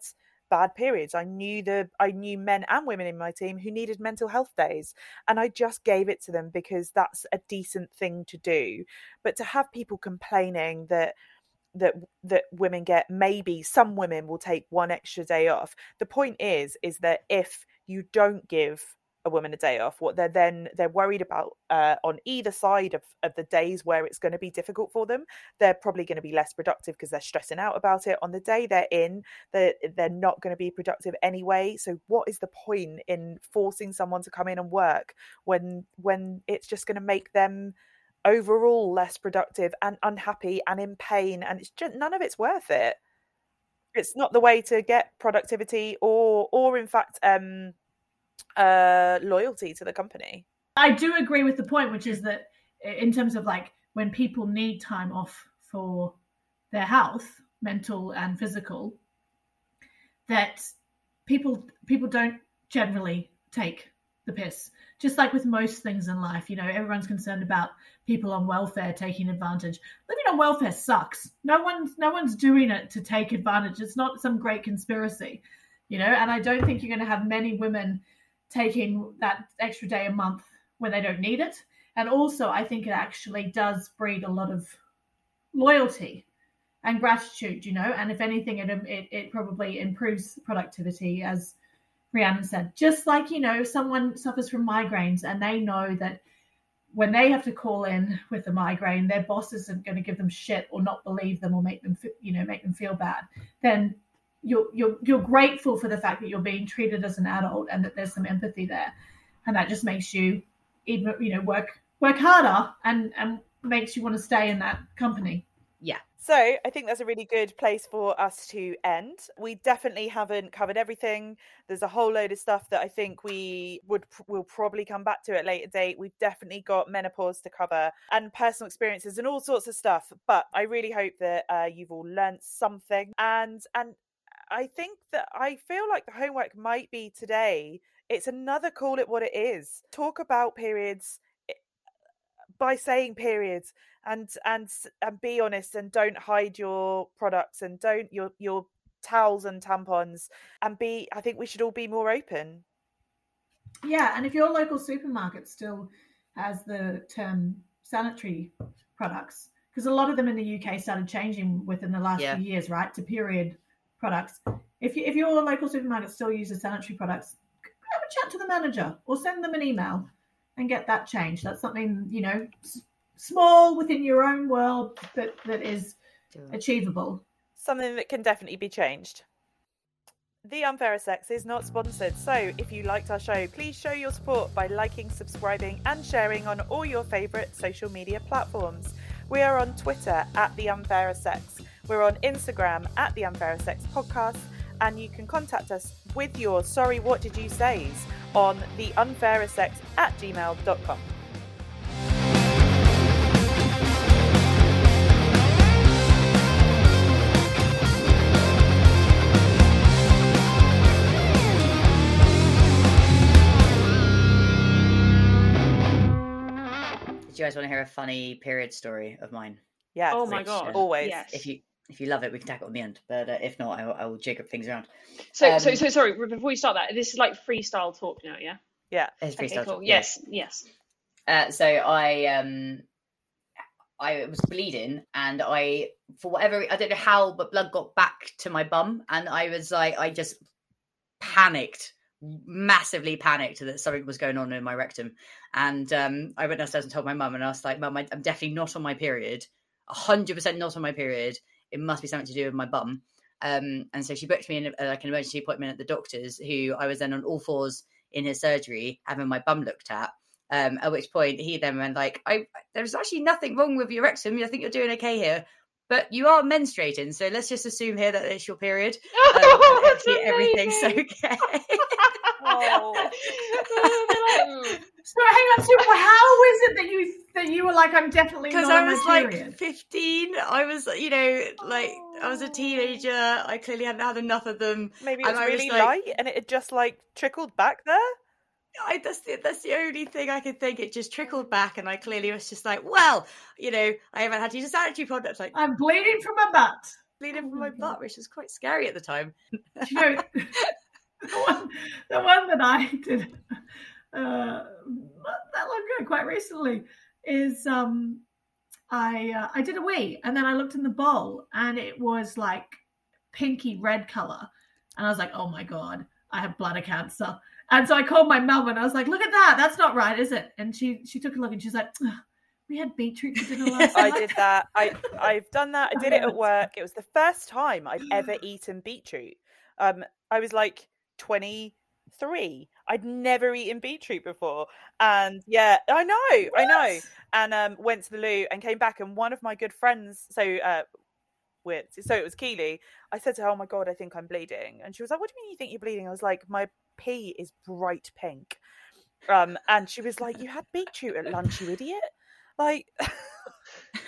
bad 0.49 0.76
periods. 0.76 1.15
I 1.15 1.23
knew 1.23 1.64
the 1.64 1.89
I 1.99 2.11
knew 2.11 2.38
men 2.38 2.65
and 2.69 2.85
women 2.88 3.07
in 3.07 3.18
my 3.18 3.31
team 3.31 3.57
who 3.57 3.72
needed 3.72 3.99
mental 3.99 4.27
health 4.27 4.53
days 4.57 4.93
and 5.27 5.39
I 5.39 5.47
just 5.49 5.84
gave 5.84 6.10
it 6.10 6.22
to 6.23 6.31
them 6.31 6.49
because 6.53 6.91
that's 6.91 7.26
a 7.31 7.39
decent 7.47 7.91
thing 7.91 8.26
to 8.27 8.38
do. 8.38 8.85
But 9.23 9.35
to 9.38 9.43
have 9.43 9.72
people 9.72 9.97
complaining 9.97 10.88
that 10.89 11.15
that 11.76 11.95
that 12.23 12.45
women 12.52 12.84
get 12.84 13.10
maybe 13.10 13.61
some 13.61 13.95
women 13.95 14.27
will 14.27 14.38
take 14.38 14.65
one 14.69 14.91
extra 14.91 15.26
day 15.26 15.47
off. 15.47 15.76
The 15.99 16.06
point 16.06 16.38
is 16.39 16.77
is 16.81 16.99
that 16.99 17.22
if 17.30 17.65
you 17.88 18.03
don't 18.14 18.47
give 18.47 18.95
a 19.26 19.30
woman 19.30 19.53
a 19.53 19.57
day 19.57 19.80
off 19.80 19.99
what 20.02 20.15
they're 20.15 20.30
then 20.30 20.69
they're 20.77 20.89
worried 20.89 21.22
about 21.22 21.57
uh, 21.69 21.95
on 22.03 22.19
either 22.26 22.52
side 22.52 22.93
of, 22.93 23.02
of 23.23 23.34
the 23.35 23.43
days 23.43 23.84
where 23.84 24.06
it's 24.06 24.19
going 24.19 24.31
to 24.31 24.38
be 24.38 24.52
difficult 24.52 24.91
for 24.91 25.06
them 25.06 25.26
they're 25.60 25.73
probably 25.73 26.06
going 26.06 26.15
to 26.15 26.22
be 26.22 26.31
less 26.31 26.53
productive 26.53 26.95
because 26.95 27.10
they're 27.10 27.22
stressing 27.22 27.60
out 27.60 27.76
about 27.76 28.07
it. 28.07 28.18
On 28.22 28.31
the 28.31 28.39
day 28.39 28.68
they're 28.68 28.88
in 28.91 29.23
they're, 29.52 29.73
they're 29.95 30.10
not 30.10 30.39
going 30.41 30.53
to 30.53 30.57
be 30.57 30.72
productive 30.72 31.15
anyway. 31.22 31.77
So 31.77 31.99
what 32.07 32.27
is 32.27 32.39
the 32.39 32.47
point 32.47 33.02
in 33.07 33.39
forcing 33.52 33.91
someone 33.93 34.23
to 34.23 34.31
come 34.31 34.47
in 34.47 34.60
and 34.60 34.72
work 34.72 35.14
when 35.45 35.85
when 36.02 36.41
it's 36.47 36.68
just 36.68 36.88
going 36.88 36.95
to 36.95 37.02
make 37.02 37.31
them 37.34 37.73
overall 38.26 38.91
less 38.91 39.18
productive 39.18 39.73
and 39.81 39.97
unhappy 40.03 40.60
and 40.68 40.80
in 40.80 40.95
pain 40.95 41.43
and 41.43 41.60
it's 41.60 41.69
just 41.69 41.93
none 41.95 42.14
of 42.14 42.22
it's 42.22 42.39
worth 42.39 42.69
it. 42.72 42.95
It's 43.93 44.15
not 44.15 44.34
the 44.34 44.39
way 44.41 44.61
to 44.64 44.81
get 44.81 45.11
productivity 45.19 45.95
or 46.02 46.49
or 46.52 46.77
in 46.77 46.88
fact 46.88 47.19
um 47.23 47.73
uh 48.57 49.20
loyalty 49.22 49.74
to 49.74 49.84
the 49.84 49.94
company. 49.94 50.45
I 50.78 50.91
do 50.91 51.16
agree 51.16 51.44
with 51.44 51.57
the 51.57 51.64
point 51.64 51.91
which 51.91 52.07
is 52.07 52.22
that 52.22 52.48
in 52.84 53.12
terms 53.12 53.36
of 53.36 53.45
like 53.45 53.72
when 53.94 54.10
people 54.10 54.45
need 54.45 54.80
time 54.80 55.12
off 55.12 55.45
for 55.72 56.14
their 56.72 56.86
health 56.86 57.41
mental 57.62 58.12
and 58.12 58.38
physical 58.38 58.95
that 60.28 60.62
people 61.26 61.66
people 61.86 62.07
don't 62.07 62.40
generally 62.70 63.32
take 63.52 63.90
the 64.26 64.34
piss. 64.34 64.72
Just 64.99 65.18
like 65.18 65.34
with 65.34 65.45
most 65.45 65.84
things 65.84 66.07
in 66.07 66.22
life 66.22 66.49
you 66.49 66.56
know 66.56 66.68
everyone's 66.68 67.07
concerned 67.07 67.44
about 67.44 67.70
people 68.07 68.32
on 68.32 68.48
welfare 68.48 68.94
taking 68.94 69.30
advantage. 69.30 69.80
Living 70.10 70.26
on 70.30 70.38
welfare 70.38 70.72
sucks. 70.72 71.32
No 71.44 71.62
one's 71.62 71.98
no 71.98 72.12
one's 72.12 72.36
doing 72.36 72.72
it 72.72 72.90
to 72.91 73.02
take 73.02 73.32
advantage. 73.32 73.80
It's 73.80 73.98
not 73.98 74.22
some 74.22 74.40
great 74.40 74.64
conspiracy 74.64 75.41
you 75.90 75.99
know 75.99 76.06
and 76.06 76.32
i 76.32 76.40
don't 76.40 76.66
think 76.66 76.82
you're 76.82 76.95
going 76.95 77.06
to 77.06 77.12
have 77.12 77.28
many 77.28 77.57
women 77.57 78.02
taking 78.49 79.13
that 79.19 79.45
extra 79.59 79.88
day 79.88 80.07
a 80.07 80.11
month 80.11 80.43
when 80.77 80.91
they 80.91 81.01
don't 81.01 81.19
need 81.19 81.39
it 81.39 81.55
and 81.95 82.09
also 82.09 82.49
i 82.49 82.63
think 82.63 82.88
it 82.88 82.91
actually 82.91 83.43
does 83.43 83.89
breed 83.97 84.23
a 84.23 84.31
lot 84.31 84.51
of 84.51 84.67
loyalty 85.53 86.26
and 86.84 86.99
gratitude 86.99 87.65
you 87.65 87.73
know 87.73 87.93
and 87.97 88.11
if 88.11 88.22
anything 88.22 88.59
it, 88.59 88.69
it, 88.69 89.07
it 89.11 89.31
probably 89.31 89.80
improves 89.80 90.39
productivity 90.45 91.23
as 91.23 91.55
Rhiannon 92.15 92.45
said, 92.45 92.72
just 92.76 93.05
like, 93.05 93.30
you 93.30 93.41
know, 93.41 93.61
someone 93.63 94.17
suffers 94.17 94.49
from 94.49 94.65
migraines 94.65 95.26
and 95.26 95.41
they 95.41 95.59
know 95.59 95.95
that 95.99 96.22
when 96.93 97.11
they 97.11 97.30
have 97.30 97.43
to 97.43 97.51
call 97.51 97.84
in 97.84 98.17
with 98.31 98.47
a 98.47 98.53
migraine, 98.53 99.05
their 99.05 99.23
boss 99.23 99.51
isn't 99.51 99.84
going 99.84 99.97
to 99.97 100.01
give 100.01 100.17
them 100.17 100.30
shit 100.30 100.67
or 100.72 100.81
not 100.81 101.03
believe 101.03 101.41
them 101.41 101.53
or 101.53 101.61
make 101.61 101.84
them, 101.84 101.97
you 102.22 102.31
know, 102.31 102.45
make 102.45 102.63
them 102.63 102.73
feel 102.73 102.95
bad. 102.95 103.26
Then 103.61 103.95
you're 104.45 104.67
you're 104.73 104.97
you're 105.01 105.22
grateful 105.22 105.77
for 105.77 105.88
the 105.88 105.97
fact 105.97 106.22
that 106.22 106.30
you're 106.30 106.39
being 106.39 106.65
treated 106.67 107.03
as 107.03 107.17
an 107.17 107.26
adult 107.26 107.67
and 107.72 107.84
that 107.84 107.95
there's 107.95 108.13
some 108.13 108.26
empathy 108.26 108.65
there, 108.65 108.93
and 109.47 109.55
that 109.55 109.67
just 109.67 109.84
makes 109.84 110.13
you 110.13 110.41
even 110.85 111.13
you 111.19 111.35
know 111.35 111.41
work 111.41 111.81
work 111.99 112.17
harder 112.17 112.69
and 112.84 113.11
and 113.17 113.39
makes 113.63 113.97
you 113.97 114.03
want 114.03 114.15
to 114.15 114.22
stay 114.22 114.49
in 114.49 114.59
that 114.59 114.80
company. 114.95 115.45
Yeah, 115.81 115.97
so 116.26 116.34
I 116.34 116.72
think 116.72 116.88
that's 116.88 117.01
a 117.01 117.05
really 117.05 117.26
good 117.26 117.55
place 117.55 117.85
for 117.85 118.19
us 118.19 118.47
to 118.47 118.76
end. 118.84 119.19
We 119.38 119.55
definitely 119.55 120.07
haven't 120.07 120.53
covered 120.53 120.76
everything. 120.76 121.38
There's 121.67 121.84
a 121.84 121.88
whole 121.88 122.11
load 122.11 122.31
of 122.31 122.39
stuff 122.39 122.67
that 122.72 122.81
I 122.81 122.88
think 122.88 123.23
we 123.23 123.80
would 123.88 124.05
will 124.27 124.43
probably 124.43 124.85
come 124.85 125.03
back 125.03 125.22
to 125.26 125.38
at 125.38 125.43
a 125.43 125.47
later 125.47 125.67
date. 125.67 125.99
We've 125.99 126.17
definitely 126.19 126.61
got 126.61 126.89
menopause 126.89 127.41
to 127.41 127.51
cover 127.51 127.91
and 128.11 128.34
personal 128.34 128.65
experiences 128.65 129.19
and 129.19 129.27
all 129.27 129.39
sorts 129.39 129.67
of 129.67 129.76
stuff. 129.76 130.11
But 130.26 130.45
I 130.51 130.63
really 130.63 130.89
hope 130.89 131.13
that 131.19 131.45
uh, 131.47 131.69
you've 131.72 131.91
all 131.91 132.07
learnt 132.07 132.43
something. 132.43 133.13
And 133.19 133.61
and 133.76 133.93
I 134.49 134.67
think 134.67 134.99
that 135.11 135.27
I 135.34 135.57
feel 135.67 135.88
like 135.89 136.05
the 136.05 136.11
homework 136.11 136.55
might 136.55 136.91
be 136.91 137.11
today. 137.17 137.81
It's 138.09 138.27
another 138.27 138.69
call 138.69 138.99
it 138.99 139.09
what 139.09 139.23
it 139.23 139.35
is. 139.35 139.81
Talk 139.91 140.19
about 140.19 140.55
periods 140.55 141.19
eh, 141.49 141.53
by 142.57 142.76
saying 142.76 143.15
periods 143.15 143.73
and 144.05 144.30
and 144.45 144.69
and 145.01 145.22
be 145.22 145.39
honest 145.39 145.76
and 145.76 145.91
don't 145.91 146.17
hide 146.17 146.57
your 146.57 147.07
products 147.17 147.61
and 147.61 147.80
don't 147.80 148.11
your 148.13 148.31
your 148.38 148.65
towels 149.01 149.45
and 149.45 149.61
tampons 149.61 150.30
and 150.61 150.80
be 150.80 151.07
i 151.13 151.22
think 151.22 151.38
we 151.38 151.45
should 151.45 151.61
all 151.61 151.72
be 151.72 151.88
more 151.88 152.09
open 152.09 152.63
yeah 153.84 154.13
and 154.15 154.26
if 154.26 154.34
your 154.34 154.49
local 154.49 154.80
supermarket 154.80 155.47
still 155.47 155.89
has 156.35 156.63
the 156.63 157.03
term 157.13 157.55
sanitary 157.84 158.51
products 158.95 159.49
because 159.69 159.85
a 159.85 159.93
lot 159.93 160.09
of 160.09 160.17
them 160.17 160.27
in 160.27 160.35
the 160.35 160.55
uk 160.55 160.80
started 160.80 161.07
changing 161.07 161.63
within 161.65 161.91
the 161.91 161.99
last 161.99 162.22
yeah. 162.22 162.35
few 162.35 162.45
years 162.45 162.69
right 162.69 162.93
to 162.93 163.01
period 163.01 163.57
products 163.99 164.39
if, 164.81 164.95
you, 164.95 165.03
if 165.05 165.15
your 165.15 165.41
local 165.41 165.67
supermarket 165.67 166.11
still 166.11 166.31
uses 166.31 166.61
sanitary 166.61 166.97
products 166.97 167.38
have 167.63 168.01
a 168.03 168.13
chat 168.13 168.31
to 168.31 168.38
the 168.38 168.47
manager 168.47 168.95
or 169.05 169.17
send 169.17 169.43
them 169.43 169.53
an 169.53 169.63
email 169.63 170.07
and 170.57 170.69
get 170.69 170.88
that 170.88 171.07
changed 171.07 171.43
that's 171.43 171.61
something 171.61 172.05
you 172.09 172.22
know 172.22 172.47
small 173.17 173.77
within 173.77 174.03
your 174.03 174.23
own 174.23 174.49
world 174.49 174.99
that 175.15 175.35
that 175.45 175.61
is 175.61 175.95
achievable. 176.51 177.23
Something 177.55 177.95
that 177.95 178.09
can 178.09 178.22
definitely 178.22 178.57
be 178.57 178.69
changed. 178.69 179.23
The 180.43 180.61
Unfairer 180.61 180.99
Sex 180.99 181.31
is 181.31 181.43
not 181.43 181.65
sponsored, 181.65 182.15
so 182.15 182.53
if 182.59 182.72
you 182.72 182.84
liked 182.84 183.09
our 183.09 183.19
show, 183.19 183.47
please 183.47 183.76
show 183.76 183.93
your 183.93 184.11
support 184.11 184.53
by 184.53 184.67
liking, 184.67 185.09
subscribing, 185.09 185.81
and 185.88 186.05
sharing 186.05 186.45
on 186.45 186.61
all 186.61 186.85
your 186.85 187.03
favourite 187.03 187.55
social 187.55 187.91
media 187.91 188.19
platforms. 188.19 188.93
We 189.27 189.41
are 189.41 189.57
on 189.57 189.76
Twitter 189.76 190.23
at 190.35 190.55
The 190.55 190.67
Unfairer 190.67 191.15
Sex. 191.15 191.61
We're 191.88 192.02
on 192.02 192.16
Instagram 192.24 192.88
at 192.98 193.14
The 193.14 193.26
Unfair 193.26 193.60
Sex 193.60 193.84
Podcast, 193.94 194.40
and 194.82 194.99
you 194.99 195.07
can 195.07 195.28
contact 195.28 195.72
us 195.72 195.94
with 196.16 196.38
your 196.38 196.64
sorry, 196.64 196.99
what 196.99 197.22
did 197.22 197.38
you 197.38 197.48
says 197.48 198.06
on 198.34 198.57
The 198.78 198.91
Unfairer 198.98 199.48
Sex 199.48 199.78
at 199.98 200.18
gmail.com. 200.18 200.99
Do 217.36 217.41
you 217.41 217.45
guys 217.45 217.56
want 217.57 217.66
to 217.66 217.68
hear 217.68 217.82
a 217.82 217.86
funny 217.86 218.36
period 218.36 218.74
story 218.74 219.18
of 219.22 219.34
mine? 219.34 219.57
Yeah. 219.94 220.12
Oh 220.14 220.26
my 220.26 220.44
god. 220.44 220.70
Uh, 220.76 220.78
Always. 220.78 221.10
Yes. 221.10 221.34
If 221.34 221.45
you 221.45 221.60
if 221.90 221.99
you 221.99 222.07
love 222.07 222.24
it, 222.24 222.32
we 222.32 222.40
can 222.40 222.48
tackle 222.48 222.68
it 222.68 222.70
on 222.70 222.74
the 222.74 222.82
end. 222.82 222.99
But 223.07 223.30
uh, 223.30 223.38
if 223.41 223.60
not, 223.60 223.80
I, 223.80 223.84
I 223.84 224.06
will 224.06 224.18
jig 224.18 224.40
up 224.40 224.48
things 224.48 224.68
around. 224.68 224.88
So 225.34 225.53
um, 225.53 225.60
so 225.60 225.76
so 225.76 225.90
sorry. 225.90 226.14
Before 226.14 226.40
we 226.40 226.56
start 226.56 226.76
that, 226.76 226.94
this 226.94 227.10
is 227.10 227.18
like 227.18 227.34
freestyle 227.45 227.98
talk 227.98 228.22
now, 228.24 228.36
yeah. 228.40 228.57
Yeah. 228.91 229.10
It's 229.22 229.36
freestyle 229.36 229.45
okay, 229.45 229.66
cool. 229.66 229.74
talk. 229.76 229.82
Yes. 229.84 230.20
Yes. 230.28 230.64
Uh, 231.28 231.49
so 231.52 231.66
I 231.66 232.26
um 232.26 232.80
I 233.99 234.26
was 234.26 234.40
bleeding 234.41 235.03
and 235.14 235.41
I 235.41 235.90
for 236.20 236.32
whatever 236.32 236.66
I 236.70 236.76
don't 236.76 236.90
know 236.90 236.95
how 236.95 237.32
but 237.32 237.52
blood 237.52 237.72
got 237.72 237.95
back 237.95 238.32
to 238.40 238.49
my 238.49 238.64
bum 238.64 239.03
and 239.10 239.28
I 239.28 239.49
was 239.49 239.72
like 239.72 239.98
I 239.98 240.10
just 240.10 240.36
panicked 241.20 241.94
massively 242.22 243.18
panicked 243.18 243.60
that 243.60 243.80
something 243.80 244.06
was 244.06 244.18
going 244.18 244.38
on 244.38 244.53
in 244.53 244.64
my 244.64 244.74
rectum. 244.74 245.12
And 245.53 245.91
um, 245.94 246.34
I 246.38 246.48
went 246.48 246.60
downstairs 246.60 246.86
and 246.86 246.94
told 246.94 247.06
my 247.06 247.14
mum, 247.14 247.36
and 247.36 247.44
I 247.44 247.48
was 247.48 247.66
like, 247.66 247.80
Mum, 247.80 247.98
I'm 247.98 248.22
definitely 248.22 248.56
not 248.56 248.76
on 248.76 248.82
my 248.82 248.94
period, 248.94 249.45
100% 249.90 250.57
not 250.57 250.76
on 250.76 250.82
my 250.82 250.91
period. 250.91 251.38
It 251.76 251.81
must 251.81 252.02
be 252.02 252.07
something 252.07 252.26
to 252.27 252.34
do 252.34 252.45
with 252.45 252.53
my 252.53 252.65
bum. 252.65 253.02
Um, 253.41 253.85
and 253.93 254.06
so 254.06 254.15
she 254.15 254.27
booked 254.27 254.47
me 254.47 254.57
in 254.57 254.73
a, 254.80 254.85
like 254.85 255.03
an 255.03 255.10
emergency 255.10 255.39
appointment 255.39 255.73
at 255.73 255.77
the 255.77 255.84
doctor's, 255.84 256.38
who 256.38 256.73
I 256.73 256.88
was 256.88 256.99
then 256.99 257.11
on 257.11 257.26
all 257.26 257.38
fours 257.38 257.84
in 258.14 258.23
his 258.23 258.39
surgery, 258.39 259.02
having 259.03 259.27
my 259.27 259.43
bum 259.45 259.61
looked 259.61 259.91
at. 259.91 260.11
Um, 260.49 260.80
at 260.81 260.91
which 260.93 261.11
point 261.11 261.41
he 261.41 261.57
then 261.57 261.77
went 261.77 261.95
like, 261.95 262.22
I, 262.26 262.45
"There's 262.73 262.95
actually 262.95 263.23
nothing 263.23 263.57
wrong 263.57 263.76
with 263.76 263.89
your 263.91 264.03
rectum. 264.03 264.41
I 264.41 264.47
think 264.47 264.61
you're 264.61 264.72
doing 264.72 264.91
okay 264.91 265.18
here, 265.18 265.45
but 265.89 266.14
you 266.14 266.27
are 266.27 266.43
menstruating, 266.43 267.14
so 267.14 267.27
let's 267.27 267.49
just 267.49 267.65
assume 267.65 267.97
here 267.97 268.11
that 268.14 268.23
it's 268.26 268.47
your 268.47 268.57
period. 268.57 268.97
Um, 269.35 269.41
Oh, 269.43 270.22
everything's 270.23 270.81
okay." 270.81 271.38
Oh. 272.43 273.10
So 275.07 275.22
hang 275.23 275.45
on, 275.57 275.64
so 275.64 275.76
how 275.80 276.43
is 276.43 276.61
it 276.64 276.76
that 276.77 276.85
you 276.89 277.14
that 277.35 277.47
you 277.49 277.65
were 277.65 277.73
like, 277.73 277.93
I'm 277.93 278.10
definitely 278.10 278.49
because 278.49 278.69
I 278.69 278.84
was 278.91 279.03
like 279.06 279.56
15. 279.56 280.34
I 280.39 280.65
was, 280.65 280.88
you 280.88 281.10
know, 281.11 281.41
like 281.64 281.91
I 282.23 282.27
was 282.27 282.41
a 282.41 282.49
teenager. 282.49 283.11
I 283.11 283.60
clearly 283.64 283.85
hadn't 283.85 284.02
had 284.02 284.18
enough 284.18 284.47
of 284.47 284.57
them. 284.57 284.91
Maybe 285.03 285.22
it 285.22 285.27
And 285.27 285.35
was 285.38 285.41
I 285.45 285.49
was 285.52 285.60
really 285.60 285.69
like- 285.69 285.84
light 285.85 286.15
and 286.18 286.27
it 286.27 286.34
had 286.35 286.47
just 286.47 286.72
like 286.72 286.97
trickled 287.15 287.56
back 287.56 287.85
there. 287.85 287.97
I, 288.84 288.97
that's 288.97 289.22
the 289.22 289.38
that's 289.43 289.61
the 289.61 289.73
only 289.76 290.06
thing 290.06 290.30
I 290.31 290.39
could 290.39 290.60
think. 290.60 290.80
It 290.80 290.91
just 290.91 291.14
trickled 291.14 291.49
back, 291.49 291.77
and 291.77 291.88
I 291.88 291.95
clearly 291.97 292.31
was 292.31 292.49
just 292.49 292.65
like, 292.65 292.81
well, 292.84 293.26
you 293.57 293.72
know, 293.72 293.91
I 294.14 294.22
haven't 294.23 294.41
had 294.41 294.52
to 294.52 294.57
use 294.57 294.65
a 294.65 294.69
sanitary 294.69 295.06
product, 295.06 295.39
like 295.39 295.53
I'm 295.56 295.76
bleeding 295.77 296.19
from 296.22 296.35
my 296.35 296.49
butt. 296.52 296.73
bleeding 297.22 297.49
from 297.52 297.60
Oh 297.60 297.61
my 297.61 297.69
my 297.69 297.76
butt, 297.77 297.99
which 298.02 298.18
was 298.18 298.27
quite 298.27 298.49
scary 298.52 298.88
at 298.89 298.93
the 298.93 298.99
time. 298.99 299.34
You 299.53 299.61
know, 299.91 300.22
the 301.31 301.53
one, 301.53 301.69
the 302.10 302.19
one 302.22 302.47
that 302.47 302.61
I 302.61 302.89
did 303.03 303.27
uh, 304.15 304.64
not 305.23 305.39
that 305.53 305.68
long 305.68 305.84
ago, 305.99 306.07
quite 306.07 306.26
recently, 306.26 306.84
is 307.26 307.68
um, 307.68 308.22
I 308.89 309.31
uh, 309.31 309.49
I 309.53 309.61
did 309.61 309.77
a 309.77 309.81
wee, 309.81 310.19
and 310.23 310.35
then 310.35 310.45
I 310.45 310.53
looked 310.53 310.76
in 310.76 310.84
the 310.84 310.89
bowl, 310.89 311.47
and 311.53 311.77
it 311.77 311.99
was 311.99 312.38
like 312.38 312.68
pinky 313.34 313.77
red 313.77 314.07
color, 314.07 314.39
and 314.97 315.06
I 315.06 315.10
was 315.10 315.19
like, 315.19 315.31
oh 315.34 315.49
my 315.49 315.64
god, 315.64 316.06
I 316.31 316.39
have 316.39 316.57
bladder 316.57 316.81
cancer. 316.81 317.38
And 317.72 317.88
so 317.88 317.95
I 317.95 318.03
called 318.03 318.27
my 318.27 318.39
mum 318.39 318.68
and 318.68 318.77
I 318.77 318.84
was 318.84 318.93
like, 318.93 319.07
"Look 319.07 319.22
at 319.22 319.31
that! 319.31 319.56
That's 319.57 319.80
not 319.80 319.95
right, 319.95 320.19
is 320.19 320.31
it?" 320.31 320.52
And 320.60 320.76
she 320.76 321.02
she 321.06 321.19
took 321.19 321.35
a 321.35 321.39
look 321.39 321.52
and 321.52 321.61
she's 321.61 321.73
like, 321.73 321.89
"We 322.69 322.77
had 322.77 322.95
beetroot 322.95 323.38
for 323.39 323.56
dinner 323.56 323.72
last 323.72 323.95
night. 323.97 324.14
I 324.14 324.19
did 324.19 324.31
that. 324.38 324.68
I 324.76 324.93
I've 325.19 325.49
done 325.49 325.72
that. 325.72 325.91
I 325.95 325.99
did 326.03 326.14
it 326.14 326.22
at 326.22 326.35
work. 326.35 326.73
It 326.77 326.84
was 326.84 326.93
the 326.93 327.06
first 327.14 327.49
time 327.49 327.88
I've 327.88 328.06
ever 328.11 328.35
eaten 328.43 328.81
beetroot. 328.81 329.35
Um, 329.80 330.06
I 330.30 330.39
was 330.39 330.53
like 330.53 330.88
twenty 331.18 331.76
three. 332.20 332.70
I'd 332.88 333.04
never 333.04 333.54
eaten 333.56 333.80
beetroot 333.80 334.24
before, 334.24 334.68
and 335.00 335.42
yeah, 335.48 335.78
I 335.90 336.04
know, 336.04 336.50
I 336.56 336.66
know. 336.66 337.00
And 337.34 337.54
um, 337.54 337.76
went 337.80 338.04
to 338.06 338.12
the 338.12 338.18
loo 338.18 338.46
and 338.52 338.62
came 338.62 338.78
back, 338.78 339.00
and 339.00 339.16
one 339.16 339.34
of 339.34 339.42
my 339.44 339.56
good 339.56 339.74
friends, 339.74 340.28
so 340.30 340.58
uh, 340.58 340.84
with 341.64 341.86
so 342.00 342.16
it 342.16 342.24
was 342.24 342.36
Keely. 342.36 342.80
I 343.12 343.20
said 343.20 343.36
to 343.36 343.44
her, 343.44 343.50
"Oh 343.50 343.56
my 343.56 343.66
god, 343.66 343.90
I 343.90 343.94
think 343.94 344.16
I'm 344.16 344.28
bleeding," 344.28 344.82
and 344.84 344.96
she 344.96 345.04
was 345.04 345.10
like, 345.12 345.20
"What 345.20 345.30
do 345.30 345.36
you 345.38 345.44
mean 345.44 345.52
you 345.52 345.58
think 345.58 345.72
you're 345.72 345.80
bleeding?" 345.80 346.08
I 346.08 346.12
was 346.12 346.24
like, 346.24 346.50
"My 346.50 346.68
pee 346.98 347.36
is 347.38 347.52
bright 347.66 348.12
pink." 348.16 348.58
Um, 349.28 349.58
and 349.68 349.90
she 349.90 350.02
was 350.02 350.20
like, 350.20 350.40
"You 350.40 350.50
had 350.50 350.66
beetroot 350.72 351.16
at 351.16 351.32
lunch, 351.32 351.62
you 351.62 351.70
idiot!" 351.70 352.02
Like. 352.58 352.88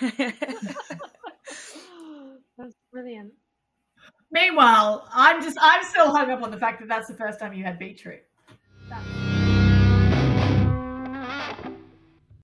That's 2.58 2.74
brilliant. 2.92 3.32
Meanwhile, 4.30 5.08
I'm 5.12 5.42
just 5.42 5.56
I'm 5.60 5.84
still 5.84 6.10
hung 6.10 6.30
up 6.30 6.42
on 6.42 6.50
the 6.50 6.58
fact 6.58 6.80
that 6.80 6.88
that's 6.88 7.08
the 7.08 7.14
first 7.14 7.40
time 7.40 7.54
you 7.54 7.64
had 7.64 7.78
beetroot. 7.78 8.20